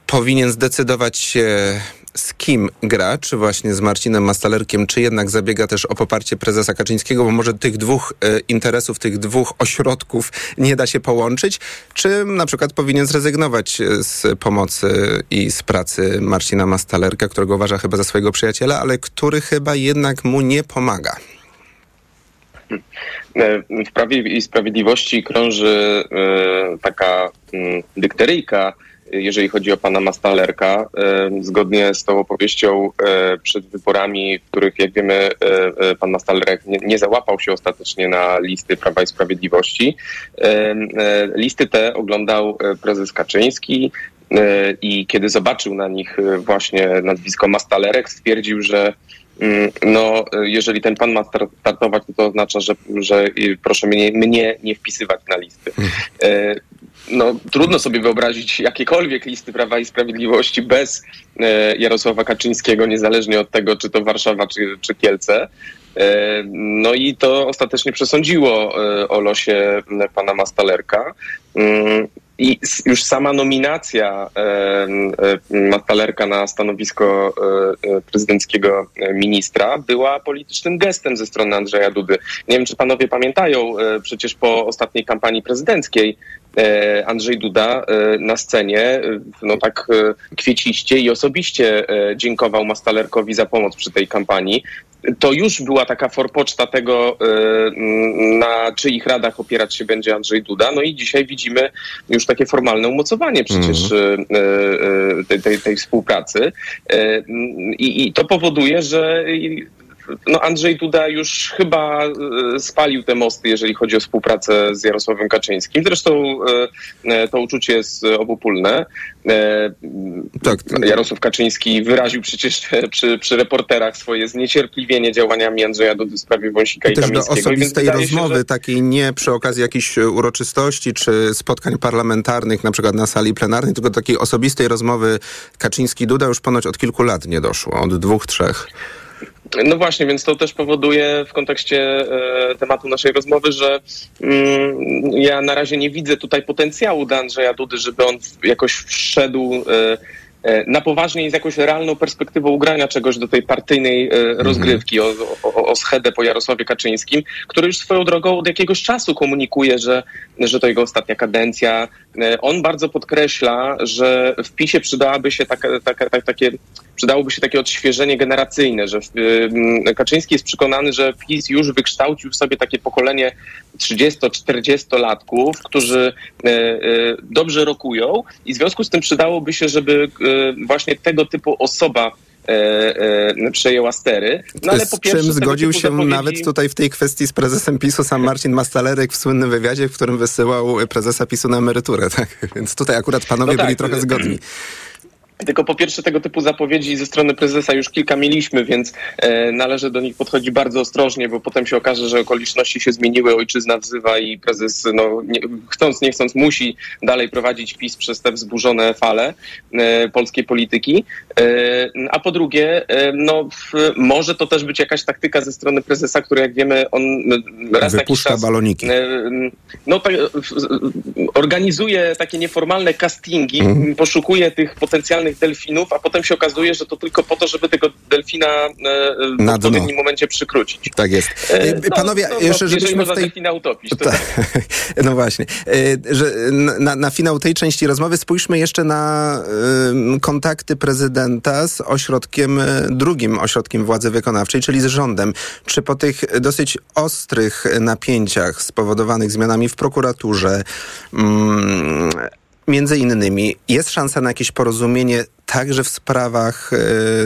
powinien 0.07 0.51
zdecydować 0.51 1.17
się 1.17 1.79
z 2.17 2.34
kim 2.34 2.69
gra, 2.84 3.17
czy 3.17 3.38
właśnie 3.38 3.73
z 3.73 3.82
Marcinem 3.82 4.23
Mastalerkiem, 4.23 4.88
czy 4.88 5.01
jednak 5.01 5.30
zabiega 5.30 5.67
też 5.67 5.86
o 5.86 5.95
poparcie 5.95 6.38
prezesa 6.38 6.73
Kaczyńskiego, 6.73 7.23
bo 7.23 7.32
może 7.32 7.54
tych 7.54 7.78
dwóch 7.78 8.13
e, 8.21 8.39
interesów, 8.39 8.99
tych 8.99 9.17
dwóch 9.17 9.54
ośrodków 9.60 10.32
nie 10.58 10.75
da 10.75 10.88
się 10.88 10.99
połączyć, 10.99 11.60
czy 11.93 12.25
na 12.25 12.45
przykład 12.45 12.73
powinien 12.73 13.06
zrezygnować 13.06 13.82
e, 13.82 14.04
z 14.04 14.39
pomocy 14.39 14.88
i 15.32 15.51
z 15.51 15.63
pracy 15.63 16.21
Marcina 16.21 16.65
Mastalerka, 16.65 17.28
którego 17.28 17.56
uważa 17.56 17.78
chyba 17.78 17.97
za 17.97 18.04
swojego 18.04 18.32
przyjaciela, 18.32 18.80
ale 18.80 18.97
który 18.97 19.41
chyba 19.41 19.75
jednak 19.75 20.23
mu 20.23 20.41
nie 20.41 20.63
pomaga. 20.63 21.15
W 23.88 23.91
Prawie 23.93 24.17
i 24.21 24.41
Sprawiedliwości 24.41 25.23
krąży 25.23 26.04
e, 26.12 26.78
taka 26.82 27.30
mm, 27.54 27.84
dykteryjka, 27.97 28.73
jeżeli 29.11 29.49
chodzi 29.49 29.71
o 29.71 29.77
pana 29.77 29.99
Mastalerka. 29.99 30.89
Zgodnie 31.41 31.93
z 31.93 32.03
tą 32.03 32.19
opowieścią 32.19 32.91
e, 33.03 33.37
przed 33.37 33.65
wyborami, 33.67 34.39
w 34.39 34.49
których, 34.51 34.79
jak 34.79 34.93
wiemy, 34.93 35.13
e, 35.13 35.29
e, 35.89 35.95
pan 35.95 36.11
Mastalerek 36.11 36.61
nie, 36.65 36.97
załapał 36.97 37.39
się 37.39 37.53
ostatecznie 37.53 38.07
na 38.07 38.39
listy 38.39 38.77
Prawa 38.77 39.01
i 39.01 39.07
Sprawiedliwości. 39.07 39.97
Listy 41.35 41.67
te 41.67 41.93
oglądał 41.93 42.57
prezes 42.81 43.13
Kaczyński, 43.13 43.91
i 44.81 45.07
kiedy 45.07 45.29
zobaczył 45.29 45.75
na 45.75 45.87
nich 45.87 46.17
właśnie 46.37 46.87
nazwisko 47.03 47.47
Mastalerek, 47.47 48.09
stwierdził, 48.09 48.61
że 48.61 48.93
Mm, 49.41 49.71
No, 49.85 50.25
jeżeli 50.43 50.81
ten 50.81 50.95
pan 50.95 51.11
ma 51.11 51.23
star- 51.23 51.47
startować, 51.59 52.03
to, 52.07 52.13
to 52.13 52.25
oznacza, 52.25 52.59
że, 52.59 52.73
że 52.95 53.27
proszę 53.63 53.87
mnie, 53.87 54.11
mnie 54.11 54.57
nie 54.63 54.75
wpisywać 54.75 55.19
na 55.29 55.37
listy. 55.37 55.71
No, 57.11 57.35
trudno 57.51 57.79
sobie 57.79 57.99
wyobrazić 58.01 58.59
jakiekolwiek 58.59 59.25
listy 59.25 59.53
Prawa 59.53 59.79
i 59.79 59.85
Sprawiedliwości 59.85 60.61
bez 60.61 61.03
e, 61.39 61.75
Jarosława 61.75 62.23
Kaczyńskiego, 62.23 62.85
niezależnie 62.85 63.39
od 63.39 63.51
tego, 63.51 63.75
czy 63.75 63.89
to 63.89 64.03
Warszawa, 64.03 64.47
czy, 64.47 64.75
czy 64.81 64.95
Kielce. 64.95 65.47
E, 65.97 66.43
No 66.53 66.93
i 66.93 67.15
to 67.15 67.47
ostatecznie 67.47 67.91
przesądziło 67.91 68.83
e, 69.01 69.07
o 69.07 69.19
losie 69.19 69.83
pana 70.15 70.33
Mastalerka. 70.33 71.13
Mm, 71.55 72.07
I 72.37 72.59
już 72.85 73.03
sama 73.03 73.33
nominacja 73.33 74.29
Mastalerka 75.49 76.25
na 76.25 76.47
stanowisko 76.47 77.33
prezydenckiego 78.11 78.87
ministra 79.13 79.77
była 79.77 80.19
politycznym 80.19 80.77
gestem 80.77 81.17
ze 81.17 81.25
strony 81.25 81.55
Andrzeja 81.55 81.91
Dudy. 81.91 82.17
Nie 82.47 82.57
wiem, 82.57 82.65
czy 82.65 82.75
panowie 82.75 83.07
pamiętają, 83.07 83.73
przecież 84.01 84.33
po 84.35 84.65
ostatniej 84.65 85.05
kampanii 85.05 85.41
prezydenckiej 85.41 86.17
Andrzej 87.05 87.37
Duda 87.37 87.81
e, 87.81 88.17
na 88.19 88.37
scenie 88.37 88.81
e, 88.81 89.01
no 89.41 89.57
tak 89.57 89.87
e, 89.89 90.35
kwieciście 90.35 90.97
i 90.97 91.09
osobiście 91.09 91.89
e, 91.89 92.17
dziękował 92.17 92.65
Mastalerkowi 92.65 93.33
za 93.33 93.45
pomoc 93.45 93.75
przy 93.75 93.91
tej 93.91 94.07
kampanii. 94.07 94.63
To 95.19 95.31
już 95.31 95.61
była 95.61 95.85
taka 95.85 96.09
forpoczta 96.09 96.67
tego, 96.67 97.17
e, 97.21 97.71
na 98.39 98.71
czyich 98.75 99.05
radach 99.05 99.39
opierać 99.39 99.75
się 99.75 99.85
będzie 99.85 100.15
Andrzej 100.15 100.43
Duda. 100.43 100.71
No 100.71 100.81
i 100.81 100.95
dzisiaj 100.95 101.25
widzimy 101.25 101.69
już 102.09 102.25
takie 102.25 102.45
formalne 102.45 102.87
umocowanie 102.87 103.43
przecież 103.43 103.91
e, 103.91 104.13
e, 104.13 105.23
tej, 105.27 105.41
tej, 105.41 105.59
tej 105.59 105.75
współpracy. 105.75 106.51
E, 106.89 107.19
I, 107.77 108.07
I 108.07 108.13
to 108.13 108.25
powoduje, 108.25 108.81
że 108.81 109.25
no 110.27 110.41
Andrzej 110.41 110.77
Duda 110.77 111.07
już 111.07 111.53
chyba 111.57 112.05
e, 112.05 112.59
spalił 112.59 113.03
te 113.03 113.15
mosty, 113.15 113.49
jeżeli 113.49 113.73
chodzi 113.73 113.95
o 113.95 113.99
współpracę 113.99 114.75
z 114.75 114.83
Jarosławem 114.83 115.29
Kaczyńskim. 115.29 115.83
Zresztą 115.83 116.39
e, 116.45 116.67
e, 117.03 117.27
to 117.27 117.39
uczucie 117.39 117.73
jest 117.73 118.03
obopólne. 118.03 118.85
E, 119.29 119.71
Tak. 120.43 120.59
Jarosław 120.85 121.19
Kaczyński 121.19 121.83
wyraził 121.83 122.21
przecież 122.21 122.69
przy, 122.91 123.19
przy 123.19 123.37
reporterach 123.37 123.97
swoje 123.97 124.27
zniecierpliwienie 124.27 125.11
działaniami 125.11 125.63
Andrzeja 125.63 125.95
Dudy 125.95 126.15
w 126.15 126.19
sprawie 126.19 126.51
Wąsika 126.51 126.89
i 126.89 126.93
Też 126.93 127.11
do 127.11 127.19
osobistej 127.19 127.85
wydaje 127.85 128.07
się, 128.07 128.15
rozmowy, 128.15 128.35
że- 128.35 128.45
takiej 128.45 128.81
nie 128.81 129.13
przy 129.13 129.31
okazji 129.31 129.61
jakichś 129.61 129.97
uroczystości 129.97 130.93
czy 130.93 131.33
spotkań 131.33 131.77
parlamentarnych, 131.77 132.63
na 132.63 132.71
przykład 132.71 132.95
na 132.95 133.07
sali 133.07 133.33
plenarnej, 133.33 133.73
tylko 133.73 133.89
takiej 133.89 134.17
osobistej 134.17 134.67
rozmowy 134.67 135.19
Kaczyński-Duda 135.57 136.27
już 136.27 136.39
ponoć 136.39 136.65
od 136.65 136.77
kilku 136.77 137.03
lat 137.03 137.25
nie 137.25 137.41
doszło, 137.41 137.81
od 137.81 137.97
dwóch, 137.99 138.27
trzech. 138.27 138.67
No 139.63 139.77
właśnie, 139.77 140.05
więc 140.05 140.23
to 140.23 140.35
też 140.35 140.53
powoduje 140.53 141.25
w 141.27 141.33
kontekście 141.33 141.81
e, 142.51 142.55
tematu 142.55 142.89
naszej 142.89 143.11
rozmowy, 143.11 143.51
że 143.51 143.79
mm, 144.21 145.11
ja 145.11 145.41
na 145.41 145.55
razie 145.55 145.77
nie 145.77 145.89
widzę 145.89 146.17
tutaj 146.17 146.43
potencjału 146.43 147.05
dla 147.05 147.19
Andrzeja 147.19 147.53
Dudy, 147.53 147.77
żeby 147.77 148.05
on 148.05 148.17
jakoś 148.43 148.73
wszedł 148.73 149.53
e, 149.53 149.97
na 150.67 150.81
poważnie 150.81 151.25
i 151.25 151.29
z 151.29 151.34
jakąś 151.34 151.58
realną 151.58 151.95
perspektywą 151.95 152.49
ugrania 152.49 152.88
czegoś 152.88 153.17
do 153.17 153.27
tej 153.27 153.43
partyjnej 153.43 154.10
e, 154.10 154.34
rozgrywki 154.38 154.99
o, 154.99 155.13
o, 155.43 155.65
o 155.65 155.75
schedę 155.75 156.12
po 156.12 156.23
Jarosławie 156.23 156.65
Kaczyńskim, 156.65 157.23
który 157.47 157.67
już 157.67 157.77
swoją 157.77 158.03
drogą 158.03 158.38
od 158.38 158.47
jakiegoś 158.47 158.84
czasu 158.84 159.15
komunikuje, 159.15 159.79
że, 159.79 160.03
że 160.39 160.60
to 160.60 160.67
jego 160.67 160.81
ostatnia 160.81 161.15
kadencja. 161.15 161.88
E, 162.21 162.41
On 162.41 162.62
bardzo 162.62 162.89
podkreśla, 162.89 163.77
że 163.79 164.36
w 164.43 164.51
PiSie 164.51 164.79
przydałaby 164.79 165.31
się 165.31 165.45
taka, 165.45 165.79
taka, 165.79 166.10
tak, 166.10 166.23
takie 166.23 166.51
przydałoby 166.95 167.31
się 167.31 167.41
takie 167.41 167.60
odświeżenie 167.60 168.17
generacyjne, 168.17 168.88
że 168.88 168.99
Kaczyński 169.95 170.36
jest 170.36 170.45
przekonany, 170.45 170.93
że 170.93 171.13
PiS 171.27 171.49
już 171.49 171.71
wykształcił 171.71 172.31
w 172.31 172.36
sobie 172.36 172.58
takie 172.58 172.79
pokolenie 172.79 173.36
30-40-latków, 173.77 175.51
którzy 175.63 176.13
dobrze 177.23 177.65
rokują 177.65 178.23
i 178.45 178.53
w 178.53 178.58
związku 178.58 178.84
z 178.84 178.89
tym 178.89 179.01
przydałoby 179.01 179.53
się, 179.53 179.69
żeby 179.69 180.08
właśnie 180.67 180.95
tego 180.95 181.25
typu 181.25 181.55
osoba 181.59 182.11
e, 182.47 182.51
e, 183.47 183.51
przejęła 183.51 183.91
stery. 183.91 184.43
No, 184.63 184.71
ale 184.71 184.85
po 184.85 184.97
pierwsze, 184.99 185.23
czym 185.23 185.33
zgodził 185.33 185.73
się 185.73 185.89
zapowiedzi- 185.89 186.07
nawet 186.09 186.43
tutaj 186.43 186.69
w 186.69 186.75
tej 186.75 186.89
kwestii 186.89 187.27
z 187.27 187.33
prezesem 187.33 187.79
PiSu 187.79 188.03
sam 188.03 188.21
Marcin 188.23 188.51
Mastalerek 188.51 189.13
w 189.13 189.17
słynnym 189.17 189.49
wywiadzie, 189.49 189.89
w 189.89 189.93
którym 189.93 190.17
wysyłał 190.17 190.77
prezesa 190.89 191.25
PiSu 191.25 191.47
na 191.49 191.57
emeryturę. 191.57 192.09
Tak? 192.15 192.29
Więc 192.55 192.75
tutaj 192.75 192.95
akurat 192.95 193.25
panowie 193.25 193.51
No 193.51 193.57
tak, 193.57 193.65
byli 193.65 193.75
trochę 193.75 194.01
zgodni. 194.01 194.39
Tylko 195.37 195.63
po 195.63 195.75
pierwsze 195.75 196.03
tego 196.03 196.21
typu 196.21 196.41
zapowiedzi 196.41 196.97
ze 196.97 197.05
strony 197.05 197.33
prezesa 197.33 197.73
już 197.73 197.89
kilka 197.89 198.15
mieliśmy, 198.15 198.65
więc 198.65 198.93
e, 199.17 199.51
należy 199.51 199.91
do 199.91 200.01
nich 200.01 200.15
podchodzić 200.15 200.51
bardzo 200.51 200.79
ostrożnie, 200.79 201.29
bo 201.29 201.39
potem 201.39 201.67
się 201.67 201.77
okaże, 201.77 202.09
że 202.09 202.19
okoliczności 202.19 202.79
się 202.79 202.91
zmieniły, 202.91 203.35
ojczyzna 203.35 203.77
wzywa 203.77 204.19
i 204.19 204.37
prezes 204.37 204.83
no, 204.93 205.21
nie, 205.25 205.39
chcąc 205.69 206.01
nie 206.01 206.11
chcąc 206.11 206.35
musi 206.35 206.77
dalej 207.03 207.29
prowadzić 207.29 207.73
PiS 207.73 207.95
przez 207.95 208.21
te 208.21 208.31
wzburzone 208.31 208.93
fale 208.93 209.33
e, 209.73 210.09
polskiej 210.09 210.43
polityki. 210.43 211.03
A 212.11 212.19
po 212.19 212.31
drugie, 212.31 212.85
no, 213.13 213.49
może 213.97 214.35
to 214.35 214.47
też 214.47 214.63
być 214.63 214.79
jakaś 214.79 215.03
taktyka 215.03 215.41
ze 215.41 215.51
strony 215.51 215.81
prezesa, 215.81 216.21
który 216.21 216.41
jak 216.41 216.53
wiemy, 216.53 216.89
on 216.89 217.01
raz 217.73 217.95
Wypuszcza 217.95 218.29
czas, 218.29 218.41
baloniki. 218.41 218.87
No, 219.87 219.99
tak, 219.99 220.13
organizuje 221.33 222.15
takie 222.17 222.37
nieformalne 222.37 222.93
castingi, 222.93 223.59
Mhm. 223.59 223.95
poszukuje 223.95 224.51
tych 224.51 224.75
potencjalnych 224.75 225.24
delfinów, 225.33 225.93
a 225.93 225.99
potem 225.99 226.23
się 226.23 226.33
okazuje, 226.35 226.73
że 226.73 226.85
to 226.85 226.97
tylko 226.97 227.23
po 227.23 227.35
to, 227.35 227.47
żeby 227.47 227.69
tego 227.69 227.88
delfina 228.09 228.47
w 228.77 229.43
Na 229.43 229.57
dno. 229.57 229.67
odpowiednim 229.67 229.95
momencie 229.97 230.27
przykrócić. 230.27 230.91
Tak 230.95 231.11
jest. 231.11 231.29
E, 231.49 231.61
E, 231.61 231.81
Panowie, 231.95 232.21
jeszcze 232.41 232.65
jeżeli 232.65 232.81
żebyśmy 232.81 233.05
w 233.05 233.07
tej... 233.07 233.23
delfina 233.23 233.51
utopić, 233.51 233.89
to 233.89 233.95
Tak. 234.05 234.21
No 235.05 235.11
właśnie. 235.15 235.45
E, 235.67 236.15
Że 236.15 236.31
na, 236.79 236.95
na 236.95 237.09
finał 237.09 237.39
tej 237.39 237.53
części 237.53 237.88
rozmowy 237.88 238.17
spójrzmy 238.17 238.59
jeszcze 238.59 238.83
na 238.83 239.33
e, 240.15 240.19
kontakty 240.19 240.75
prezydenta 240.75 241.67
z 241.67 241.81
ośrodkiem, 241.81 242.59
e, 242.59 242.65
drugim 242.89 243.39
ośrodkiem 243.39 243.85
władzy 243.85 244.11
wykonawczej, 244.11 244.61
czyli 244.61 244.81
z 244.81 244.85
rządem. 244.85 245.33
Czy 245.65 245.81
po 245.81 245.95
tych 245.95 246.39
dosyć 246.41 246.77
ostrych 246.95 247.65
napięciach 247.79 248.61
spowodowanych 248.61 249.31
zmianami 249.31 249.69
w 249.69 249.75
prokuraturze, 249.75 250.63
mm, 251.13 252.09
między 252.67 252.97
innymi, 252.97 253.56
jest 253.69 253.89
szansa 253.89 254.21
na 254.21 254.30
jakieś 254.30 254.51
porozumienie 254.51 255.25
także 255.45 255.84
w 255.84 255.89
sprawach 255.89 256.71
e, 256.73 256.78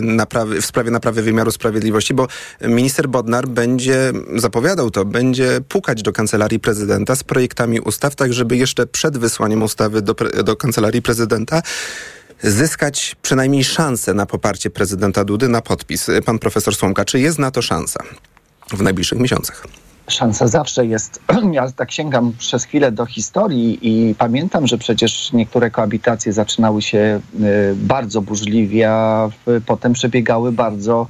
naprawy, 0.01 0.61
w 0.61 0.65
sprawie 0.65 0.91
naprawy 0.91 1.21
wymiaru 1.21 1.51
sprawiedliwości, 1.51 2.13
bo 2.13 2.27
minister 2.61 3.09
Bodnar 3.09 3.47
będzie, 3.47 4.13
zapowiadał 4.35 4.91
to, 4.91 5.05
będzie 5.05 5.61
pukać 5.69 6.01
do 6.01 6.13
kancelarii 6.13 6.59
prezydenta 6.59 7.15
z 7.15 7.23
projektami 7.23 7.79
ustaw, 7.79 8.15
tak 8.15 8.33
żeby 8.33 8.57
jeszcze 8.57 8.87
przed 8.87 9.17
wysłaniem 9.17 9.63
ustawy 9.63 10.01
do, 10.01 10.15
do 10.43 10.55
kancelarii 10.55 11.01
prezydenta 11.01 11.61
zyskać 12.43 13.15
przynajmniej 13.21 13.63
szansę 13.63 14.13
na 14.13 14.25
poparcie 14.25 14.69
prezydenta 14.69 15.25
Dudy 15.25 15.47
na 15.47 15.61
podpis. 15.61 16.07
Pan 16.25 16.39
profesor 16.39 16.75
Słomka, 16.75 17.05
czy 17.05 17.19
jest 17.19 17.39
na 17.39 17.51
to 17.51 17.61
szansa 17.61 18.03
w 18.71 18.81
najbliższych 18.81 19.19
miesiącach? 19.19 19.63
Szansa 20.09 20.47
zawsze 20.47 20.85
jest. 20.85 21.21
Ja 21.51 21.71
tak 21.71 21.91
sięgam 21.91 22.33
przez 22.37 22.63
chwilę 22.63 22.91
do 22.91 23.05
historii 23.05 23.79
i 23.81 24.15
pamiętam, 24.15 24.67
że 24.67 24.77
przecież 24.77 25.33
niektóre 25.33 25.71
koabitacje 25.71 26.33
zaczynały 26.33 26.81
się 26.81 27.19
y, 27.39 27.75
bardzo 27.75 28.21
burzliwie, 28.21 28.91
a 28.91 29.29
potem 29.65 29.93
przebiegały 29.93 30.51
bardzo, 30.51 31.07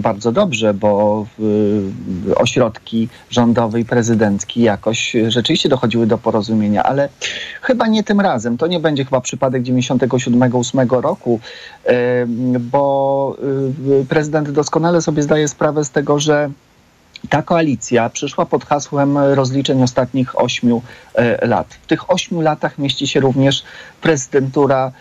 bardzo 0.00 0.32
dobrze, 0.32 0.74
bo 0.74 1.26
y, 2.28 2.36
ośrodki 2.36 3.08
rządowe 3.30 3.80
i 3.80 3.84
prezydenckie 3.84 4.62
jakoś 4.62 5.16
rzeczywiście 5.28 5.68
dochodziły 5.68 6.06
do 6.06 6.18
porozumienia, 6.18 6.82
ale 6.82 7.08
chyba 7.62 7.86
nie 7.86 8.04
tym 8.04 8.20
razem. 8.20 8.58
To 8.58 8.66
nie 8.66 8.80
będzie 8.80 9.04
chyba 9.04 9.20
przypadek 9.20 9.62
97-8 9.62 11.00
roku, 11.00 11.40
bo 12.60 13.36
y, 14.02 14.06
prezydent 14.06 14.50
doskonale 14.50 15.02
sobie 15.02 15.22
zdaje 15.22 15.48
sprawę 15.48 15.84
z 15.84 15.90
tego, 15.90 16.18
że 16.18 16.50
ta 17.28 17.42
koalicja 17.42 18.10
przyszła 18.10 18.46
pod 18.46 18.64
hasłem 18.64 19.18
rozliczeń 19.18 19.82
ostatnich 19.82 20.40
ośmiu 20.40 20.82
e, 21.14 21.46
lat. 21.46 21.74
W 21.82 21.86
tych 21.86 22.10
ośmiu 22.10 22.40
latach 22.40 22.78
mieści 22.78 23.06
się 23.06 23.20
również 23.20 23.64
prezydentura 24.00 24.92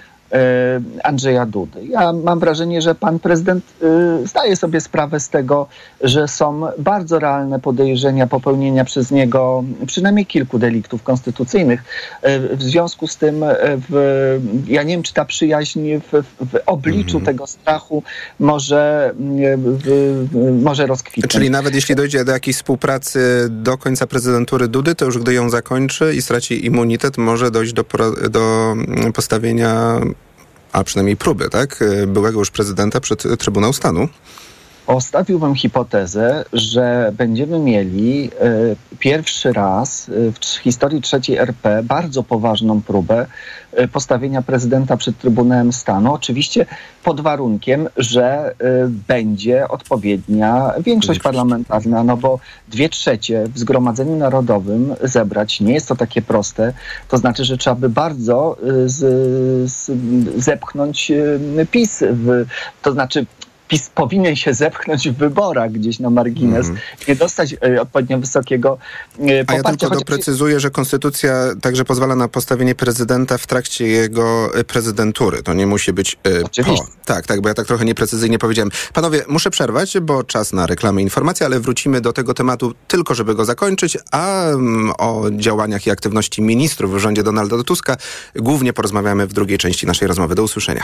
Andrzeja 1.04 1.46
Dudy. 1.46 1.86
Ja 1.86 2.14
mam 2.14 2.40
wrażenie, 2.40 2.82
że 2.82 2.96
pan 2.96 3.20
prezydent 3.20 3.64
e, 3.84 4.28
zdaje 4.28 4.56
sobie 4.56 4.82
sprawę 4.82 5.20
z 5.20 5.30
tego, 5.30 5.68
że 6.02 6.28
są 6.28 6.62
bardzo 6.80 7.20
realne 7.20 7.60
podejrzenia 7.60 8.28
popełnienia 8.28 8.86
przez 8.86 9.12
niego 9.12 9.64
przynajmniej 9.88 10.26
kilku 10.26 10.60
deliktów 10.60 11.04
konstytucyjnych. 11.04 11.84
E, 12.22 12.40
W 12.40 12.64
związku 12.64 13.08
z 13.08 13.18
tym, 13.18 13.44
e, 13.44 13.56
w, 13.90 14.40
ja 14.68 14.84
nie 14.84 14.94
wiem, 14.94 15.04
czy 15.04 15.14
ta 15.14 15.26
przyjaźń 15.26 15.80
w, 16.12 16.24
w 16.52 16.60
obliczu 16.66 17.22
tego 17.22 17.48
strachu 17.48 18.04
może, 18.40 19.14
w, 19.58 20.28
może 20.64 20.88
rozkwitnąć. 20.88 21.32
Czyli 21.32 21.50
nawet 21.50 21.76
jeśli 21.76 21.96
dojdzie 21.96 22.26
do 22.26 22.32
jakiejś 22.32 22.58
współpracy 22.58 23.48
do 23.50 23.78
końca 23.78 24.08
prezydentury 24.08 24.68
Dudy, 24.68 24.96
to 24.96 25.06
już 25.06 25.18
gdy 25.18 25.34
ją 25.34 25.50
zakończy 25.50 26.16
i 26.16 26.22
straci 26.22 26.66
immunitet, 26.66 27.18
może 27.18 27.52
dojść 27.52 27.74
do, 27.74 27.86
do 28.30 28.72
mm, 28.72 29.14
postawienia, 29.14 30.00
a 30.76 30.84
przynajmniej 30.84 31.18
próby, 31.18 31.50
tak? 31.50 31.84
Byłego 32.08 32.40
już 32.40 32.52
prezydenta 32.52 33.00
przed 33.00 33.24
Trybunał 33.40 33.74
Stanu. 33.74 34.10
Postawiłbym 34.86 35.56
hipotezę, 35.56 36.46
że 36.54 37.12
będziemy 37.18 37.60
mieli 37.60 38.30
e, 38.40 38.76
pierwszy 39.00 39.54
raz 39.54 40.10
e, 40.10 40.12
w 40.32 40.46
historii 40.46 41.02
trzeciej 41.02 41.38
RP 41.38 41.84
bardzo 41.84 42.24
poważną 42.24 42.82
próbę 42.82 43.26
e, 43.74 43.88
postawienia 43.88 44.42
prezydenta 44.42 44.98
przed 44.98 45.18
Trybunałem 45.18 45.74
Stanu. 45.74 46.14
Oczywiście 46.14 46.66
pod 47.04 47.22
warunkiem, 47.22 47.90
że 47.98 48.56
będzie 49.08 49.68
odpowiednia 49.68 50.74
większość 50.80 51.20
parlamentarna, 51.20 52.04
no 52.04 52.18
bo 52.18 52.40
dwie 52.68 52.90
trzecie 52.90 53.44
w 53.48 53.60
Zgromadzeniu 53.60 54.16
Narodowym 54.16 54.96
zebrać 55.04 55.62
nie 55.62 55.74
jest 55.74 55.88
to 55.88 55.96
takie 55.96 56.22
proste. 56.22 56.74
To 57.08 57.18
znaczy, 57.18 57.46
że 57.46 57.58
trzeba 57.58 57.76
by 57.76 57.90
bardzo 57.90 58.58
z, 58.86 59.00
z, 59.72 59.92
zepchnąć 60.44 61.12
PiS. 61.72 62.04
W, 62.12 62.46
to 62.82 62.92
znaczy 62.92 63.26
PiS 63.68 63.90
powinien 63.96 64.36
się 64.36 64.54
zepchnąć 64.54 65.10
w 65.10 65.14
wyborach 65.16 65.72
gdzieś 65.72 66.00
na 66.00 66.10
margines, 66.10 66.68
nie 67.08 67.16
dostać 67.16 67.56
e, 67.64 67.82
odpowiednio 67.82 68.20
wysokiego 68.20 68.78
e, 69.20 69.24
A 69.24 69.32
ja 69.32 69.46
poparcia. 69.46 69.70
tylko 69.70 69.86
chociaż- 69.86 70.00
doprecyzuję, 70.00 70.60
że 70.60 70.70
konstytucja 70.72 71.34
także 71.62 71.86
pozwala 71.86 72.16
na 72.16 72.28
postawienie 72.28 72.76
prezydenta 72.76 73.38
w 73.38 73.48
trakcie 73.48 73.88
jego 73.88 74.56
e, 74.56 74.64
prezydentury. 74.64 75.44
To 75.44 75.54
nie 75.54 75.68
musi 75.68 75.94
być 75.94 76.18
Oczywiście. 76.46 76.86
po. 76.86 77.06
Tak, 77.06 77.26
tak, 77.28 77.42
bo 77.42 77.48
ja 77.48 77.54
tak 77.54 77.68
trochę 77.68 77.86
nieprecyzyjnie 77.86 78.40
powiedziałem. 78.40 78.72
Panowie, 78.94 79.22
muszę 79.28 79.50
przerwać, 79.50 80.00
bo 80.00 80.24
czas 80.24 80.54
na 80.54 80.68
reklamy 80.68 81.02
i 81.02 81.04
informacje, 81.04 81.46
ale 81.46 81.60
wrócimy 81.60 82.02
do 82.02 82.14
tego 82.14 82.34
tematu 82.34 82.74
tylko, 82.88 83.16
żeby 83.16 83.36
go 83.36 83.46
zakończyć, 83.46 83.98
a 84.12 84.44
mm, 84.44 84.92
o 84.98 85.24
działaniach 85.32 85.88
i 85.88 85.92
aktywności 85.92 86.42
ministrów 86.42 86.94
w 86.96 86.98
rządzie 86.98 87.24
Donalda 87.24 87.64
Tuska 87.64 87.98
głównie 88.36 88.74
porozmawiamy 88.74 89.28
w 89.28 89.34
drugiej 89.34 89.58
części 89.58 89.88
naszej 89.88 90.08
rozmowy. 90.08 90.36
Do 90.36 90.44
usłyszenia. 90.44 90.84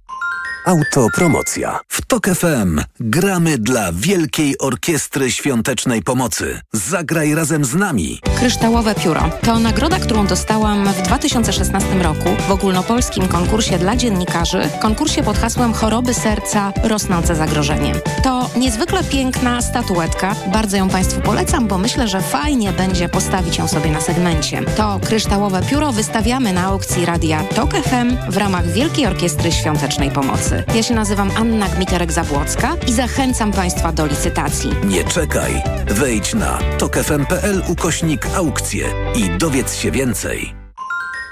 Autopromocja. 0.65 1.79
W 1.87 2.01
TOK 2.01 2.27
FM 2.27 2.81
gramy 2.99 3.57
dla 3.57 3.91
Wielkiej 3.93 4.57
Orkiestry 4.57 5.31
Świątecznej 5.31 6.03
Pomocy. 6.03 6.59
Zagraj 6.73 7.35
razem 7.35 7.65
z 7.65 7.75
nami. 7.75 8.19
Kryształowe 8.39 8.95
Pióro 8.95 9.29
to 9.45 9.59
nagroda, 9.59 9.99
którą 9.99 10.27
dostałam 10.27 10.93
w 10.93 11.01
2016 11.01 12.03
roku 12.03 12.29
w 12.47 12.51
ogólnopolskim 12.51 13.27
konkursie 13.27 13.77
dla 13.77 13.95
dziennikarzy, 13.95 14.69
konkursie 14.81 15.23
pod 15.23 15.37
hasłem 15.37 15.73
Choroby 15.73 16.13
serca 16.13 16.73
rosnące 16.83 17.35
zagrożenie. 17.35 17.93
To 18.23 18.49
niezwykle 18.57 19.03
piękna 19.03 19.61
statuetka. 19.61 20.35
Bardzo 20.53 20.77
ją 20.77 20.89
Państwu 20.89 21.21
polecam, 21.21 21.67
bo 21.67 21.77
myślę, 21.77 22.07
że 22.07 22.21
fajnie 22.21 22.71
będzie 22.71 23.09
postawić 23.09 23.57
ją 23.57 23.67
sobie 23.67 23.91
na 23.91 24.01
segmencie. 24.01 24.61
To 24.77 24.99
kryształowe 25.05 25.61
pióro 25.69 25.91
wystawiamy 25.91 26.53
na 26.53 26.63
aukcji 26.63 27.05
radia 27.05 27.43
TOK 27.43 27.73
FM 27.73 28.31
w 28.31 28.37
ramach 28.37 28.67
Wielkiej 28.67 29.07
Orkiestry 29.07 29.51
Świątecznej 29.51 30.11
Pomocy. 30.11 30.50
Ja 30.75 30.83
się 30.83 30.93
nazywam 30.93 31.31
Anna 31.37 31.67
Gmiterek-Zabłocka 31.69 32.89
i 32.89 32.93
zachęcam 32.93 33.51
Państwa 33.51 33.91
do 33.91 34.05
licytacji. 34.05 34.71
Nie 34.85 35.03
czekaj. 35.03 35.63
Wejdź 35.87 36.33
na 36.33 36.59
tokefm.pl 36.77 37.61
ukośnik 37.67 38.25
aukcje 38.35 38.85
i 39.15 39.29
dowiedz 39.37 39.75
się 39.75 39.91
więcej. 39.91 40.53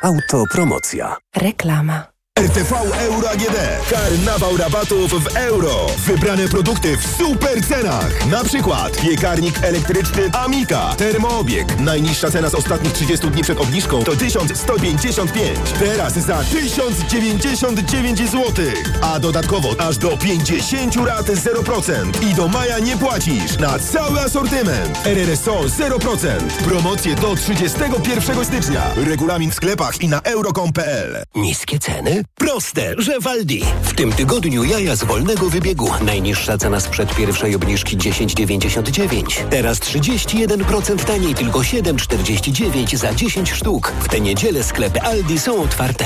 Autopromocja. 0.04 1.16
Reklama. 1.36 2.19
RTV 2.40 2.76
Euro 3.00 3.30
AGD. 3.30 3.58
Karnawał 3.90 4.58
rabatów 4.58 5.24
w 5.24 5.38
euro. 5.38 5.86
Wybrane 5.98 6.48
produkty 6.48 6.98
w 6.98 7.08
super 7.18 7.68
cenach. 7.68 8.26
Na 8.26 8.44
przykład 8.44 9.02
piekarnik 9.02 9.64
elektryczny 9.64 10.30
Amika. 10.34 10.96
Termoobieg. 10.98 11.80
Najniższa 11.80 12.32
cena 12.32 12.50
z 12.50 12.56
ostatnich 12.56 12.94
30 12.94 13.28
dni 13.28 13.44
przed 13.44 13.60
obniżką 13.60 14.04
to 14.04 14.16
1155. 14.16 15.60
Teraz 15.80 16.14
za 16.14 16.44
1099 16.44 18.20
zł. 18.20 18.66
A 19.02 19.20
dodatkowo 19.20 19.76
aż 19.80 19.98
do 19.98 20.18
50 20.18 20.96
rat 20.96 21.26
0%. 21.26 22.30
I 22.32 22.34
do 22.34 22.48
maja 22.48 22.80
nie 22.80 22.98
płacisz 22.98 23.58
na 23.58 23.80
cały 23.80 24.20
asortyment. 24.20 25.00
RRSO 25.06 25.60
0%. 25.62 26.40
Promocje 26.68 27.16
do 27.16 27.36
31 27.36 28.46
stycznia. 28.46 28.92
Regulamin 28.96 29.52
w 29.52 29.56
sklepach 29.56 30.02
i 30.02 30.08
na 30.08 30.22
euro.com.pl. 30.22 31.24
Niskie 31.36 31.80
ceny? 31.80 32.24
Proste, 32.50 32.96
że 32.98 33.20
Waldi. 33.20 33.64
W 33.84 33.94
tym 33.94 34.14
tygodniu 34.14 34.64
jaja 34.64 34.96
z 34.96 35.04
wolnego 35.04 35.50
wybiegu. 35.50 35.92
Najniższa 36.02 36.58
cena 36.58 36.80
sprzed 36.80 37.16
pierwszej 37.16 37.56
obniżki 37.56 37.98
10,99. 37.98 39.50
Teraz 39.50 39.80
31% 39.80 41.04
taniej, 41.04 41.36
tylko 41.36 41.60
7,49 41.60 42.98
za 42.98 43.14
10 43.14 43.52
sztuk. 43.52 43.94
W 44.00 44.08
tę 44.08 44.20
niedzielę 44.20 44.64
sklepy 44.64 45.02
Aldi 45.02 45.40
są 45.40 45.64
otwarte. 45.64 46.06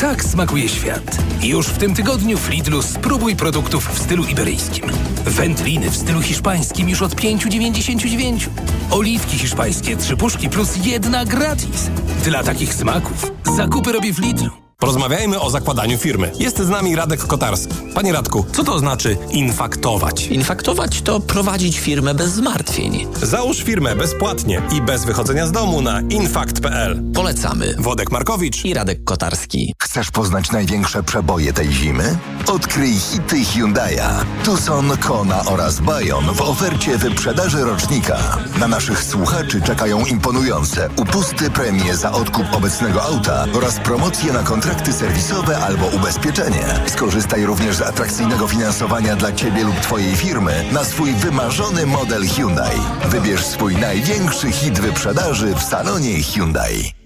Tak 0.00 0.24
smakuje 0.24 0.68
świat. 0.68 1.18
Już 1.42 1.66
w 1.66 1.78
tym 1.78 1.94
tygodniu 1.94 2.38
w 2.38 2.48
Lidlu 2.50 2.82
spróbuj 2.82 3.36
produktów 3.36 3.88
w 3.94 3.98
stylu 3.98 4.24
iberyjskim. 4.24 4.84
Wędliny 5.24 5.90
w 5.90 5.96
stylu 5.96 6.22
hiszpańskim 6.22 6.88
już 6.88 7.02
od 7.02 7.14
5,99. 7.14 8.48
Oliwki 8.90 9.38
hiszpańskie, 9.38 9.96
trzy 9.96 10.16
puszki 10.16 10.48
plus 10.48 10.76
jedna 10.84 11.24
gratis. 11.24 11.90
Dla 12.24 12.42
takich 12.42 12.74
smaków 12.74 13.32
zakupy 13.56 13.92
robię 13.92 14.12
w 14.12 14.18
Lidlu. 14.18 14.69
Porozmawiajmy 14.80 15.40
o 15.40 15.50
zakładaniu 15.50 15.98
firmy. 15.98 16.32
Jest 16.38 16.58
z 16.58 16.68
nami 16.68 16.96
Radek 16.96 17.26
Kotarski. 17.26 17.74
Panie 17.94 18.12
Radku, 18.12 18.44
co 18.52 18.64
to 18.64 18.78
znaczy 18.78 19.16
infaktować? 19.30 20.26
Infaktować 20.26 21.02
to 21.02 21.20
prowadzić 21.20 21.78
firmę 21.78 22.14
bez 22.14 22.32
zmartwień. 22.32 23.06
Załóż 23.22 23.62
firmę 23.62 23.96
bezpłatnie 23.96 24.62
i 24.76 24.82
bez 24.82 25.04
wychodzenia 25.04 25.46
z 25.46 25.52
domu 25.52 25.82
na 25.82 26.00
infakt.pl. 26.00 27.02
Polecamy. 27.14 27.74
Wodek 27.78 28.10
Markowicz 28.12 28.64
i 28.64 28.74
Radek 28.74 29.04
Kotarski. 29.04 29.74
Chcesz 29.82 30.10
poznać 30.10 30.52
największe 30.52 31.02
przeboje 31.02 31.52
tej 31.52 31.72
zimy? 31.72 32.18
Odkryj 32.46 32.94
hity 32.98 33.36
Hyundai'a. 33.36 34.24
Tucson, 34.44 34.96
Kona 34.96 35.44
oraz 35.44 35.80
Bayon 35.80 36.24
w 36.34 36.40
ofercie 36.40 36.98
wyprzedaży 36.98 37.64
rocznika. 37.64 38.38
Na 38.60 38.68
naszych 38.68 39.04
słuchaczy 39.04 39.62
czekają 39.62 40.04
imponujące 40.06 40.88
upusty 40.96 41.50
premie 41.50 41.96
za 41.96 42.12
odkup 42.12 42.46
obecnego 42.52 43.02
auta 43.02 43.46
oraz 43.54 43.80
promocje 43.80 44.32
na 44.32 44.42
kontrakt 44.42 44.69
kontrakty 44.70 44.92
serwisowe 44.92 45.58
albo 45.58 45.86
ubezpieczenie. 45.86 46.64
Skorzystaj 46.86 47.46
również 47.46 47.76
z 47.76 47.82
atrakcyjnego 47.82 48.48
finansowania 48.48 49.16
dla 49.16 49.32
Ciebie 49.32 49.64
lub 49.64 49.76
Twojej 49.76 50.16
firmy 50.16 50.64
na 50.72 50.84
swój 50.84 51.14
wymarzony 51.14 51.86
model 51.86 52.28
Hyundai. 52.28 52.78
Wybierz 53.08 53.44
swój 53.44 53.76
największy 53.76 54.52
hit 54.52 54.80
wyprzedaży 54.80 55.54
w 55.54 55.62
salonie 55.62 56.22
Hyundai. 56.22 56.99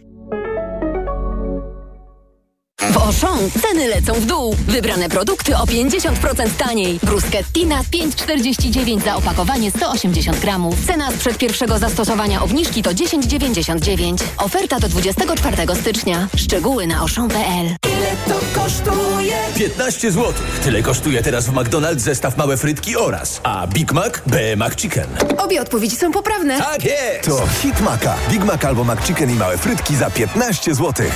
Auchan 3.05 3.51
ceny 3.63 3.89
lecą 3.89 4.13
w 4.15 4.27
dół. 4.27 4.57
Wybrane 4.69 5.09
produkty 5.09 5.57
o 5.57 5.65
50% 5.65 6.51
taniej. 6.59 6.99
Bruschettina 7.03 7.81
5,49 7.83 9.05
za 9.05 9.17
opakowanie 9.17 9.71
180 9.71 10.41
gramów. 10.41 10.87
Cena 10.87 11.11
sprzed 11.13 11.39
pierwszego 11.39 11.79
zastosowania 11.79 12.43
obniżki 12.43 12.83
to 12.83 12.91
10,99. 12.91 14.17
Oferta 14.39 14.81
do 14.81 14.89
24 14.89 15.57
stycznia. 15.81 16.29
Szczegóły 16.37 16.87
na 16.87 16.99
auchan.pl. 16.99 17.67
Ile 17.67 18.17
to 18.29 18.61
kosztuje? 18.61 19.37
15 19.55 20.11
zł. 20.11 20.33
Tyle 20.63 20.83
kosztuje 20.83 21.23
teraz 21.23 21.47
w 21.47 21.53
McDonald's 21.53 21.99
zestaw 21.99 22.37
małe 22.37 22.57
frytki 22.57 22.97
oraz, 22.97 23.41
a 23.43 23.67
Big 23.67 23.93
Mac 23.93 24.13
B 24.27 24.57
McChicken. 24.57 25.07
Obie 25.39 25.61
odpowiedzi 25.63 25.97
są 25.97 26.13
poprawne. 26.13 26.59
Tak 26.59 26.85
jest! 26.85 27.25
To 27.25 27.47
hit 27.63 27.81
Maca. 27.81 28.17
Big 28.31 28.45
Mac 28.45 28.65
albo 28.65 28.85
McChicken 28.85 29.31
i 29.31 29.35
małe 29.35 29.59
frytki 29.59 29.97
za 29.97 30.11
15 30.11 30.75
zł. 30.75 31.07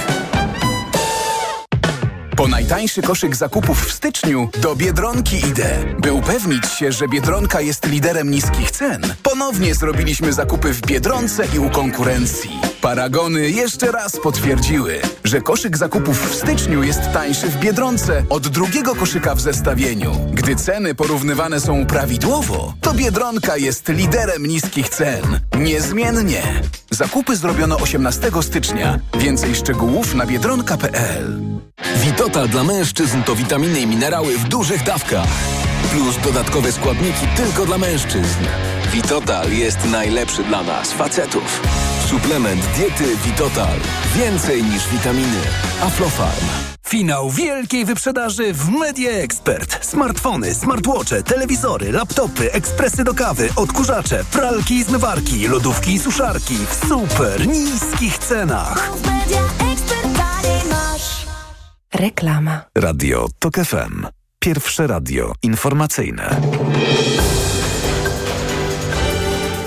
Po 2.39 2.49
najtańszy 2.49 3.03
koszyk 3.03 3.37
zakupów 3.37 3.87
w 3.87 3.93
styczniu 3.93 4.49
do 4.63 4.77
Biedronki 4.77 5.37
idę. 5.37 5.85
By 5.99 6.13
upewnić 6.13 6.67
się, 6.79 6.93
że 6.93 7.09
Biedronka 7.09 7.61
jest 7.61 7.87
liderem 7.87 8.31
niskich 8.31 8.71
cen, 8.71 9.15
ponownie 9.23 9.75
zrobiliśmy 9.75 10.33
zakupy 10.33 10.73
w 10.73 10.81
Biedronce 10.81 11.45
i 11.55 11.59
u 11.59 11.71
konkurencji. 11.71 12.51
Paragony 12.81 13.51
jeszcze 13.51 13.93
raz 13.93 14.21
potwierdziły, 14.23 15.01
że 15.25 15.41
koszyk 15.41 15.77
zakupów 15.77 16.31
w 16.31 16.35
styczniu 16.35 16.83
jest 16.83 17.01
tańszy 17.13 17.49
w 17.49 17.57
Biedronce 17.57 18.25
od 18.31 18.49
drugiego 18.49 18.95
koszyka 18.95 19.35
w 19.35 19.41
zestawieniu. 19.41 20.13
Gdy 20.33 20.57
ceny 20.57 20.95
porównywane 20.95 21.61
są 21.61 21.87
prawidłowo, 21.87 22.75
to 22.81 22.95
Biedronka 22.95 23.57
jest 23.57 23.89
liderem 23.89 24.47
niskich 24.47 24.89
cen. 24.89 25.41
Niezmiennie. 25.59 26.43
Zakupy 26.91 27.37
zrobiono 27.37 27.77
18 27.77 28.31
stycznia. 28.43 28.99
Więcej 29.19 29.55
szczegółów 29.55 30.15
na 30.15 30.27
biedronka.pl. 30.27 31.41
Witotal 31.97 32.49
dla 32.49 32.65
mężczyzn 32.65 33.23
to 33.23 33.35
witaminy 33.35 33.81
i 33.81 33.87
minerały 33.87 34.39
w 34.39 34.49
dużych 34.49 34.85
dawkach. 34.85 35.29
Plus 35.91 36.17
dodatkowe 36.25 36.73
składniki 36.73 37.27
tylko 37.37 37.67
dla 37.67 37.79
mężczyzn. 37.79 38.45
Witotal 38.93 39.53
jest 39.53 39.85
najlepszy 39.85 40.45
dla 40.45 40.63
nas, 40.63 40.93
facetów. 40.93 41.61
Suplement 42.09 42.67
diety 42.77 43.17
Witotal. 43.25 43.79
Więcej 44.17 44.63
niż 44.63 44.89
witaminy. 44.89 45.41
Aflofarm. 45.83 46.47
Finał 46.87 47.31
wielkiej 47.31 47.85
wyprzedaży 47.85 48.53
w 48.53 48.69
Media 48.69 49.11
Expert. 49.11 49.87
Smartfony, 49.87 50.55
smartwatche, 50.55 51.23
telewizory, 51.23 51.93
laptopy, 51.93 52.53
ekspresy 52.53 53.05
do 53.05 53.15
kawy, 53.15 53.49
odkurzacze, 53.57 54.25
pralki 54.33 54.75
i 54.75 54.85
zmywarki, 54.85 55.49
lodówki 55.49 55.93
i 55.93 55.99
suszarki 55.99 56.55
w 56.55 56.89
super 56.89 57.49
niskich 57.49 58.19
cenach. 58.19 58.91
Reklama. 61.95 62.61
Radio 62.75 63.29
TOK 63.39 63.55
FM. 63.55 64.07
Pierwsze 64.39 64.87
radio 64.87 65.33
informacyjne. 65.43 66.41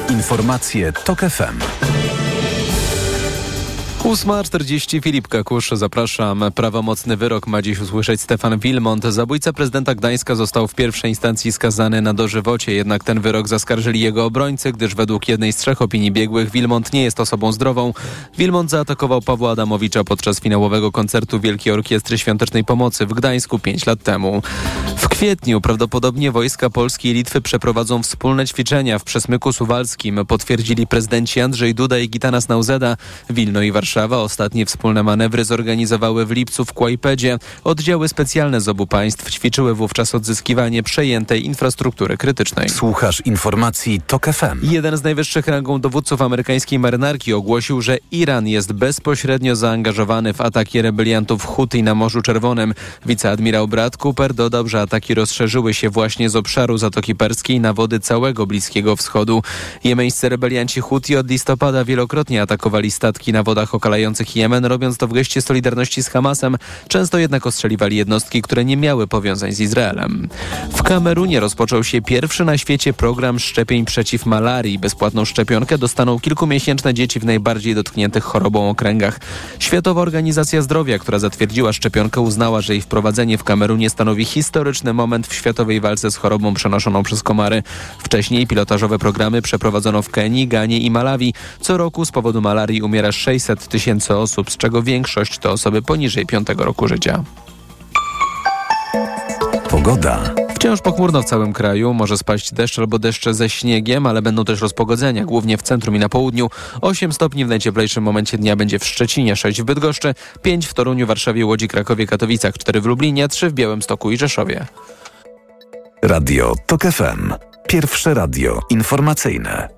Informacje 0.10 0.94
TOK 0.94 1.20
FM. 1.20 2.11
8.40 4.04 5.04
Filip 5.04 5.28
Kakusz, 5.28 5.72
zapraszam. 5.72 6.44
Prawomocny 6.56 7.18
wyrok 7.18 7.48
ma 7.48 7.62
dziś 7.62 7.80
usłyszeć 7.80 8.22
Stefan 8.22 8.60
Wilmont. 8.60 9.04
Zabójca 9.04 9.54
prezydenta 9.54 9.96
Gdańska 9.96 10.36
został 10.36 10.68
w 10.68 10.76
pierwszej 10.76 11.12
instancji 11.12 11.52
skazany 11.52 12.02
na 12.02 12.14
dożywocie, 12.14 12.72
jednak 12.72 13.04
ten 13.04 13.22
wyrok 13.22 13.48
zaskarżyli 13.48 14.00
jego 14.00 14.26
obrońcy, 14.26 14.72
gdyż 14.72 14.96
według 14.96 15.28
jednej 15.28 15.54
z 15.54 15.58
trzech 15.58 15.82
opinii 15.82 16.12
biegłych 16.12 16.52
Wilmont 16.52 16.94
nie 16.94 17.04
jest 17.04 17.20
osobą 17.20 17.52
zdrową. 17.52 17.94
Wilmont 18.38 18.70
zaatakował 18.70 19.22
Pawła 19.22 19.52
Adamowicza 19.52 20.04
podczas 20.04 20.40
finałowego 20.40 20.92
koncertu 20.92 21.40
Wielkiej 21.40 21.74
Orkiestry 21.74 22.18
Świątecznej 22.18 22.64
Pomocy 22.64 23.06
w 23.06 23.14
Gdańsku 23.14 23.60
pięć 23.60 23.86
lat 23.86 24.04
temu. 24.04 24.42
W 24.98 25.10
kwietniu 25.10 25.62
prawdopodobnie 25.62 26.32
wojska 26.32 26.70
Polski 26.70 27.10
i 27.10 27.14
Litwy 27.14 27.42
przeprowadzą 27.42 28.04
wspólne 28.04 28.48
ćwiczenia 28.48 29.00
w 29.00 29.04
Przesmyku 29.04 29.54
Suwalskim, 29.54 30.26
potwierdzili 30.28 30.88
prezydenci 30.88 31.42
Andrzej 31.42 31.76
Duda 31.76 31.98
i 31.98 32.10
Gitanas 32.10 32.50
Nauzeda. 32.50 32.98
Wilno 33.30 33.62
i 33.62 33.72
Warszawa 33.72 33.91
Warszawa 33.92 34.18
ostatnie 34.18 34.66
wspólne 34.66 35.04
manewry 35.04 35.46
zorganizowały 35.46 36.26
w 36.26 36.32
lipcu 36.32 36.66
w 36.66 36.74
Kłajpedzie. 36.74 37.38
Oddziały 37.64 38.08
specjalne 38.08 38.62
z 38.62 38.68
obu 38.68 38.88
państw 38.88 39.32
ćwiczyły 39.32 39.76
wówczas 39.76 40.16
odzyskiwanie 40.16 40.84
przejętej 40.84 41.46
infrastruktury 41.46 42.18
krytycznej. 42.18 42.70
Słuchasz 42.70 43.22
informacji 43.26 44.02
TOK 44.08 44.26
FM. 44.26 44.60
Jeden 44.62 44.98
z 44.98 45.04
najwyższych 45.04 45.48
rangą 45.48 45.82
dowódców 45.82 46.22
amerykańskiej 46.22 46.80
marynarki 46.80 47.34
ogłosił, 47.34 47.82
że 47.82 47.98
Iran 48.12 48.48
jest 48.48 48.74
bezpośrednio 48.74 49.56
zaangażowany 49.56 50.34
w 50.34 50.42
ataki 50.42 50.82
rebeliantów 50.82 51.46
Huti 51.46 51.84
na 51.84 51.96
Morzu 51.96 52.22
Czerwonym. 52.22 52.74
Wiceadmirał 53.06 53.68
Brad 53.68 53.98
Cooper 53.98 54.34
dodał, 54.34 54.68
że 54.68 54.82
ataki 54.82 55.14
rozszerzyły 55.14 55.74
się 55.74 55.90
właśnie 55.90 56.30
z 56.30 56.36
obszaru 56.36 56.78
Zatoki 56.78 57.16
Perskiej 57.16 57.60
na 57.60 57.74
wody 57.74 58.00
całego 58.00 58.48
Bliskiego 58.48 58.96
Wschodu. 58.96 59.44
Jemeńscy 59.84 60.30
rebelianci 60.30 60.82
Huti 60.82 61.16
od 61.16 61.30
listopada 61.30 61.86
wielokrotnie 61.86 62.42
atakowali 62.42 62.92
statki 62.92 63.34
na 63.34 63.44
wodach 63.44 63.76
okalających 63.82 64.36
Jemen, 64.36 64.66
robiąc 64.66 64.98
to 64.98 65.08
w 65.08 65.14
geście 65.14 65.42
solidarności 65.42 66.04
z 66.04 66.08
Hamasem. 66.08 66.58
Często 66.88 67.18
jednak 67.18 67.48
ostrzeliwali 67.48 67.98
jednostki, 67.98 68.42
które 68.42 68.66
nie 68.66 68.78
miały 68.78 69.08
powiązań 69.08 69.52
z 69.52 69.60
Izraelem. 69.60 70.30
W 70.74 70.84
Kamerunie 70.84 71.40
rozpoczął 71.40 71.84
się 71.84 72.02
pierwszy 72.02 72.46
na 72.46 72.58
świecie 72.58 72.94
program 72.94 73.40
szczepień 73.40 73.86
przeciw 73.86 74.26
malarii. 74.26 74.80
Bezpłatną 74.80 75.26
szczepionkę 75.26 75.78
dostaną 75.78 76.20
kilkumiesięczne 76.20 76.94
dzieci 76.94 77.20
w 77.20 77.26
najbardziej 77.26 77.76
dotkniętych 77.76 78.24
chorobą 78.24 78.70
okręgach. 78.70 79.20
Światowa 79.60 80.02
Organizacja 80.02 80.62
Zdrowia, 80.62 81.00
która 81.00 81.20
zatwierdziła 81.20 81.74
szczepionkę, 81.74 82.22
uznała, 82.22 82.62
że 82.62 82.74
jej 82.74 82.82
wprowadzenie 82.82 83.38
w 83.38 83.44
Kamerunie 83.44 83.90
stanowi 83.90 84.26
historyczny 84.26 84.94
moment 84.94 85.28
w 85.28 85.34
światowej 85.34 85.82
walce 85.82 86.12
z 86.12 86.16
chorobą 86.16 86.54
przenoszoną 86.54 87.04
przez 87.04 87.24
komary. 87.24 87.64
Wcześniej 88.00 88.48
pilotażowe 88.48 89.00
programy 89.00 89.42
przeprowadzono 89.42 90.02
w 90.02 90.10
Kenii, 90.10 90.48
Ganie 90.48 90.80
i 90.80 90.92
Malawi. 90.92 91.34
Co 91.62 91.78
roku 91.78 92.06
z 92.06 92.12
powodu 92.12 92.42
malarii 92.42 92.82
umiera 92.82 93.12
600 93.12 93.71
tysięcy 93.72 94.18
osób, 94.18 94.52
z 94.52 94.58
czego 94.58 94.84
większość 94.84 95.38
to 95.38 95.52
osoby 95.52 95.82
poniżej 95.82 96.26
5 96.26 96.48
roku 96.58 96.88
życia. 96.88 97.24
Pogoda. 99.70 100.34
Wciąż 100.56 100.82
pochmurno 100.82 101.22
w 101.22 101.26
całym 101.26 101.54
kraju, 101.54 101.94
może 101.94 102.18
spaść 102.18 102.54
deszcz 102.54 102.80
albo 102.80 103.00
deszcze 103.00 103.34
ze 103.34 103.50
śniegiem, 103.50 104.06
ale 104.06 104.22
będą 104.22 104.46
też 104.46 104.62
rozpogodzenia, 104.62 105.26
głównie 105.26 105.58
w 105.58 105.62
centrum 105.62 105.96
i 105.96 106.00
na 106.00 106.10
południu. 106.10 106.50
8 106.82 107.14
stopni 107.14 107.46
w 107.46 107.48
najcieplejszym 107.48 108.04
momencie 108.04 108.38
dnia 108.38 108.56
będzie 108.56 108.80
w 108.80 108.86
Szczecinie, 108.86 109.36
6 109.36 109.62
w 109.62 109.66
Bydgoszczy, 109.66 110.14
5 110.42 110.66
w 110.66 110.74
Toruniu, 110.74 111.08
Warszawie, 111.08 111.46
Łodzi, 111.46 111.68
Krakowie, 111.68 112.08
Katowicach, 112.08 112.58
4 112.58 112.82
w 112.82 112.86
Lublinie, 112.86 113.28
3 113.28 113.50
w 113.50 113.54
Białymstoku 113.54 114.12
i 114.12 114.18
Rzeszowie. 114.18 114.66
Radio 116.04 116.56
TOK 116.68 116.82
FM. 116.84 117.34
Pierwsze 117.68 118.14
radio 118.14 118.60
informacyjne. 118.70 119.70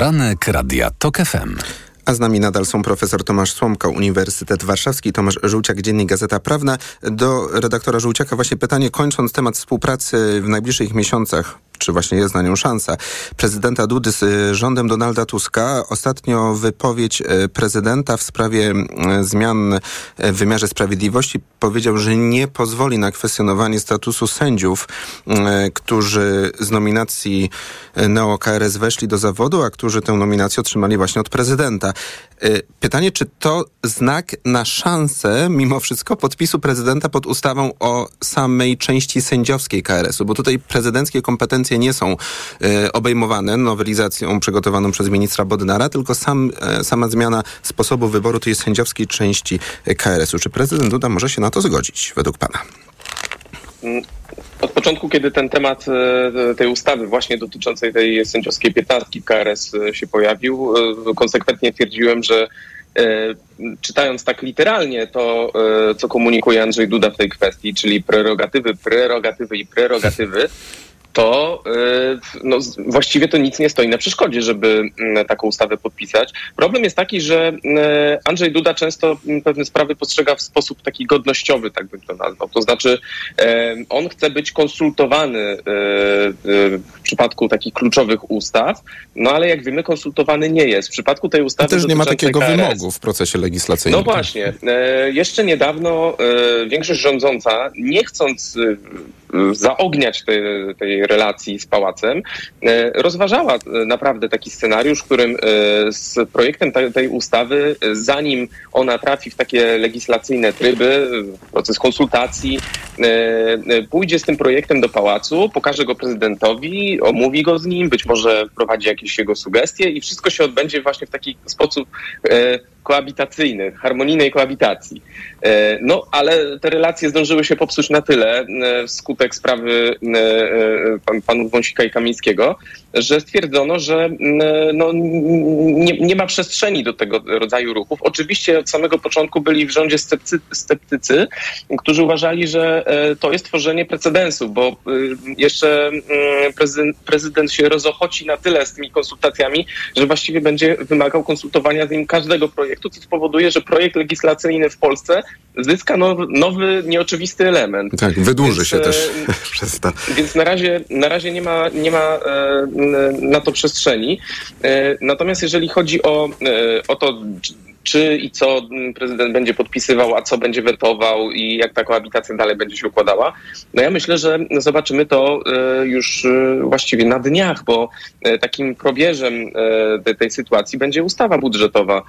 Poranek 0.00 0.48
Radia 0.48 0.90
TOK 0.98 1.16
FM. 1.16 1.56
A 2.04 2.14
z 2.14 2.20
nami 2.20 2.40
nadal 2.40 2.66
są 2.66 2.82
profesor 2.82 3.24
Tomasz 3.24 3.52
Słomka, 3.52 3.88
Uniwersytet 3.88 4.64
Warszawski, 4.64 5.12
Tomasz 5.12 5.38
Żółciak, 5.42 5.82
Dziennik 5.82 6.08
Gazeta 6.08 6.40
Prawna. 6.40 6.78
Do 7.02 7.48
redaktora 7.52 8.00
Żółciaka 8.00 8.36
właśnie 8.36 8.56
pytanie, 8.56 8.90
kończąc 8.90 9.32
temat 9.32 9.56
współpracy 9.56 10.40
w 10.42 10.48
najbliższych 10.48 10.94
miesiącach, 10.94 11.58
czy 11.80 11.92
właśnie 11.92 12.18
jest 12.18 12.34
na 12.34 12.42
nią 12.42 12.56
szansa, 12.56 12.96
prezydenta 13.36 13.86
Dudy 13.86 14.12
z 14.12 14.22
y, 14.22 14.54
rządem 14.54 14.88
Donalda 14.88 15.26
Tuska. 15.26 15.82
Ostatnio 15.88 16.54
wypowiedź 16.54 17.20
y, 17.20 17.48
prezydenta 17.48 18.16
w 18.16 18.22
sprawie 18.22 18.72
y, 19.20 19.24
zmian 19.24 19.80
w 20.18 20.36
wymiarze 20.36 20.68
sprawiedliwości 20.68 21.40
powiedział, 21.58 21.98
że 21.98 22.16
nie 22.16 22.48
pozwoli 22.48 22.98
na 22.98 23.10
kwestionowanie 23.10 23.80
statusu 23.80 24.26
sędziów, 24.26 24.88
którzy 25.74 26.52
z 26.60 26.70
nominacji 26.70 27.50
Neo-KRS 27.96 28.76
weszli 28.76 29.08
do 29.08 29.18
zawodu, 29.18 29.62
a 29.62 29.70
którzy 29.70 30.00
tę 30.00 30.12
nominację 30.12 30.60
otrzymali 30.60 30.96
właśnie 30.96 31.20
od 31.20 31.28
prezydenta. 31.28 31.92
Y, 32.44 32.62
pytanie, 32.80 33.12
czy 33.12 33.26
to 33.38 33.64
znak 33.84 34.36
na 34.44 34.64
szansę, 34.64 35.48
mimo 35.50 35.80
wszystko, 35.80 36.16
podpisu 36.16 36.58
prezydenta 36.58 37.08
pod 37.08 37.26
ustawą 37.26 37.70
o 37.80 38.08
samej 38.24 38.78
części 38.78 39.22
sędziowskiej 39.22 39.82
KRS-u, 39.82 40.24
bo 40.24 40.34
tutaj 40.34 40.58
prezydenckie 40.58 41.22
kompetencje 41.22 41.78
nie 41.78 41.92
są 41.92 42.16
y, 42.62 42.92
obejmowane 42.92 43.56
nowelizacją 43.56 44.40
przygotowaną 44.40 44.90
przez 44.90 45.08
ministra 45.08 45.44
Bodnara, 45.44 45.88
tylko 45.88 46.14
sam, 46.14 46.50
y, 46.80 46.84
sama 46.84 47.08
zmiana 47.08 47.42
sposobu 47.62 48.08
wyboru 48.08 48.40
tej 48.40 48.54
sędziowskiej 48.54 49.06
części 49.06 49.60
KRS-u. 49.96 50.38
Czy 50.38 50.50
prezydent 50.50 50.90
Duda 50.90 51.08
może 51.08 51.28
się 51.28 51.40
na 51.40 51.50
to 51.50 51.60
zgodzić, 51.60 52.12
według 52.16 52.38
pana? 52.38 52.58
Mm, 53.82 54.02
od 54.60 54.70
początku, 54.70 55.08
kiedy 55.08 55.30
ten 55.30 55.48
temat 55.48 55.86
e, 55.88 56.54
tej 56.54 56.66
ustawy 56.68 57.06
właśnie 57.06 57.38
dotyczącej 57.38 57.92
tej 57.92 58.26
sędziowskiej 58.26 58.74
piętnastki 58.74 59.22
KRS 59.22 59.74
e, 59.74 59.94
się 59.94 60.06
pojawił, 60.06 60.74
e, 61.10 61.14
konsekwentnie 61.14 61.72
twierdziłem, 61.72 62.22
że 62.22 62.48
czytając 63.80 64.24
tak 64.24 64.42
literalnie 64.42 65.06
to, 65.06 65.52
co 65.98 66.08
komunikuje 66.08 66.62
Andrzej 66.62 66.88
Duda 66.88 67.10
w 67.10 67.16
tej 67.16 67.28
kwestii, 67.28 67.74
czyli 67.74 68.02
prerogatywy, 68.02 68.74
prerogatywy 68.74 69.56
i 69.56 69.66
prerogatywy, 69.66 70.48
to 71.12 71.62
y, 71.66 72.40
no, 72.44 72.58
właściwie 72.86 73.28
to 73.28 73.38
nic 73.38 73.58
nie 73.58 73.70
stoi 73.70 73.88
na 73.88 73.98
przeszkodzie, 73.98 74.42
żeby 74.42 74.82
mm, 75.00 75.26
taką 75.26 75.46
ustawę 75.46 75.76
podpisać. 75.76 76.32
Problem 76.56 76.84
jest 76.84 76.96
taki, 76.96 77.20
że 77.20 77.52
y, 77.64 78.18
Andrzej 78.24 78.52
Duda 78.52 78.74
często 78.74 79.16
mm, 79.26 79.42
pewne 79.42 79.64
sprawy 79.64 79.96
postrzega 79.96 80.34
w 80.34 80.42
sposób 80.42 80.82
taki 80.82 81.06
godnościowy, 81.06 81.70
tak 81.70 81.86
bym 81.86 82.00
to 82.00 82.14
nazwał. 82.14 82.48
To 82.48 82.62
znaczy 82.62 82.98
y, 83.40 83.44
on 83.88 84.08
chce 84.08 84.30
być 84.30 84.52
konsultowany 84.52 85.40
w 85.64 87.00
przypadku 87.02 87.48
takich 87.48 87.74
kluczowych 87.74 88.30
ustaw, 88.30 88.80
no 89.16 89.30
ale 89.30 89.48
jak 89.48 89.64
wiemy 89.64 89.82
konsultowany 89.82 90.50
nie 90.50 90.64
jest. 90.64 90.88
W 90.88 90.92
przypadku 90.92 91.28
tej 91.28 91.42
ustawy... 91.42 91.68
To 91.68 91.76
też 91.76 91.86
nie 91.86 91.96
ma 91.96 92.06
takiego 92.06 92.40
KRS, 92.40 92.56
wymogu 92.56 92.90
w 92.90 93.00
procesie 93.00 93.38
legislacyjnym. 93.38 94.00
No 94.00 94.04
właśnie. 94.04 94.52
Jeszcze 95.12 95.44
niedawno 95.44 96.16
większość 96.68 97.00
rządząca, 97.00 97.70
nie 97.76 98.04
chcąc 98.04 98.56
zaogniać 99.52 100.24
tej, 100.24 100.42
tej 100.78 101.06
relacji 101.06 101.58
z 101.58 101.66
pałacem, 101.66 102.22
e, 102.62 102.90
rozważała 103.02 103.54
e, 103.54 103.58
naprawdę 103.86 104.28
taki 104.28 104.50
scenariusz, 104.50 105.00
w 105.00 105.04
którym 105.04 105.30
e, 105.30 105.36
z 105.92 106.30
projektem 106.32 106.72
tej 106.94 107.08
ustawy, 107.08 107.76
zanim 107.92 108.48
ona 108.72 108.98
trafi 108.98 109.30
w 109.30 109.34
takie 109.34 109.78
legislacyjne 109.78 110.52
tryby, 110.52 111.10
proces 111.52 111.78
konsultacji, 111.78 112.58
pójdzie 113.90 114.18
z 114.18 114.22
tym 114.22 114.36
projektem 114.36 114.80
do 114.80 114.88
pałacu, 114.88 115.48
pokaże 115.54 115.84
go 115.84 115.94
prezydentowi, 115.94 117.00
omówi 117.00 117.42
go 117.42 117.58
z 117.58 117.66
nim, 117.66 117.88
być 117.88 118.06
może 118.06 118.46
wprowadzi 118.52 118.88
jakieś 118.88 119.18
jego 119.18 119.34
sugestie 119.34 119.90
i 119.90 120.00
wszystko 120.00 120.30
się 120.30 120.44
odbędzie 120.44 120.82
właśnie 120.82 121.06
w 121.06 121.10
taki 121.10 121.36
sposób 121.46 121.88
koabitacyjny, 122.82 123.72
harmonijnej 123.72 124.30
koabitacji. 124.30 125.02
No, 125.80 126.06
ale 126.10 126.58
te 126.58 126.70
relacje 126.70 127.08
zdążyły 127.10 127.44
się 127.44 127.56
popsuć 127.56 127.90
na 127.90 128.02
tyle 128.02 128.46
wskutek 128.86 129.34
sprawy 129.34 129.94
pan, 131.06 131.22
panów 131.22 131.52
Wąsika 131.52 131.84
i 131.84 131.90
Kamińskiego, 131.90 132.58
że 132.94 133.20
stwierdzono, 133.20 133.78
że 133.78 134.10
no, 134.74 134.92
nie, 134.92 135.98
nie 135.98 136.16
ma 136.16 136.26
przestrzeni 136.26 136.84
do 136.84 136.92
tego 136.92 137.22
rodzaju 137.26 137.74
ruchów. 137.74 138.02
Oczywiście 138.02 138.58
od 138.58 138.70
samego 138.70 138.98
początku 138.98 139.40
byli 139.40 139.66
w 139.66 139.70
rządzie 139.70 139.98
sceptycy, 139.98 140.40
sceptycy 140.52 141.26
którzy 141.78 142.02
uważali, 142.02 142.48
że 142.48 142.84
to 143.20 143.32
jest 143.32 143.44
tworzenie 143.44 143.86
precedensu, 143.86 144.48
bo 144.48 144.76
jeszcze 145.36 145.90
prezydent, 146.56 146.96
prezydent 146.96 147.52
się 147.52 147.68
rozochoci 147.68 148.26
na 148.26 148.36
tyle 148.36 148.66
z 148.66 148.72
tymi 148.72 148.90
konsultacjami, 148.90 149.66
że 149.96 150.06
właściwie 150.06 150.40
będzie 150.40 150.76
wymagał 150.80 151.24
konsultowania 151.24 151.86
z 151.86 151.90
nim 151.90 152.06
każdego 152.06 152.48
projektu, 152.48 152.90
co 152.90 153.00
spowoduje, 153.00 153.50
że 153.50 153.60
projekt 153.60 153.96
legislacyjny 153.96 154.70
w 154.70 154.78
Polsce 154.78 155.22
zyska 155.58 155.96
nowy, 155.96 156.26
nowy 156.28 156.82
nieoczywisty 156.86 157.48
element. 157.48 157.92
Tak, 158.00 158.20
wydłuży 158.20 158.56
więc, 158.56 158.68
się 158.68 158.80
też 158.80 159.10
przez 159.52 159.80
to. 159.80 159.92
Więc 160.16 160.34
na 160.34 160.44
razie, 160.44 160.80
na 160.90 161.08
razie 161.08 161.32
nie 161.32 161.42
ma, 161.42 161.68
nie 161.68 161.90
ma 161.90 161.98
e, 161.98 162.66
na 163.20 163.40
to 163.40 163.52
przestrzeni. 163.52 164.20
E, 164.64 164.96
natomiast 165.00 165.42
jeżeli 165.42 165.68
chodzi 165.68 166.02
o, 166.02 166.28
e, 166.28 166.82
o 166.88 166.96
to, 166.96 167.22
czy 167.82 168.16
i 168.16 168.30
co 168.30 168.62
prezydent 168.94 169.32
będzie 169.32 169.54
podpisywał, 169.54 170.16
a 170.16 170.22
co 170.22 170.38
będzie 170.38 170.62
wetował 170.62 171.30
i 171.30 171.56
jak 171.56 171.74
ta 171.74 171.84
koabitacja 171.84 172.36
dalej 172.36 172.56
będzie 172.56 172.76
się 172.76 172.88
układała. 172.88 173.32
No 173.74 173.82
ja 173.82 173.90
myślę, 173.90 174.18
że 174.18 174.38
zobaczymy 174.58 175.06
to 175.06 175.40
e, 175.46 175.86
już 175.86 176.26
właściwie 176.60 177.04
na 177.04 177.18
dniach, 177.18 177.64
bo 177.64 177.88
takim 178.40 178.74
probierzem 178.74 179.32
tej 180.18 180.30
sytuacji 180.30 180.78
będzie 180.78 181.02
ustawa 181.02 181.38
budżetowa. 181.38 182.02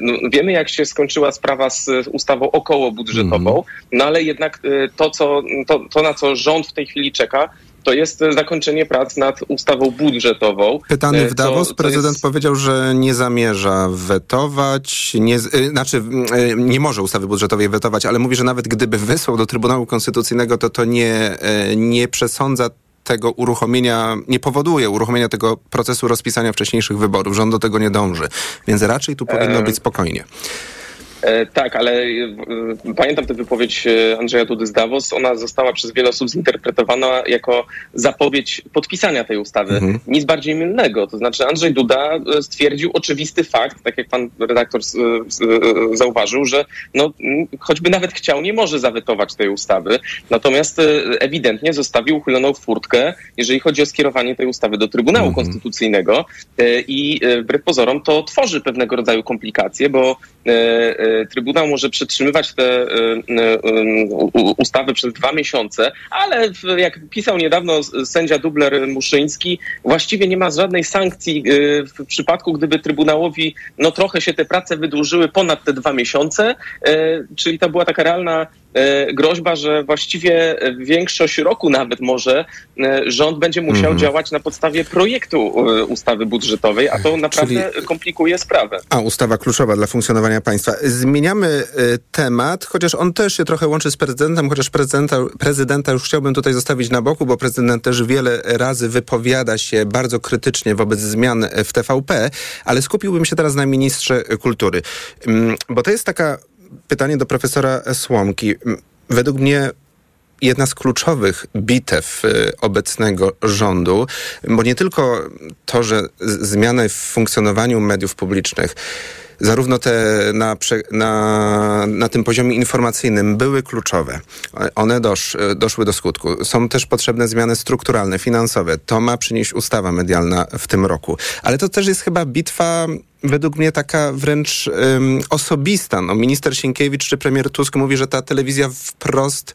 No, 0.00 0.12
wiemy, 0.32 0.52
jak 0.52 0.68
się 0.68 0.86
skończyła 0.86 1.32
sprawa 1.32 1.70
z 1.70 1.90
ustawą 2.12 2.50
okołobudżetową, 2.50 3.50
mm. 3.50 3.62
no 3.92 4.04
ale 4.04 4.22
jednak 4.22 4.60
to, 4.96 5.10
co, 5.10 5.42
to, 5.66 5.80
to, 5.90 6.02
na 6.02 6.14
co 6.14 6.36
rząd 6.36 6.66
w 6.66 6.72
tej 6.72 6.86
chwili 6.86 7.12
czeka, 7.12 7.50
to 7.84 7.92
jest 7.92 8.20
zakończenie 8.30 8.86
prac 8.86 9.16
nad 9.16 9.40
ustawą 9.48 9.90
budżetową. 9.90 10.78
Pytany 10.88 11.18
e, 11.18 11.28
w 11.28 11.34
Davos, 11.34 11.68
co, 11.68 11.74
prezydent 11.74 12.14
jest... 12.14 12.22
powiedział, 12.22 12.54
że 12.54 12.92
nie 12.94 13.14
zamierza 13.14 13.88
wetować, 13.90 15.14
nie, 15.14 15.34
e, 15.34 15.38
znaczy 15.68 16.02
e, 16.32 16.56
nie 16.56 16.80
może 16.80 17.02
ustawy 17.02 17.26
budżetowej 17.26 17.68
wetować, 17.68 18.06
ale 18.06 18.18
mówi, 18.18 18.36
że 18.36 18.44
nawet 18.44 18.68
gdyby 18.68 18.98
wysłał 18.98 19.36
do 19.36 19.46
Trybunału 19.46 19.86
Konstytucyjnego, 19.86 20.58
to 20.58 20.70
to 20.70 20.84
nie, 20.84 21.36
nie 21.76 22.08
przesądza 22.08 22.70
tego 23.04 23.30
uruchomienia, 23.30 24.16
nie 24.28 24.40
powoduje 24.40 24.90
uruchomienia 24.90 25.28
tego 25.28 25.56
procesu 25.56 26.08
rozpisania 26.08 26.52
wcześniejszych 26.52 26.98
wyborów. 26.98 27.36
Rząd 27.36 27.52
do 27.52 27.58
tego 27.58 27.78
nie 27.78 27.90
dąży. 27.90 28.28
Więc 28.66 28.82
raczej 28.82 29.16
tu 29.16 29.26
powinno 29.26 29.62
być 29.62 29.76
spokojnie. 29.76 30.24
E, 31.24 31.46
tak, 31.46 31.76
ale 31.76 32.02
e, 32.02 32.94
pamiętam 32.96 33.26
tę 33.26 33.34
wypowiedź 33.34 33.86
e, 33.86 34.18
Andrzeja 34.18 34.44
Dudy 34.44 34.66
z 34.66 34.72
Davos. 34.72 35.12
Ona 35.12 35.34
została 35.34 35.72
przez 35.72 35.92
wiele 35.92 36.08
osób 36.08 36.30
zinterpretowana 36.30 37.22
jako 37.26 37.66
zapowiedź 37.94 38.62
podpisania 38.72 39.24
tej 39.24 39.38
ustawy. 39.38 39.74
Mhm. 39.74 39.98
Nic 40.06 40.24
bardziej 40.24 40.54
mylnego. 40.54 41.06
To 41.06 41.18
znaczy 41.18 41.46
Andrzej 41.46 41.72
Duda 41.72 42.10
stwierdził 42.40 42.90
oczywisty 42.94 43.44
fakt, 43.44 43.82
tak 43.84 43.98
jak 43.98 44.08
pan 44.08 44.30
redaktor 44.38 44.80
zauważył, 45.92 46.44
że 46.44 46.64
no, 46.94 47.12
choćby 47.60 47.90
nawet 47.90 48.12
chciał, 48.12 48.40
nie 48.40 48.52
może 48.52 48.78
zawetować 48.78 49.34
tej 49.34 49.48
ustawy. 49.48 49.98
Natomiast 50.30 50.80
ewidentnie 51.20 51.72
zostawił 51.72 52.16
uchyloną 52.16 52.54
furtkę, 52.54 53.14
jeżeli 53.36 53.60
chodzi 53.60 53.82
o 53.82 53.86
skierowanie 53.86 54.36
tej 54.36 54.46
ustawy 54.46 54.78
do 54.78 54.88
Trybunału 54.88 55.28
mhm. 55.28 55.46
Konstytucyjnego 55.46 56.24
i 56.88 57.20
wbrew 57.42 57.62
pozorom 57.62 58.02
to 58.02 58.22
tworzy 58.22 58.60
pewnego 58.60 58.96
rodzaju 58.96 59.22
komplikacje, 59.22 59.88
bo 59.88 60.16
Trybunał 61.30 61.66
może 61.68 61.90
przetrzymywać 61.90 62.54
te 62.54 62.64
e, 62.64 62.86
e, 62.86 63.58
ustawy 64.58 64.94
przez 64.94 65.12
dwa 65.12 65.32
miesiące, 65.32 65.92
ale 66.10 66.48
jak 66.76 67.00
pisał 67.10 67.38
niedawno 67.38 67.80
sędzia 68.04 68.38
dubler 68.38 68.88
Muszyński, 68.88 69.58
właściwie 69.84 70.28
nie 70.28 70.36
ma 70.36 70.50
żadnej 70.50 70.84
sankcji 70.84 71.44
w 71.98 72.06
przypadku, 72.06 72.52
gdyby 72.52 72.78
Trybunałowi 72.78 73.54
no 73.78 73.90
trochę 73.90 74.20
się 74.20 74.34
te 74.34 74.44
prace 74.44 74.76
wydłużyły 74.76 75.28
ponad 75.28 75.64
te 75.64 75.72
dwa 75.72 75.92
miesiące, 75.92 76.54
czyli 77.36 77.58
to 77.58 77.68
była 77.68 77.84
taka 77.84 78.02
realna 78.02 78.46
groźba, 79.12 79.56
że 79.56 79.84
właściwie 79.84 80.56
większość 80.78 81.38
roku 81.38 81.70
nawet 81.70 82.00
może 82.00 82.44
rząd 83.06 83.38
będzie 83.38 83.62
musiał 83.62 83.92
mhm. 83.92 83.98
działać 83.98 84.30
na 84.30 84.40
podstawie 84.40 84.84
projektu 84.84 85.46
ustawy 85.88 86.26
budżetowej, 86.26 86.88
a 86.88 86.98
to 86.98 87.16
naprawdę 87.16 87.70
Czyli... 87.74 87.86
komplikuje 87.86 88.38
sprawę. 88.38 88.80
A, 88.90 89.00
ustawa 89.00 89.38
kluczowa 89.38 89.76
dla 89.76 89.86
funkcjonowania 89.86 90.40
państwa. 90.40 90.72
Zmieniamy 91.04 91.64
temat, 92.12 92.64
chociaż 92.64 92.94
on 92.94 93.12
też 93.12 93.36
się 93.36 93.44
trochę 93.44 93.68
łączy 93.68 93.90
z 93.90 93.96
prezydentem, 93.96 94.48
chociaż 94.48 94.70
prezydenta, 94.70 95.16
prezydenta 95.38 95.92
już 95.92 96.02
chciałbym 96.02 96.34
tutaj 96.34 96.52
zostawić 96.52 96.90
na 96.90 97.02
boku, 97.02 97.26
bo 97.26 97.36
prezydent 97.36 97.84
też 97.84 98.02
wiele 98.02 98.42
razy 98.44 98.88
wypowiada 98.88 99.58
się 99.58 99.86
bardzo 99.86 100.20
krytycznie 100.20 100.74
wobec 100.74 101.00
zmian 101.00 101.46
w 101.64 101.72
TVP, 101.72 102.30
ale 102.64 102.82
skupiłbym 102.82 103.24
się 103.24 103.36
teraz 103.36 103.54
na 103.54 103.66
ministrze 103.66 104.22
kultury, 104.22 104.82
mm, 105.26 105.56
bo 105.68 105.82
to 105.82 105.90
jest 105.90 106.04
taka 106.04 106.38
pytanie 106.88 107.16
do 107.16 107.26
profesora 107.26 107.82
Słomki. 107.94 108.54
Według 109.10 109.38
mnie 109.38 109.70
jedna 110.42 110.66
z 110.66 110.74
kluczowych 110.74 111.46
bitew 111.56 112.24
y, 112.24 112.52
obecnego 112.60 113.32
rządu, 113.42 114.06
bo 114.48 114.62
nie 114.62 114.74
tylko 114.74 115.28
to, 115.66 115.82
że 115.82 116.02
zmiany 116.20 116.88
w 116.88 116.94
funkcjonowaniu 116.94 117.80
mediów 117.80 118.14
publicznych 118.14 118.74
zarówno 119.40 119.78
te 119.78 119.92
na, 120.34 120.56
na, 120.90 121.84
na 121.86 122.08
tym 122.08 122.24
poziomie 122.24 122.56
informacyjnym 122.56 123.36
były 123.36 123.62
kluczowe. 123.62 124.20
One 124.74 125.00
dosz, 125.00 125.36
doszły 125.56 125.84
do 125.84 125.92
skutku. 125.92 126.44
Są 126.44 126.68
też 126.68 126.86
potrzebne 126.86 127.28
zmiany 127.28 127.56
strukturalne, 127.56 128.18
finansowe. 128.18 128.78
To 128.78 129.00
ma 129.00 129.16
przynieść 129.16 129.52
ustawa 129.52 129.92
medialna 129.92 130.46
w 130.58 130.68
tym 130.68 130.86
roku. 130.86 131.16
Ale 131.42 131.58
to 131.58 131.68
też 131.68 131.86
jest 131.86 132.00
chyba 132.00 132.26
bitwa 132.26 132.86
według 133.22 133.56
mnie 133.56 133.72
taka 133.72 134.12
wręcz 134.12 134.70
osobista. 135.30 136.02
No, 136.02 136.14
minister 136.14 136.56
Sienkiewicz 136.56 137.08
czy 137.08 137.16
premier 137.16 137.50
Tusk 137.50 137.76
mówi, 137.76 137.96
że 137.96 138.06
ta 138.06 138.22
telewizja 138.22 138.68
wprost 138.74 139.54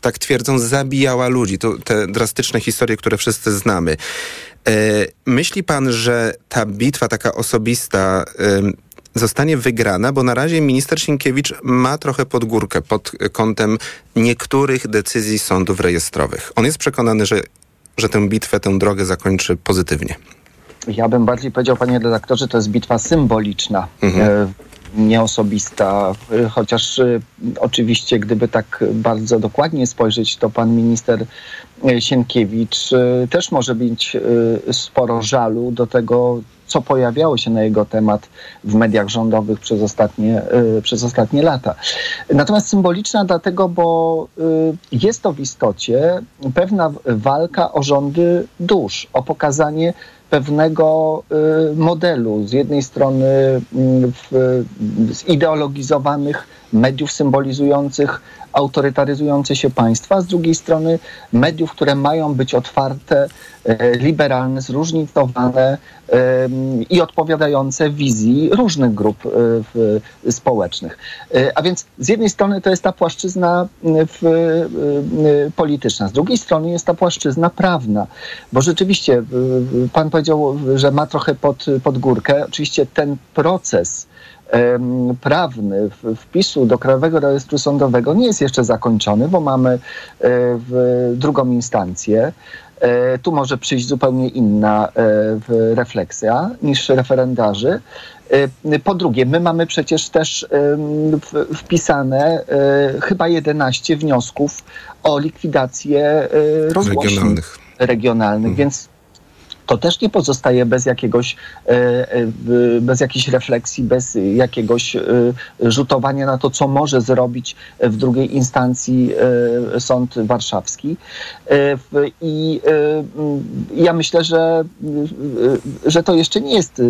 tak 0.00 0.18
twierdzą, 0.18 0.58
zabijała 0.58 1.28
ludzi. 1.28 1.58
To 1.58 1.78
te 1.78 2.06
drastyczne 2.06 2.60
historie, 2.60 2.96
które 2.96 3.16
wszyscy 3.16 3.52
znamy. 3.52 3.96
E, 4.68 4.72
myśli 5.26 5.64
pan, 5.64 5.92
że 5.92 6.34
ta 6.48 6.66
bitwa 6.66 7.08
taka 7.08 7.34
osobista 7.34 8.24
zostanie 9.18 9.56
wygrana, 9.56 10.12
bo 10.12 10.22
na 10.22 10.34
razie 10.34 10.60
minister 10.60 11.00
Sienkiewicz 11.00 11.54
ma 11.62 11.98
trochę 11.98 12.26
podgórkę 12.26 12.82
pod 12.82 13.12
kątem 13.32 13.78
niektórych 14.16 14.88
decyzji 14.88 15.38
sądów 15.38 15.80
rejestrowych. 15.80 16.52
On 16.56 16.64
jest 16.64 16.78
przekonany, 16.78 17.26
że, 17.26 17.40
że 17.96 18.08
tę 18.08 18.28
bitwę, 18.28 18.60
tę 18.60 18.78
drogę 18.78 19.04
zakończy 19.04 19.56
pozytywnie. 19.56 20.14
Ja 20.88 21.08
bym 21.08 21.24
bardziej 21.24 21.50
powiedział, 21.50 21.76
panie 21.76 21.98
redaktorze, 21.98 22.48
to 22.48 22.58
jest 22.58 22.68
bitwa 22.68 22.98
symboliczna. 22.98 23.88
Mhm. 24.02 24.28
E, 24.28 24.52
nieosobista, 24.96 26.12
e, 26.32 26.48
chociaż 26.48 26.98
e, 26.98 27.20
oczywiście 27.60 28.18
gdyby 28.18 28.48
tak 28.48 28.84
bardzo 28.92 29.40
dokładnie 29.40 29.86
spojrzeć, 29.86 30.36
to 30.36 30.50
pan 30.50 30.76
minister 30.76 31.26
Sienkiewicz 31.98 32.90
też 33.30 33.52
może 33.52 33.74
mieć 33.74 34.16
sporo 34.72 35.22
żalu 35.22 35.70
do 35.72 35.86
tego, 35.86 36.40
co 36.68 36.80
pojawiało 36.80 37.36
się 37.36 37.50
na 37.50 37.62
jego 37.62 37.84
temat 37.84 38.28
w 38.64 38.74
mediach 38.74 39.08
rządowych 39.08 39.60
przez 39.60 39.82
ostatnie, 39.82 40.42
przez 40.82 41.04
ostatnie 41.04 41.42
lata. 41.42 41.74
Natomiast 42.34 42.68
symboliczna 42.68 43.24
dlatego, 43.24 43.68
bo 43.68 44.28
jest 44.92 45.22
to 45.22 45.32
w 45.32 45.40
istocie 45.40 46.20
pewna 46.54 46.92
walka 47.06 47.72
o 47.72 47.82
rządy 47.82 48.46
dusz, 48.60 49.06
o 49.12 49.22
pewnego 50.30 51.22
modelu. 51.76 52.46
Z 52.46 52.52
jednej 52.52 52.82
strony 52.82 53.26
zideologizowanych 55.12 56.46
mediów 56.72 57.12
symbolizujących 57.12 58.20
autorytaryzujące 58.52 59.56
się 59.56 59.70
państwa, 59.70 60.20
z 60.20 60.26
drugiej 60.26 60.54
strony 60.54 60.98
mediów, 61.32 61.72
które 61.72 61.94
mają 61.94 62.34
być 62.34 62.54
otwarte, 62.54 63.28
e, 63.64 63.96
liberalne, 63.96 64.60
zróżnicowane 64.60 65.78
i 66.90 67.00
odpowiadające 67.00 67.90
wizji 67.90 68.50
różnych 68.52 68.94
grup 68.94 69.16
e, 70.26 70.32
społecznych. 70.32 70.98
E, 71.34 71.58
a 71.58 71.62
więc 71.62 71.86
z 71.98 72.08
jednej 72.08 72.30
strony 72.30 72.60
to 72.60 72.70
jest 72.70 72.82
ta 72.82 72.92
płaszczyzna 72.92 73.68
polityczna, 75.56 76.08
z 76.08 76.12
drugiej 76.12 76.38
strony 76.38 76.70
jest 76.70 76.86
ta 76.86 76.94
płaszczyzna 76.94 77.50
prawna, 77.50 78.06
bo 78.52 78.62
rzeczywiście 78.62 79.22
pan 79.92 80.10
powiedział, 80.10 80.58
że 80.74 80.90
ma 80.90 81.06
trochę 81.06 81.34
pod, 81.34 81.66
pod 81.84 81.98
górkę. 81.98 82.44
Oczywiście 82.46 82.86
ten 82.86 83.16
proces 83.34 84.06
prawny 85.20 85.90
wpisu 86.16 86.66
do 86.66 86.78
Krajowego 86.78 87.20
Rejestru 87.20 87.58
Sądowego 87.58 88.14
nie 88.14 88.26
jest 88.26 88.40
jeszcze 88.40 88.64
zakończony, 88.64 89.28
bo 89.28 89.40
mamy 89.40 89.70
e, 89.70 89.78
w 90.68 91.12
drugą 91.16 91.50
instancję. 91.50 92.32
E, 92.80 93.18
tu 93.18 93.32
może 93.32 93.58
przyjść 93.58 93.86
zupełnie 93.86 94.28
inna 94.28 94.88
e, 94.88 95.74
refleksja 95.74 96.50
niż 96.62 96.88
referendarzy. 96.88 97.80
Po 98.84 98.94
drugie, 98.94 99.26
my 99.26 99.40
mamy 99.40 99.66
przecież 99.66 100.08
też 100.08 100.46
wpisane 101.54 102.44
chyba 103.02 103.28
11 103.28 103.96
wniosków 103.96 104.64
o 105.02 105.18
likwidację 105.18 106.28
rozgłośni 106.72 107.16
regionalnych, 107.16 107.58
regionalnych 107.78 108.50
mhm. 108.50 108.56
więc 108.56 108.88
to 109.68 109.78
też 109.78 110.00
nie 110.00 110.08
pozostaje 110.08 110.66
bez 110.66 110.86
jakiegoś, 110.86 111.36
e, 111.66 111.70
e, 112.12 112.26
bez 112.80 113.00
jakiejś 113.00 113.28
refleksji, 113.28 113.84
bez 113.84 114.18
jakiegoś 114.34 114.96
e, 114.96 115.02
rzutowania 115.60 116.26
na 116.26 116.38
to, 116.38 116.50
co 116.50 116.68
może 116.68 117.00
zrobić 117.00 117.56
w 117.80 117.96
drugiej 117.96 118.36
instancji 118.36 119.10
sąd 119.78 120.14
warszawski. 120.18 120.96
I 122.20 122.60
ja 123.74 123.92
myślę, 123.92 124.24
że, 124.24 124.64
że 125.86 126.02
to 126.02 126.14
jeszcze 126.14 126.40
nie 126.40 126.54
jest 126.54 126.82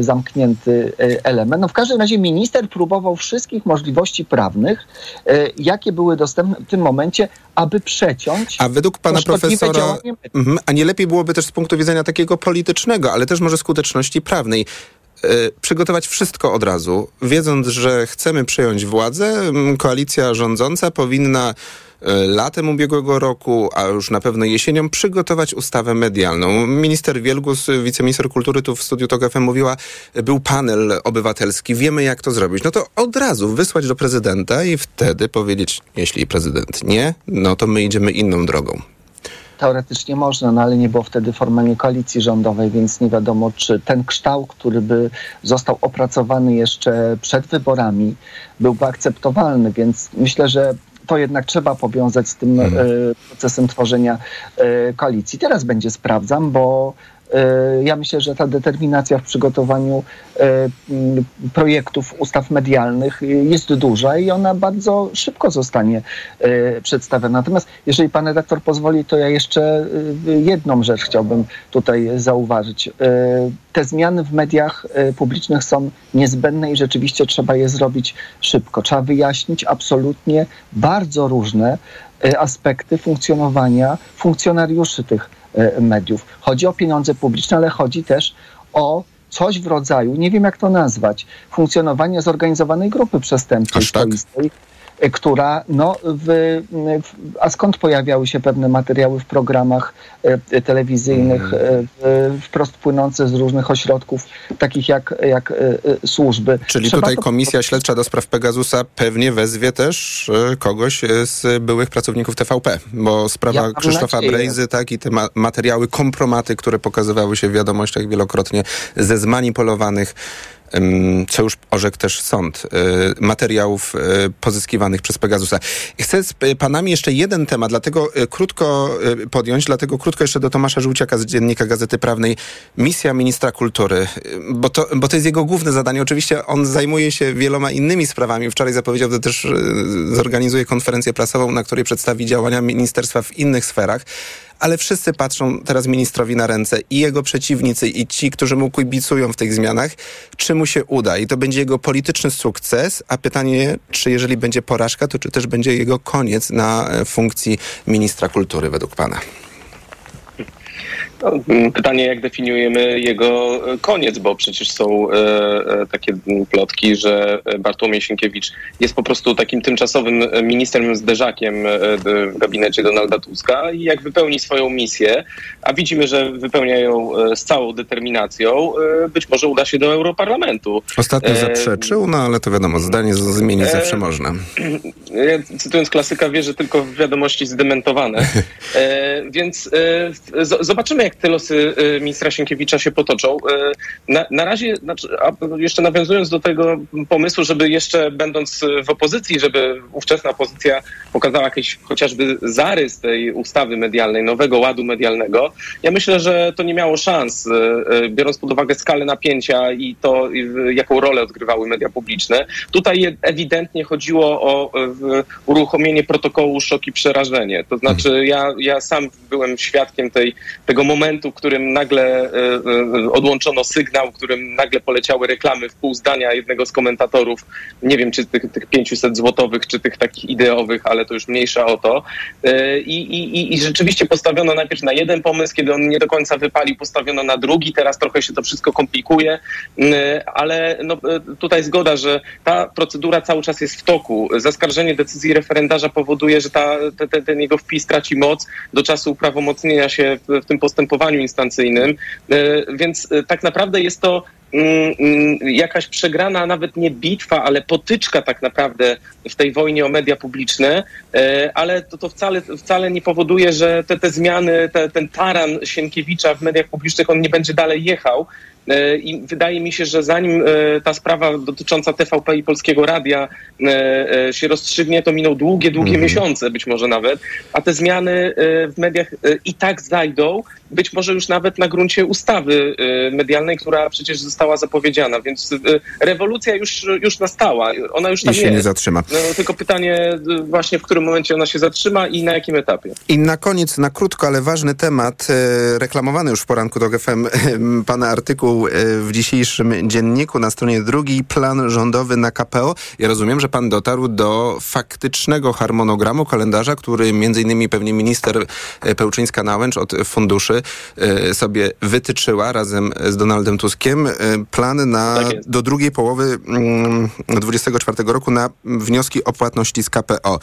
zamknięty 0.00 0.92
element. 1.22 1.60
No 1.62 1.68
w 1.68 1.72
każdym 1.72 1.98
razie 1.98 2.18
minister 2.18 2.68
próbował 2.68 3.16
wszystkich 3.16 3.66
możliwości 3.66 4.24
prawnych, 4.24 4.86
jakie 5.58 5.92
były 5.92 6.16
dostępne 6.16 6.56
w 6.66 6.70
tym 6.70 6.80
momencie, 6.80 7.28
aby 7.54 7.80
przeciąć. 7.80 8.56
A 8.60 8.68
według 8.68 8.98
pana 8.98 9.22
profesora, 9.22 9.98
mhm, 10.34 10.58
a 10.66 10.72
nie 10.72 10.84
lepiej 10.84 11.06
byłoby 11.06 11.34
też 11.34 11.44
z 11.44 11.52
punktu 11.52 11.76
widzenia 11.76 12.04
takiego 12.06 12.36
politycznego, 12.36 13.12
ale 13.12 13.26
też 13.26 13.40
może 13.40 13.56
skuteczności 13.56 14.22
prawnej, 14.22 14.66
e, 15.24 15.28
przygotować 15.60 16.06
wszystko 16.06 16.52
od 16.52 16.62
razu, 16.62 17.08
wiedząc, 17.22 17.66
że 17.66 18.06
chcemy 18.06 18.44
przejąć 18.44 18.86
władzę, 18.86 19.52
koalicja 19.78 20.34
rządząca 20.34 20.90
powinna 20.90 21.54
E, 22.02 22.26
latem 22.26 22.68
ubiegłego 22.68 23.18
roku, 23.18 23.68
a 23.74 23.84
już 23.84 24.10
na 24.10 24.20
pewno 24.20 24.44
jesienią, 24.44 24.88
przygotować 24.90 25.54
ustawę 25.54 25.94
medialną. 25.94 26.66
Minister 26.66 27.22
Wielgus, 27.22 27.66
wiceminister 27.84 28.28
kultury 28.28 28.62
tu 28.62 28.76
w 28.76 28.82
studiu 28.82 29.08
TOK 29.08 29.32
FM 29.32 29.40
mówiła, 29.40 29.76
był 30.14 30.40
panel 30.40 31.00
obywatelski, 31.04 31.74
wiemy 31.74 32.02
jak 32.02 32.22
to 32.22 32.30
zrobić. 32.30 32.64
No 32.64 32.70
to 32.70 32.86
od 32.96 33.16
razu 33.16 33.54
wysłać 33.54 33.88
do 33.88 33.96
prezydenta 33.96 34.64
i 34.64 34.76
wtedy 34.76 35.28
powiedzieć, 35.28 35.80
jeśli 35.96 36.26
prezydent 36.26 36.84
nie, 36.84 37.14
no 37.26 37.56
to 37.56 37.66
my 37.66 37.82
idziemy 37.82 38.10
inną 38.10 38.46
drogą 38.46 38.82
teoretycznie 39.58 40.16
można, 40.16 40.52
no 40.52 40.62
ale 40.62 40.76
nie 40.76 40.88
było 40.88 41.02
wtedy 41.02 41.32
formalnie 41.32 41.76
koalicji 41.76 42.20
rządowej, 42.20 42.70
więc 42.70 43.00
nie 43.00 43.10
wiadomo, 43.10 43.52
czy 43.56 43.80
ten 43.80 44.04
kształt, 44.04 44.46
który 44.48 44.80
by 44.80 45.10
został 45.42 45.78
opracowany 45.80 46.54
jeszcze 46.54 47.16
przed 47.22 47.46
wyborami, 47.46 48.14
byłby 48.60 48.86
akceptowalny. 48.86 49.72
Więc 49.72 50.10
myślę, 50.16 50.48
że 50.48 50.74
to 51.06 51.18
jednak 51.18 51.44
trzeba 51.44 51.74
powiązać 51.74 52.28
z 52.28 52.36
tym 52.36 52.60
mhm. 52.60 52.86
E, 52.86 53.14
procesem 53.28 53.68
tworzenia 53.68 54.18
e, 54.56 54.92
koalicji. 54.92 55.38
Teraz 55.38 55.64
będzie 55.64 55.90
sprawdzam, 55.90 56.50
bo 56.50 56.94
ja 57.82 57.96
myślę, 57.96 58.20
że 58.20 58.34
ta 58.34 58.46
determinacja 58.46 59.18
w 59.18 59.22
przygotowaniu 59.22 60.04
e, 60.40 60.68
projektów 61.54 62.14
ustaw 62.18 62.50
medialnych 62.50 63.22
jest 63.22 63.74
duża 63.74 64.18
i 64.18 64.30
ona 64.30 64.54
bardzo 64.54 65.10
szybko 65.12 65.50
zostanie 65.50 66.02
e, 66.40 66.80
przedstawiona. 66.80 67.38
Natomiast 67.38 67.68
jeżeli 67.86 68.08
pan 68.08 68.26
redaktor 68.26 68.62
pozwoli, 68.62 69.04
to 69.04 69.16
ja 69.16 69.28
jeszcze 69.28 69.86
jedną 70.24 70.82
rzecz 70.82 71.00
chciałbym 71.02 71.44
tutaj 71.70 72.10
zauważyć. 72.16 72.90
Te 73.72 73.84
zmiany 73.84 74.24
w 74.24 74.32
mediach 74.32 74.86
publicznych 75.16 75.64
są 75.64 75.90
niezbędne 76.14 76.72
i 76.72 76.76
rzeczywiście 76.76 77.26
trzeba 77.26 77.56
je 77.56 77.68
zrobić 77.68 78.14
szybko. 78.40 78.82
Trzeba 78.82 79.02
wyjaśnić 79.02 79.64
absolutnie 79.64 80.46
bardzo 80.72 81.28
różne 81.28 81.78
aspekty 82.38 82.98
funkcjonowania 82.98 83.98
funkcjonariuszy 84.16 85.04
tych 85.04 85.30
E, 85.45 85.45
mediów. 85.80 86.26
Chodzi 86.40 86.66
o 86.66 86.72
pieniądze 86.72 87.14
publiczne, 87.14 87.56
ale 87.56 87.68
chodzi 87.68 88.04
też 88.04 88.34
o 88.72 89.02
coś 89.30 89.60
w 89.60 89.66
rodzaju, 89.66 90.14
nie 90.14 90.30
wiem 90.30 90.44
jak 90.44 90.56
to 90.56 90.70
nazwać, 90.70 91.26
funkcjonowania 91.50 92.20
zorganizowanej 92.20 92.90
grupy 92.90 93.20
przestępczej 93.20 93.82
swoistej, 93.82 94.50
E, 94.50 94.75
która, 95.12 95.64
no, 95.68 95.96
w, 96.04 96.62
w, 97.02 97.10
a 97.40 97.50
skąd 97.50 97.78
pojawiały 97.78 98.26
się 98.26 98.40
pewne 98.40 98.68
materiały 98.68 99.20
w 99.20 99.24
programach 99.24 99.94
e, 100.22 100.62
telewizyjnych, 100.62 101.54
mm. 101.54 101.88
e, 102.02 102.40
wprost 102.42 102.72
płynące 102.72 103.28
z 103.28 103.34
różnych 103.34 103.70
ośrodków, 103.70 104.26
takich 104.58 104.88
jak, 104.88 105.14
jak 105.22 105.50
e, 105.50 106.06
służby. 106.06 106.58
Czyli 106.66 106.88
Trzeba 106.88 107.00
tutaj 107.00 107.16
to... 107.16 107.22
Komisja 107.22 107.62
Śledcza 107.62 107.94
do 107.94 108.04
spraw 108.04 108.26
Pegasusa 108.26 108.84
pewnie 108.96 109.32
wezwie 109.32 109.72
też 109.72 110.30
kogoś 110.58 111.00
z 111.24 111.62
byłych 111.62 111.90
pracowników 111.90 112.34
TVP, 112.34 112.78
bo 112.92 113.28
sprawa 113.28 113.60
ja 113.60 113.72
Krzysztofa 113.72 114.16
nadzieję. 114.16 114.32
Brejzy, 114.32 114.68
tak, 114.68 114.92
i 114.92 114.98
te 114.98 115.10
ma 115.10 115.28
materiały, 115.34 115.88
kompromaty, 115.88 116.56
które 116.56 116.78
pokazywały 116.78 117.36
się 117.36 117.48
w 117.48 117.52
wiadomościach 117.52 118.08
wielokrotnie 118.08 118.62
ze 118.96 119.18
zmanipulowanych 119.18 120.14
co 121.28 121.42
już 121.42 121.56
orzekł 121.70 121.96
też 121.96 122.20
sąd, 122.20 122.62
e, 122.64 122.68
materiałów 123.20 123.94
e, 123.94 123.98
pozyskiwanych 124.40 125.02
przez 125.02 125.18
Pegasusa. 125.18 125.58
Chcę 126.00 126.22
z 126.22 126.34
panami 126.58 126.90
jeszcze 126.90 127.12
jeden 127.12 127.46
temat, 127.46 127.70
dlatego 127.70 128.14
e, 128.14 128.26
krótko 128.26 128.90
podjąć, 129.30 129.64
dlatego 129.64 129.98
krótko 129.98 130.24
jeszcze 130.24 130.40
do 130.40 130.50
Tomasza 130.50 130.80
Żółciaka 130.80 131.18
z 131.18 131.24
Dziennika 131.24 131.66
Gazety 131.66 131.98
Prawnej. 131.98 132.36
Misja 132.78 133.14
ministra 133.14 133.52
kultury, 133.52 134.06
bo 134.50 134.68
to, 134.68 134.88
bo 134.96 135.08
to 135.08 135.16
jest 135.16 135.26
jego 135.26 135.44
główne 135.44 135.72
zadanie. 135.72 136.02
Oczywiście 136.02 136.46
on 136.46 136.66
zajmuje 136.66 137.12
się 137.12 137.34
wieloma 137.34 137.70
innymi 137.70 138.06
sprawami. 138.06 138.50
Wczoraj 138.50 138.72
zapowiedział, 138.72 139.10
że 139.10 139.20
też 139.20 139.46
zorganizuje 140.12 140.64
konferencję 140.64 141.12
prasową, 141.12 141.50
na 141.50 141.64
której 141.64 141.84
przedstawi 141.84 142.26
działania 142.26 142.60
ministerstwa 142.60 143.22
w 143.22 143.38
innych 143.38 143.64
sferach 143.64 144.02
ale 144.60 144.78
wszyscy 144.78 145.12
patrzą 145.12 145.60
teraz 145.60 145.86
ministrowi 145.86 146.36
na 146.36 146.46
ręce 146.46 146.78
i 146.90 146.98
jego 146.98 147.22
przeciwnicy 147.22 147.88
i 147.88 148.06
ci, 148.06 148.30
którzy 148.30 148.56
mu 148.56 148.70
kibicują 148.70 149.32
w 149.32 149.36
tych 149.36 149.54
zmianach, 149.54 149.90
czy 150.36 150.54
mu 150.54 150.66
się 150.66 150.84
uda? 150.84 151.18
I 151.18 151.26
to 151.26 151.36
będzie 151.36 151.60
jego 151.60 151.78
polityczny 151.78 152.30
sukces, 152.30 153.02
a 153.08 153.18
pytanie, 153.18 153.76
czy 153.90 154.10
jeżeli 154.10 154.36
będzie 154.36 154.62
porażka, 154.62 155.08
to 155.08 155.18
czy 155.18 155.30
też 155.30 155.46
będzie 155.46 155.76
jego 155.76 155.98
koniec 155.98 156.50
na 156.50 156.88
e, 156.88 157.04
funkcji 157.04 157.58
ministra 157.86 158.28
kultury 158.28 158.70
według 158.70 158.96
pana? 158.96 159.20
Mm, 161.22 161.72
pytanie, 161.72 162.06
jak 162.06 162.20
definiujemy 162.20 163.00
jego 163.00 163.60
e, 163.72 163.78
koniec, 163.78 164.18
bo 164.18 164.34
przecież 164.34 164.70
są 164.70 165.10
e, 165.10 165.14
e, 165.14 165.86
takie 165.86 166.12
plotki, 166.50 166.96
że 166.96 167.42
Bartłomiej 167.58 168.00
Sienkiewicz 168.00 168.52
jest 168.80 168.94
po 168.94 169.02
prostu 169.02 169.34
takim 169.34 169.62
tymczasowym 169.62 170.24
ministrem 170.42 170.96
zderzakiem 170.96 171.54
w 172.04 172.32
gabinecie 172.38 172.82
Donalda 172.82 173.18
Tuska 173.18 173.72
i 173.72 173.82
jak 173.82 174.02
wypełni 174.02 174.38
swoją 174.38 174.70
misję, 174.70 175.24
a 175.62 175.72
widzimy, 175.72 176.06
że 176.06 176.32
wypełnia 176.32 176.78
ją 176.78 177.10
z 177.34 177.44
całą 177.44 177.72
determinacją, 177.72 178.72
być 179.14 179.28
może 179.28 179.46
uda 179.46 179.64
się 179.64 179.78
do 179.78 179.92
Europarlamentu. 179.92 180.82
Ostatnio 180.96 181.34
zaprzeczył, 181.34 182.06
no 182.06 182.18
ale 182.18 182.40
to 182.40 182.50
wiadomo, 182.50 182.78
zdanie 182.78 183.14
zmienić 183.14 183.70
zawsze 183.70 183.96
można. 183.96 184.34
Cytując 185.58 185.90
klasyka, 185.90 186.28
wierzę 186.28 186.54
tylko 186.54 186.82
w 186.82 186.94
wiadomości 186.94 187.46
zdementowane. 187.46 188.26
Więc 189.30 189.70
zobaczymy, 190.60 191.04
jak 191.06 191.15
te 191.20 191.28
losy 191.28 191.74
e, 191.76 192.00
ministra 192.00 192.30
Sienkiewicza 192.30 192.78
się 192.78 192.90
potoczą. 192.90 193.36
E, 193.36 193.72
na, 194.08 194.24
na 194.30 194.44
razie, 194.44 194.76
znaczy, 194.76 195.08
jeszcze 195.56 195.82
nawiązując 195.82 196.28
do 196.28 196.40
tego 196.40 196.76
pomysłu, 197.08 197.44
żeby 197.44 197.70
jeszcze 197.70 198.10
będąc 198.10 198.60
w 198.86 198.90
opozycji, 198.90 199.40
żeby 199.40 199.82
ówczesna 199.92 200.30
opozycja 200.30 200.82
pokazała 201.12 201.44
jakiś 201.44 201.78
chociażby 201.82 202.38
zarys 202.42 203.00
tej 203.00 203.32
ustawy 203.32 203.76
medialnej, 203.76 204.22
nowego 204.22 204.58
ładu 204.58 204.84
medialnego, 204.84 205.52
ja 205.82 205.90
myślę, 205.90 206.20
że 206.20 206.52
to 206.56 206.62
nie 206.62 206.74
miało 206.74 206.96
szans, 206.96 207.46
e, 207.46 208.08
biorąc 208.08 208.38
pod 208.38 208.52
uwagę 208.52 208.74
skalę 208.74 209.04
napięcia 209.04 209.72
i 209.72 209.96
to, 210.00 210.30
jaką 210.74 211.00
rolę 211.00 211.22
odgrywały 211.22 211.68
media 211.68 211.88
publiczne. 211.88 212.46
Tutaj 212.70 213.16
ewidentnie 213.22 213.84
chodziło 213.84 214.42
o 214.42 214.72
uruchomienie 215.46 216.04
protokołu 216.04 216.60
szok 216.60 216.86
i 216.86 216.92
przerażenie. 216.92 217.64
To 217.64 217.78
znaczy 217.78 218.26
ja, 218.26 218.54
ja 218.58 218.80
sam 218.80 219.08
byłem 219.30 219.58
świadkiem 219.58 220.10
tej, 220.10 220.34
tego 220.66 220.84
momentu, 220.84 220.95
w 221.30 221.34
którym 221.34 221.72
nagle 221.72 222.02
e, 222.02 222.30
e, 223.04 223.10
odłączono 223.12 223.64
sygnał, 223.64 224.10
w 224.10 224.14
którym 224.14 224.54
nagle 224.54 224.80
poleciały 224.80 225.26
reklamy 225.26 225.68
w 225.68 225.74
pół 225.74 225.94
zdania 225.94 226.32
jednego 226.32 226.66
z 226.66 226.72
komentatorów. 226.72 227.40
Nie 227.82 227.96
wiem, 227.98 228.10
czy 228.10 228.26
tych, 228.26 228.52
tych 228.52 228.66
500 228.66 229.16
złotowych, 229.16 229.66
czy 229.66 229.80
tych 229.80 229.96
takich 229.96 230.30
ideowych, 230.30 230.82
ale 230.86 231.04
to 231.04 231.14
już 231.14 231.28
mniejsza 231.28 231.66
o 231.66 231.78
to. 231.78 232.02
E, 232.44 232.78
I, 232.80 233.14
i, 233.14 233.54
i- 233.54 233.58
rzeczywiście 233.60 234.06
postawiono 234.06 234.54
najpierw 234.54 234.82
na 234.82 234.92
jeden 234.92 235.22
pomysł, 235.22 235.54
kiedy 235.54 235.74
on 235.74 235.88
nie 235.88 235.98
do 235.98 236.06
końca 236.06 236.36
wypalił, 236.38 236.76
postawiono 236.76 237.22
na 237.22 237.36
drugi. 237.36 237.72
Teraz 237.72 237.98
trochę 237.98 238.22
się 238.22 238.32
to 238.34 238.42
wszystko 238.42 238.72
komplikuje, 238.72 239.38
Mm, 239.78 239.94
ale 240.34 240.78
no, 240.84 240.94
e, 240.94 241.36
tutaj 241.38 241.62
zgoda, 241.62 241.96
że 241.96 242.20
ta 242.44 242.66
procedura 242.66 243.20
cały 243.20 243.42
czas 243.42 243.60
jest 243.60 243.76
w 243.80 243.82
toku. 243.82 244.28
Zaskarżenie 244.36 244.94
decyzji 244.94 245.32
referendarza 245.34 245.88
powoduje, 245.88 246.40
że 246.40 246.50
ta, 246.50 246.76
te, 247.10 247.22
ten 247.22 247.40
jego 247.40 247.58
wpis 247.58 247.86
traci 247.86 248.16
moc 248.16 248.46
do 248.72 248.82
czasu 248.82 249.10
uprawomocnienia 249.12 249.88
się 249.88 250.18
w, 250.28 250.40
w 250.42 250.44
tym 250.44 250.58
postępowaniu 250.58 250.85
instancyjnym. 251.20 251.94
E, 252.30 252.76
Więc 252.76 253.12
e, 253.12 253.22
tak 253.22 253.42
naprawdę 253.42 253.80
jest 253.80 254.00
to 254.00 254.24
mm, 254.52 254.94
mm, 254.98 255.38
jakaś 255.42 255.86
przegrana 255.86 256.46
nawet 256.46 256.76
nie 256.76 256.90
bitwa, 256.90 257.44
ale 257.44 257.62
potyczka 257.62 258.22
tak 258.22 258.42
naprawdę 258.42 258.96
w 259.28 259.34
tej 259.34 259.52
wojnie 259.52 259.86
o 259.86 259.88
media 259.88 260.16
publiczne, 260.16 260.82
e, 261.14 261.50
ale 261.54 261.82
to, 261.82 261.98
to 261.98 262.08
wcale, 262.08 262.42
wcale 262.58 262.90
nie 262.90 263.02
powoduje, 263.02 263.52
że 263.52 263.84
te, 263.86 263.98
te 263.98 264.10
zmiany, 264.10 264.68
te, 264.72 264.90
ten 264.90 265.08
taran 265.08 265.50
Sienkiewicza 265.64 266.34
w 266.34 266.42
mediach 266.42 266.68
publicznych, 266.68 267.10
on 267.10 267.20
nie 267.20 267.28
będzie 267.28 267.54
dalej 267.54 267.84
jechał. 267.84 268.26
I 269.02 269.22
wydaje 269.26 269.60
mi 269.60 269.72
się, 269.72 269.86
że 269.86 270.02
zanim 270.02 270.44
ta 270.84 270.94
sprawa 270.94 271.38
dotycząca 271.38 271.92
TVP 271.92 272.36
i 272.36 272.42
Polskiego 272.42 272.86
Radia 272.86 273.28
się 274.32 274.48
rozstrzygnie, 274.48 275.02
to 275.02 275.12
miną 275.12 275.34
długie, 275.34 275.70
długie 275.70 275.98
miesiące, 275.98 276.50
być 276.50 276.66
może 276.66 276.88
nawet, 276.88 277.20
a 277.52 277.62
te 277.62 277.72
zmiany 277.72 278.34
w 278.36 278.74
mediach 278.78 279.10
i 279.44 279.54
tak 279.54 279.80
zajdą, 279.80 280.42
być 280.70 280.92
może 280.92 281.12
już 281.12 281.28
nawet 281.28 281.58
na 281.58 281.68
gruncie 281.68 282.06
ustawy 282.06 282.76
e, 282.78 283.16
medialnej, 283.16 283.56
która 283.56 283.90
przecież 283.90 284.20
została 284.20 284.56
zapowiedziana, 284.56 285.20
więc 285.20 285.52
e, 285.52 285.56
rewolucja 286.00 286.54
już, 286.54 286.86
już 287.02 287.18
nastała, 287.18 287.72
ona 287.92 288.10
już 288.10 288.22
tam 288.22 288.34
I 288.34 288.36
się 288.36 288.42
jest. 288.42 288.54
nie 288.54 288.62
zatrzyma. 288.62 289.02
No, 289.12 289.18
tylko 289.36 289.54
pytanie 289.54 289.94
e, 289.94 290.42
właśnie, 290.42 290.78
w 290.78 290.82
którym 290.82 291.04
momencie 291.04 291.34
ona 291.34 291.46
się 291.46 291.58
zatrzyma 291.58 292.06
i 292.06 292.22
na 292.22 292.32
jakim 292.32 292.56
etapie. 292.56 292.94
I 293.08 293.18
na 293.18 293.36
koniec, 293.36 293.78
na 293.78 293.90
krótko, 293.90 294.26
ale 294.26 294.42
ważny 294.42 294.74
temat, 294.74 295.26
reklamowany 295.78 296.30
już 296.30 296.40
w 296.40 296.46
poranku 296.46 296.80
do 296.80 296.90
GFM, 296.90 297.26
pana 297.86 298.08
artykuł 298.08 298.66
w 299.00 299.08
dzisiejszym 299.12 299.90
dzienniku 299.90 300.38
na 300.38 300.50
stronie 300.50 300.82
drugiej, 300.82 301.24
plan 301.24 301.70
rządowy 301.70 302.16
na 302.16 302.30
KPO. 302.30 302.74
Ja 302.98 303.08
rozumiem, 303.08 303.40
że 303.40 303.48
pan 303.48 303.68
dotarł 303.68 304.08
do 304.08 304.58
faktycznego 304.60 305.52
harmonogramu, 305.52 306.24
kalendarza, 306.24 306.76
który 306.76 307.12
między 307.12 307.42
innymi 307.42 307.68
pewnie 307.68 307.92
minister 307.92 308.46
Pełczyńska-Nałęcz 308.80 309.78
od 309.78 309.92
funduszy 310.04 310.55
e, 310.96 311.34
sobie 311.34 311.70
wytyczyła 311.82 312.52
razem 312.52 312.92
z 313.08 313.16
Donaldem 313.16 313.58
Tuskiem. 313.58 314.06
E, 314.06 314.12
Plan 314.50 314.90
na, 314.90 315.14
Tak 315.14 315.44
do 315.46 315.62
drugiej 315.62 315.90
połowy 315.90 316.38
mm, 316.48 317.08
24 317.28 318.12
roku 318.12 318.30
na 318.30 318.50
wnioski 318.64 319.24
o 319.24 319.32
płatności 319.32 319.82
z 319.82 319.90
KPO. 319.90 320.38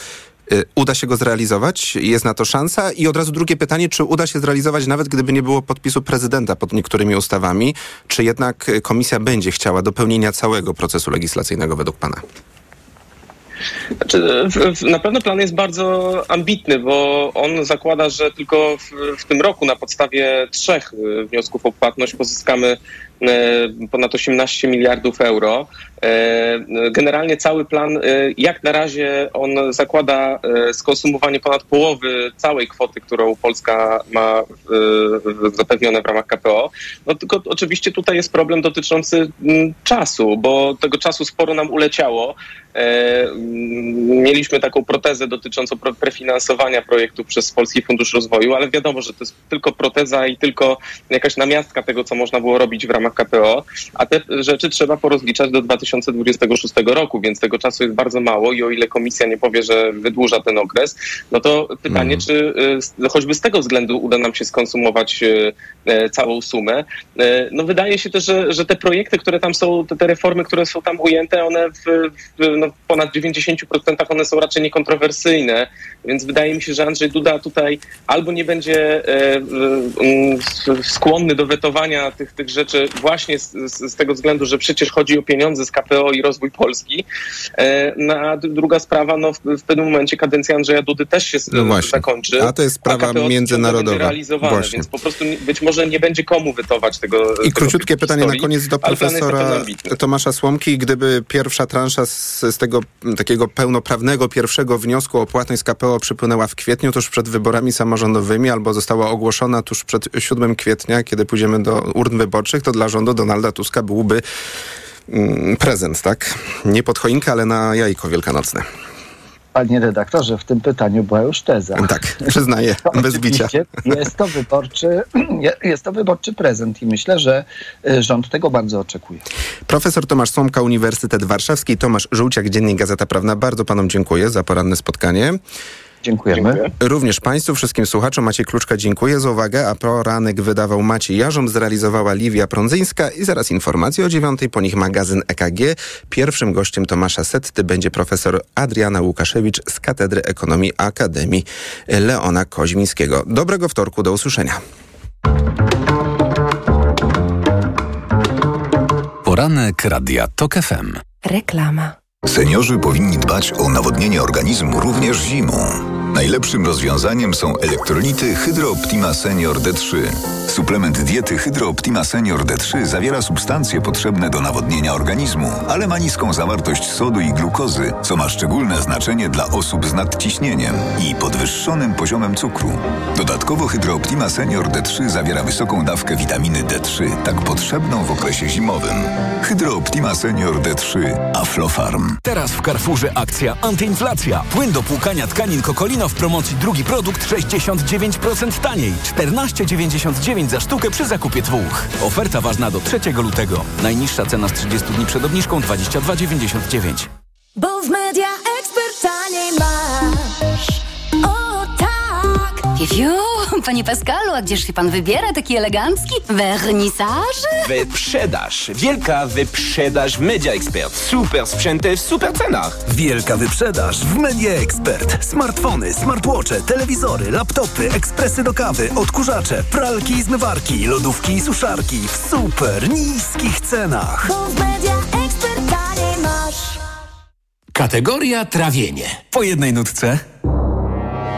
Y, 0.52 0.64
Uda 0.76 0.96
się 0.96 1.08
go 1.08 1.18
zrealizować? 1.18 1.96
Jest 1.96 2.26
na 2.26 2.34
to 2.34 2.46
szansa? 2.46 2.92
I 2.92 3.08
od 3.08 3.18
razu 3.18 3.32
drugie 3.32 3.58
pytanie, 3.58 3.90
czy 3.90 4.04
uda 4.04 4.28
się 4.28 4.40
zrealizować 4.40 4.88
nawet 4.88 5.08
gdyby 5.08 5.34
nie 5.34 5.44
było 5.44 5.62
podpisu 5.62 6.02
prezydenta 6.02 6.56
pod 6.56 6.74
niektórymi 6.74 7.16
ustawami? 7.16 7.76
Czy 8.08 8.24
jednak 8.24 8.72
komisja 8.82 9.20
będzie 9.20 9.52
chciała 9.52 9.82
dopełnienia 9.82 10.32
całego 10.32 10.74
procesu 10.74 11.12
legislacyjnego 11.12 11.76
według 11.76 11.98
pana? 11.98 12.22
Znaczy, 13.98 14.48
na 14.82 15.00
pewno 15.00 15.22
plan 15.22 15.40
jest 15.40 15.56
bardzo 15.56 16.14
ambitny, 16.28 16.80
bo 16.80 17.32
on 17.34 17.66
zakłada, 17.66 18.10
że 18.10 18.32
tylko 18.32 18.78
w, 18.78 19.18
w 19.22 19.26
tym 19.26 19.42
roku 19.42 19.66
na 19.66 19.76
podstawie 19.76 20.48
trzech 20.52 20.94
y, 20.94 21.26
wniosków 21.26 21.66
o 21.66 21.72
płatność 21.72 22.16
pozyskamy 22.16 22.78
ponad 23.92 24.16
18 24.16 24.68
miliardów 24.68 25.22
euro. 25.22 25.68
E, 26.04 26.60
Generalnie 26.92 27.38
cały 27.38 27.66
plan, 27.66 27.98
e, 27.98 28.02
jak 28.38 28.64
na 28.64 28.72
razie 28.72 29.30
on 29.34 29.74
zakłada 29.74 30.40
e, 30.70 30.74
skonsumowanie 30.74 31.40
ponad 31.40 31.64
połowy 31.64 32.32
całej 32.38 32.68
kwoty, 32.68 33.02
którą 33.02 33.36
Polska 33.36 34.04
ma 34.12 34.40
e, 34.40 34.44
zapewnione 35.54 36.02
w 36.02 36.06
ramach 36.06 36.28
KPO. 36.28 36.72
No 37.06 37.16
tylko 37.16 37.42
oczywiście 37.46 37.92
tutaj 37.92 38.16
jest 38.16 38.32
problem 38.32 38.62
dotyczący 38.62 39.32
mm, 39.44 39.74
czasu, 39.84 40.38
bo 40.38 40.78
tego 40.82 40.98
czasu 40.98 41.26
sporo 41.26 41.54
nam 41.54 41.72
uleciało. 41.72 42.36
E, 42.76 43.22
mm, 43.22 44.24
Mieliśmy 44.24 44.60
taką 44.60 44.86
protezę 44.86 45.28
dotyczącą 45.28 45.78
prefinansowania 46.00 46.82
projektu 46.82 47.24
przez 47.24 47.52
Polski 47.52 47.82
Fundusz 47.82 48.14
Rozwoju, 48.14 48.54
ale 48.54 48.70
wiadomo, 48.70 49.02
że 49.02 49.14
to 49.14 49.18
jest 49.20 49.36
tylko 49.50 49.72
proteza 49.72 50.28
i 50.28 50.38
tylko 50.38 50.78
jakaś 51.10 51.38
namiastka 51.38 51.84
tego, 51.84 52.04
co 52.04 52.16
można 52.16 52.40
było 52.40 52.58
robić 52.58 52.88
w 52.88 52.90
ramach 52.90 53.13
KPO, 53.14 53.64
a 53.94 54.06
te 54.06 54.22
rzeczy 54.30 54.70
trzeba 54.70 54.98
porozliczać 54.98 55.52
do 55.52 55.62
2026 55.62 56.74
roku, 56.86 57.22
więc 57.22 57.40
tego 57.40 57.58
czasu 57.58 57.84
jest 57.84 57.96
bardzo 57.96 58.20
mało 58.20 58.54
i 58.54 58.64
o 58.64 58.70
ile 58.70 58.88
komisja 58.88 59.28
nie 59.28 59.38
powie, 59.38 59.64
że 59.64 59.92
wydłuża 59.94 60.40
ten 60.42 60.58
okres, 60.58 60.96
no 61.32 61.40
to 61.40 61.68
pytanie, 61.82 62.18
czy 62.18 62.54
y, 63.04 63.10
choćby 63.10 63.34
z 63.34 63.42
tego 63.42 63.60
względu 63.60 63.98
uda 63.98 64.18
nam 64.18 64.34
się 64.34 64.46
skonsumować 64.46 65.24
y, 65.24 65.54
y, 65.90 66.10
całą 66.10 66.42
sumę. 66.42 66.84
No 67.52 67.64
wydaje 67.64 67.98
się 67.98 68.10
też, 68.10 68.26
że, 68.26 68.54
że 68.54 68.66
te 68.66 68.76
projekty, 68.76 69.18
które 69.18 69.40
tam 69.40 69.54
są, 69.54 69.88
te, 69.88 69.96
te 69.96 70.08
reformy, 70.08 70.44
które 70.44 70.66
są 70.66 70.82
tam 70.82 71.00
ujęte, 71.00 71.46
one 71.46 71.70
w, 71.70 72.10
w 72.40 72.58
no, 72.58 72.68
ponad 72.88 73.16
90% 73.16 73.66
one 74.10 74.26
są 74.26 74.40
raczej 74.40 74.64
niekontrowersyjne, 74.64 75.68
więc 76.06 76.26
wydaje 76.26 76.56
mi 76.56 76.62
się, 76.62 76.74
że 76.74 76.86
Andrzej 76.86 77.12
Duda 77.12 77.40
tutaj 77.40 77.80
albo 78.08 78.32
nie 78.32 78.46
będzie 78.46 79.04
skłonny 80.84 81.36
do 81.36 81.46
wetowania 81.46 82.12
tych, 82.12 82.32
tych 82.32 82.50
rzeczy 82.50 82.90
właśnie 83.02 83.40
z, 83.40 83.52
z, 83.72 83.96
tego 83.96 84.14
względu, 84.14 84.46
że 84.46 84.58
przecież 84.58 84.92
chodzi 84.92 85.20
o 85.20 85.24
pieniądze 85.24 85.66
z 85.66 85.72
KPO 85.72 86.12
i 86.12 86.22
rozwój 86.22 86.52
Polski. 86.52 87.06
E, 87.58 87.94
no, 87.98 88.14
a 88.14 88.38
druga 88.38 88.80
sprawa, 88.80 89.18
no 89.18 89.34
w, 89.34 89.40
w 89.40 89.64
pewnym 89.64 89.86
momencie 89.86 90.18
kadencja 90.18 90.56
Andrzeja 90.56 90.82
Dudy 90.82 91.06
też 91.06 91.26
się 91.26 91.38
No 91.52 91.82
zakończy. 91.82 92.44
A 92.44 92.54
to 92.54 92.62
jest 92.62 92.76
sprawa 92.76 93.08
KPO 93.08 93.30
międzynarodowa. 93.30 94.12
Właśnie. 94.40 94.78
więc 94.78 94.88
po 94.88 95.00
prostu 95.00 95.26
być 95.46 95.62
może 95.62 95.88
nie 95.88 96.00
będzie 96.00 96.24
komu 96.24 96.54
wetować 96.54 97.00
tego. 97.00 97.34
I 97.34 97.38
tego 97.38 97.52
króciutkie 97.52 97.98
pytanie 97.98 98.20
na 98.20 98.26
historii, 98.26 98.42
koniec 98.42 98.68
do 98.68 98.76
na 98.76 98.88
profesora. 98.88 99.66
Tomasza 100.00 100.32
Słomki. 100.32 100.78
Gdyby 100.78 101.24
pierwsza 101.28 101.66
transza 101.66 102.06
z, 102.06 102.42
z 102.42 102.58
tego 102.58 102.80
takiego 103.18 103.48
pełnoprawnego 103.48 104.30
pierwszego 104.30 104.78
wniosku 104.78 105.20
o 105.20 105.26
płatność 105.26 105.62
z 105.62 105.64
KPO 105.64 106.00
przypłynęła 106.00 106.48
w 106.48 106.56
kwietniu, 106.56 106.92
tuż 106.92 107.10
przed 107.10 107.30
wyborami 107.30 107.72
samorządowymi, 107.72 108.50
albo 108.50 108.74
została 108.74 109.10
ogłoszona 109.10 109.62
tuż 109.62 109.84
przed 109.84 110.06
7 110.20 110.56
kwietnia, 110.56 111.04
kiedy 111.04 111.26
pójdziemy 111.26 111.64
do 111.64 111.92
urn 111.96 112.18
wyborczych, 112.18 112.64
to 112.64 112.72
dla 112.72 112.83
rządu 112.90 113.14
Donalda 113.14 113.52
Tuska 113.52 113.84
byłby 113.84 114.22
mm, 115.10 115.58
prezent, 115.58 116.02
tak? 116.02 116.34
Nie 116.66 116.84
pod 116.84 117.00
choinkę, 117.00 117.32
ale 117.32 117.46
na 117.46 117.76
jajko 117.76 118.10
wielkanocne. 118.10 118.64
Panie 119.54 119.80
redaktorze, 119.80 120.38
w 120.38 120.44
tym 120.44 120.62
pytaniu 120.62 121.04
była 121.04 121.22
już 121.22 121.42
teza. 121.42 121.88
Tak, 121.88 122.18
przyznaję, 122.28 122.76
bez 123.04 123.18
bicia. 123.18 123.48
Jest 123.86 124.16
to, 124.16 124.28
wyborczy, 124.28 125.02
jest 125.64 125.84
to 125.84 125.92
wyborczy 125.92 126.34
prezent 126.34 126.82
i 126.82 126.86
myślę, 126.86 127.20
że 127.20 127.46
y, 127.90 128.04
rząd 128.04 128.30
tego 128.30 128.50
bardzo 128.50 128.80
oczekuje. 128.80 129.20
Profesor 129.68 130.08
Tomasz 130.08 130.30
Słomka, 130.30 130.62
Uniwersytet 130.62 131.24
Warszawski, 131.24 131.78
Tomasz 131.78 132.08
Żółciak, 132.12 132.50
Dziennik 132.50 132.80
Gazeta 132.80 133.06
Prawna. 133.06 133.36
Bardzo 133.36 133.66
panom 133.66 133.90
dziękuję 133.90 134.30
za 134.30 134.44
poranne 134.44 134.76
spotkanie. 134.76 135.34
Dziękujemy. 136.04 136.72
Również 136.80 137.20
Państwu, 137.20 137.56
wszystkim 137.56 137.86
słuchaczom 137.86 138.26
Maciej 138.26 138.46
Kluczka 138.46 138.78
dziękuję 138.78 139.20
za 139.20 139.32
uwagę, 139.32 139.70
a 139.70 139.76
poranek 139.76 140.42
wydawał 140.42 140.82
Maciej 140.82 141.18
Jarząb, 141.18 141.50
zrealizowała 141.50 142.14
Liwia 142.14 142.48
Prądzyńska 142.48 143.10
i 143.10 143.24
zaraz 143.24 143.52
informacje 143.52 144.06
o 144.06 144.10
dziewiątej, 144.10 144.50
po 144.50 144.62
nich 144.62 144.76
magazyn 144.76 145.22
EKG. 145.28 145.60
Pierwszym 146.10 146.54
gościem 146.54 146.86
Tomasza 146.86 147.24
Setty 147.24 147.64
będzie 147.64 147.92
profesor 147.92 148.42
Adriana 148.56 149.02
Łukaszewicz 149.02 149.62
z 149.70 149.80
Katedry 149.80 150.22
Ekonomii 150.22 150.72
Akademii 150.78 151.44
Leona 151.88 152.46
Koźmińskiego. 152.46 153.24
Dobrego 153.28 153.70
wtorku, 153.70 154.04
do 154.04 154.12
usłyszenia. 154.12 154.62
Poranek 159.24 159.86
Radia 159.86 160.28
TOK 160.36 160.56
FM. 160.56 160.94
Reklama. 161.26 161.96
Seniorzy 162.28 162.80
powinni 162.80 163.18
dbać 163.18 163.54
o 163.54 163.70
nawodnienie 163.70 164.22
organizmu 164.24 164.80
również 164.80 165.18
zimą. 165.18 165.93
Najlepszym 166.14 166.66
rozwiązaniem 166.66 167.34
są 167.34 167.58
elektrolity 167.58 168.36
Hydro 168.36 168.72
Optima 168.72 169.14
Senior 169.14 169.60
D3. 169.60 169.98
Suplement 170.48 171.02
diety 171.02 171.38
Hydro 171.38 171.70
Optima 171.70 172.04
Senior 172.04 172.46
D3 172.46 172.86
zawiera 172.86 173.22
substancje 173.22 173.82
potrzebne 173.82 174.30
do 174.30 174.42
nawodnienia 174.42 174.94
organizmu, 174.94 175.52
ale 175.68 175.88
ma 175.88 175.98
niską 176.00 176.34
zawartość 176.34 176.92
sodu 176.92 177.20
i 177.20 177.34
glukozy, 177.34 177.94
co 178.02 178.16
ma 178.16 178.30
szczególne 178.30 178.82
znaczenie 178.82 179.30
dla 179.30 179.46
osób 179.48 179.86
z 179.86 179.94
nadciśnieniem 179.94 180.76
i 181.00 181.16
podwyższonym 181.16 181.94
poziomem 181.94 182.36
cukru. 182.36 182.72
Dodatkowo 183.18 183.68
Hydro 183.68 183.96
Optima 183.96 184.30
Senior 184.30 184.70
D3 184.70 185.10
zawiera 185.10 185.44
wysoką 185.44 185.86
dawkę 185.86 186.16
witaminy 186.16 186.64
D3, 186.64 187.18
tak 187.24 187.42
potrzebną 187.42 188.04
w 188.04 188.12
okresie 188.12 188.50
zimowym. 188.50 188.96
Hydro 189.42 189.76
Optima 189.76 190.16
Senior 190.16 190.62
D3 190.62 191.00
Aflofarm. 191.36 192.18
Teraz 192.22 192.52
w 192.52 192.62
Carrefourze 192.62 193.12
akcja 193.16 193.58
antyinflacja. 193.62 194.44
Płyn 194.52 194.72
do 194.72 194.84
płukania 194.84 195.28
tkanin 195.28 195.62
W 196.10 196.14
promocji 196.14 196.56
drugi 196.56 196.84
produkt 196.84 197.28
69% 197.28 198.60
taniej. 198.62 198.94
14,99 199.18 200.50
za 200.50 200.60
sztukę 200.60 200.92
przy 200.92 201.06
zakupie 201.06 201.42
dwóch. 201.42 201.88
Oferta 202.02 202.42
ważna 202.42 202.72
do 202.72 202.80
3 202.80 203.00
lutego. 203.14 203.66
Najniższa 203.84 204.26
cena 204.26 204.48
z 204.48 204.54
30 204.54 204.94
dni 204.94 205.06
przed 205.06 205.26
obniżką 205.26 205.60
22,99. 205.60 207.08
Bo 207.56 207.82
w 207.82 207.90
Media 207.90 208.28
Expert 208.60 209.02
taniej 209.02 209.52
masz. 209.60 210.68
O 211.26 211.66
tak! 211.78 212.88
Fiu, 212.88 213.33
panie 213.62 213.84
Pascalu, 213.84 214.32
a 214.34 214.42
gdzież 214.42 214.68
się 214.68 214.74
pan 214.74 214.90
wybiera 214.90 215.34
taki 215.34 215.58
elegancki? 215.58 216.16
Wernisaż? 216.30 217.36
Wyprzedaż. 217.68 218.72
Wielka 218.76 219.26
wyprzedaż 219.26 220.18
w 220.18 220.22
Media 220.22 220.54
Expert. 220.54 220.96
Super 220.96 221.48
sprzęty 221.48 221.98
w 221.98 222.02
super 222.02 222.34
cenach. 222.34 222.78
Wielka 222.88 223.38
wyprzedaż 223.38 223.98
w 223.98 224.16
Media 224.18 224.52
Expert. 224.52 225.26
Smartfony, 225.26 225.94
smartwatche, 225.94 226.62
telewizory, 226.62 227.32
laptopy, 227.32 227.92
ekspresy 227.92 228.44
do 228.44 228.54
kawy, 228.54 228.90
odkurzacze, 228.96 229.64
pralki 229.72 230.14
i 230.14 230.24
zmywarki, 230.24 230.86
lodówki 230.86 231.34
i 231.34 231.42
suszarki 231.42 232.08
w 232.08 232.30
super 232.30 232.90
niskich 232.90 233.60
cenach. 233.60 234.26
Bo 234.28 234.46
w 234.46 234.60
Media 234.60 234.96
Expert 235.26 235.70
taniej 235.70 236.18
masz. 236.24 236.80
Kategoria 237.74 238.46
trawienie. 238.46 239.06
Po 239.32 239.44
jednej 239.44 239.74
nutce. 239.74 240.20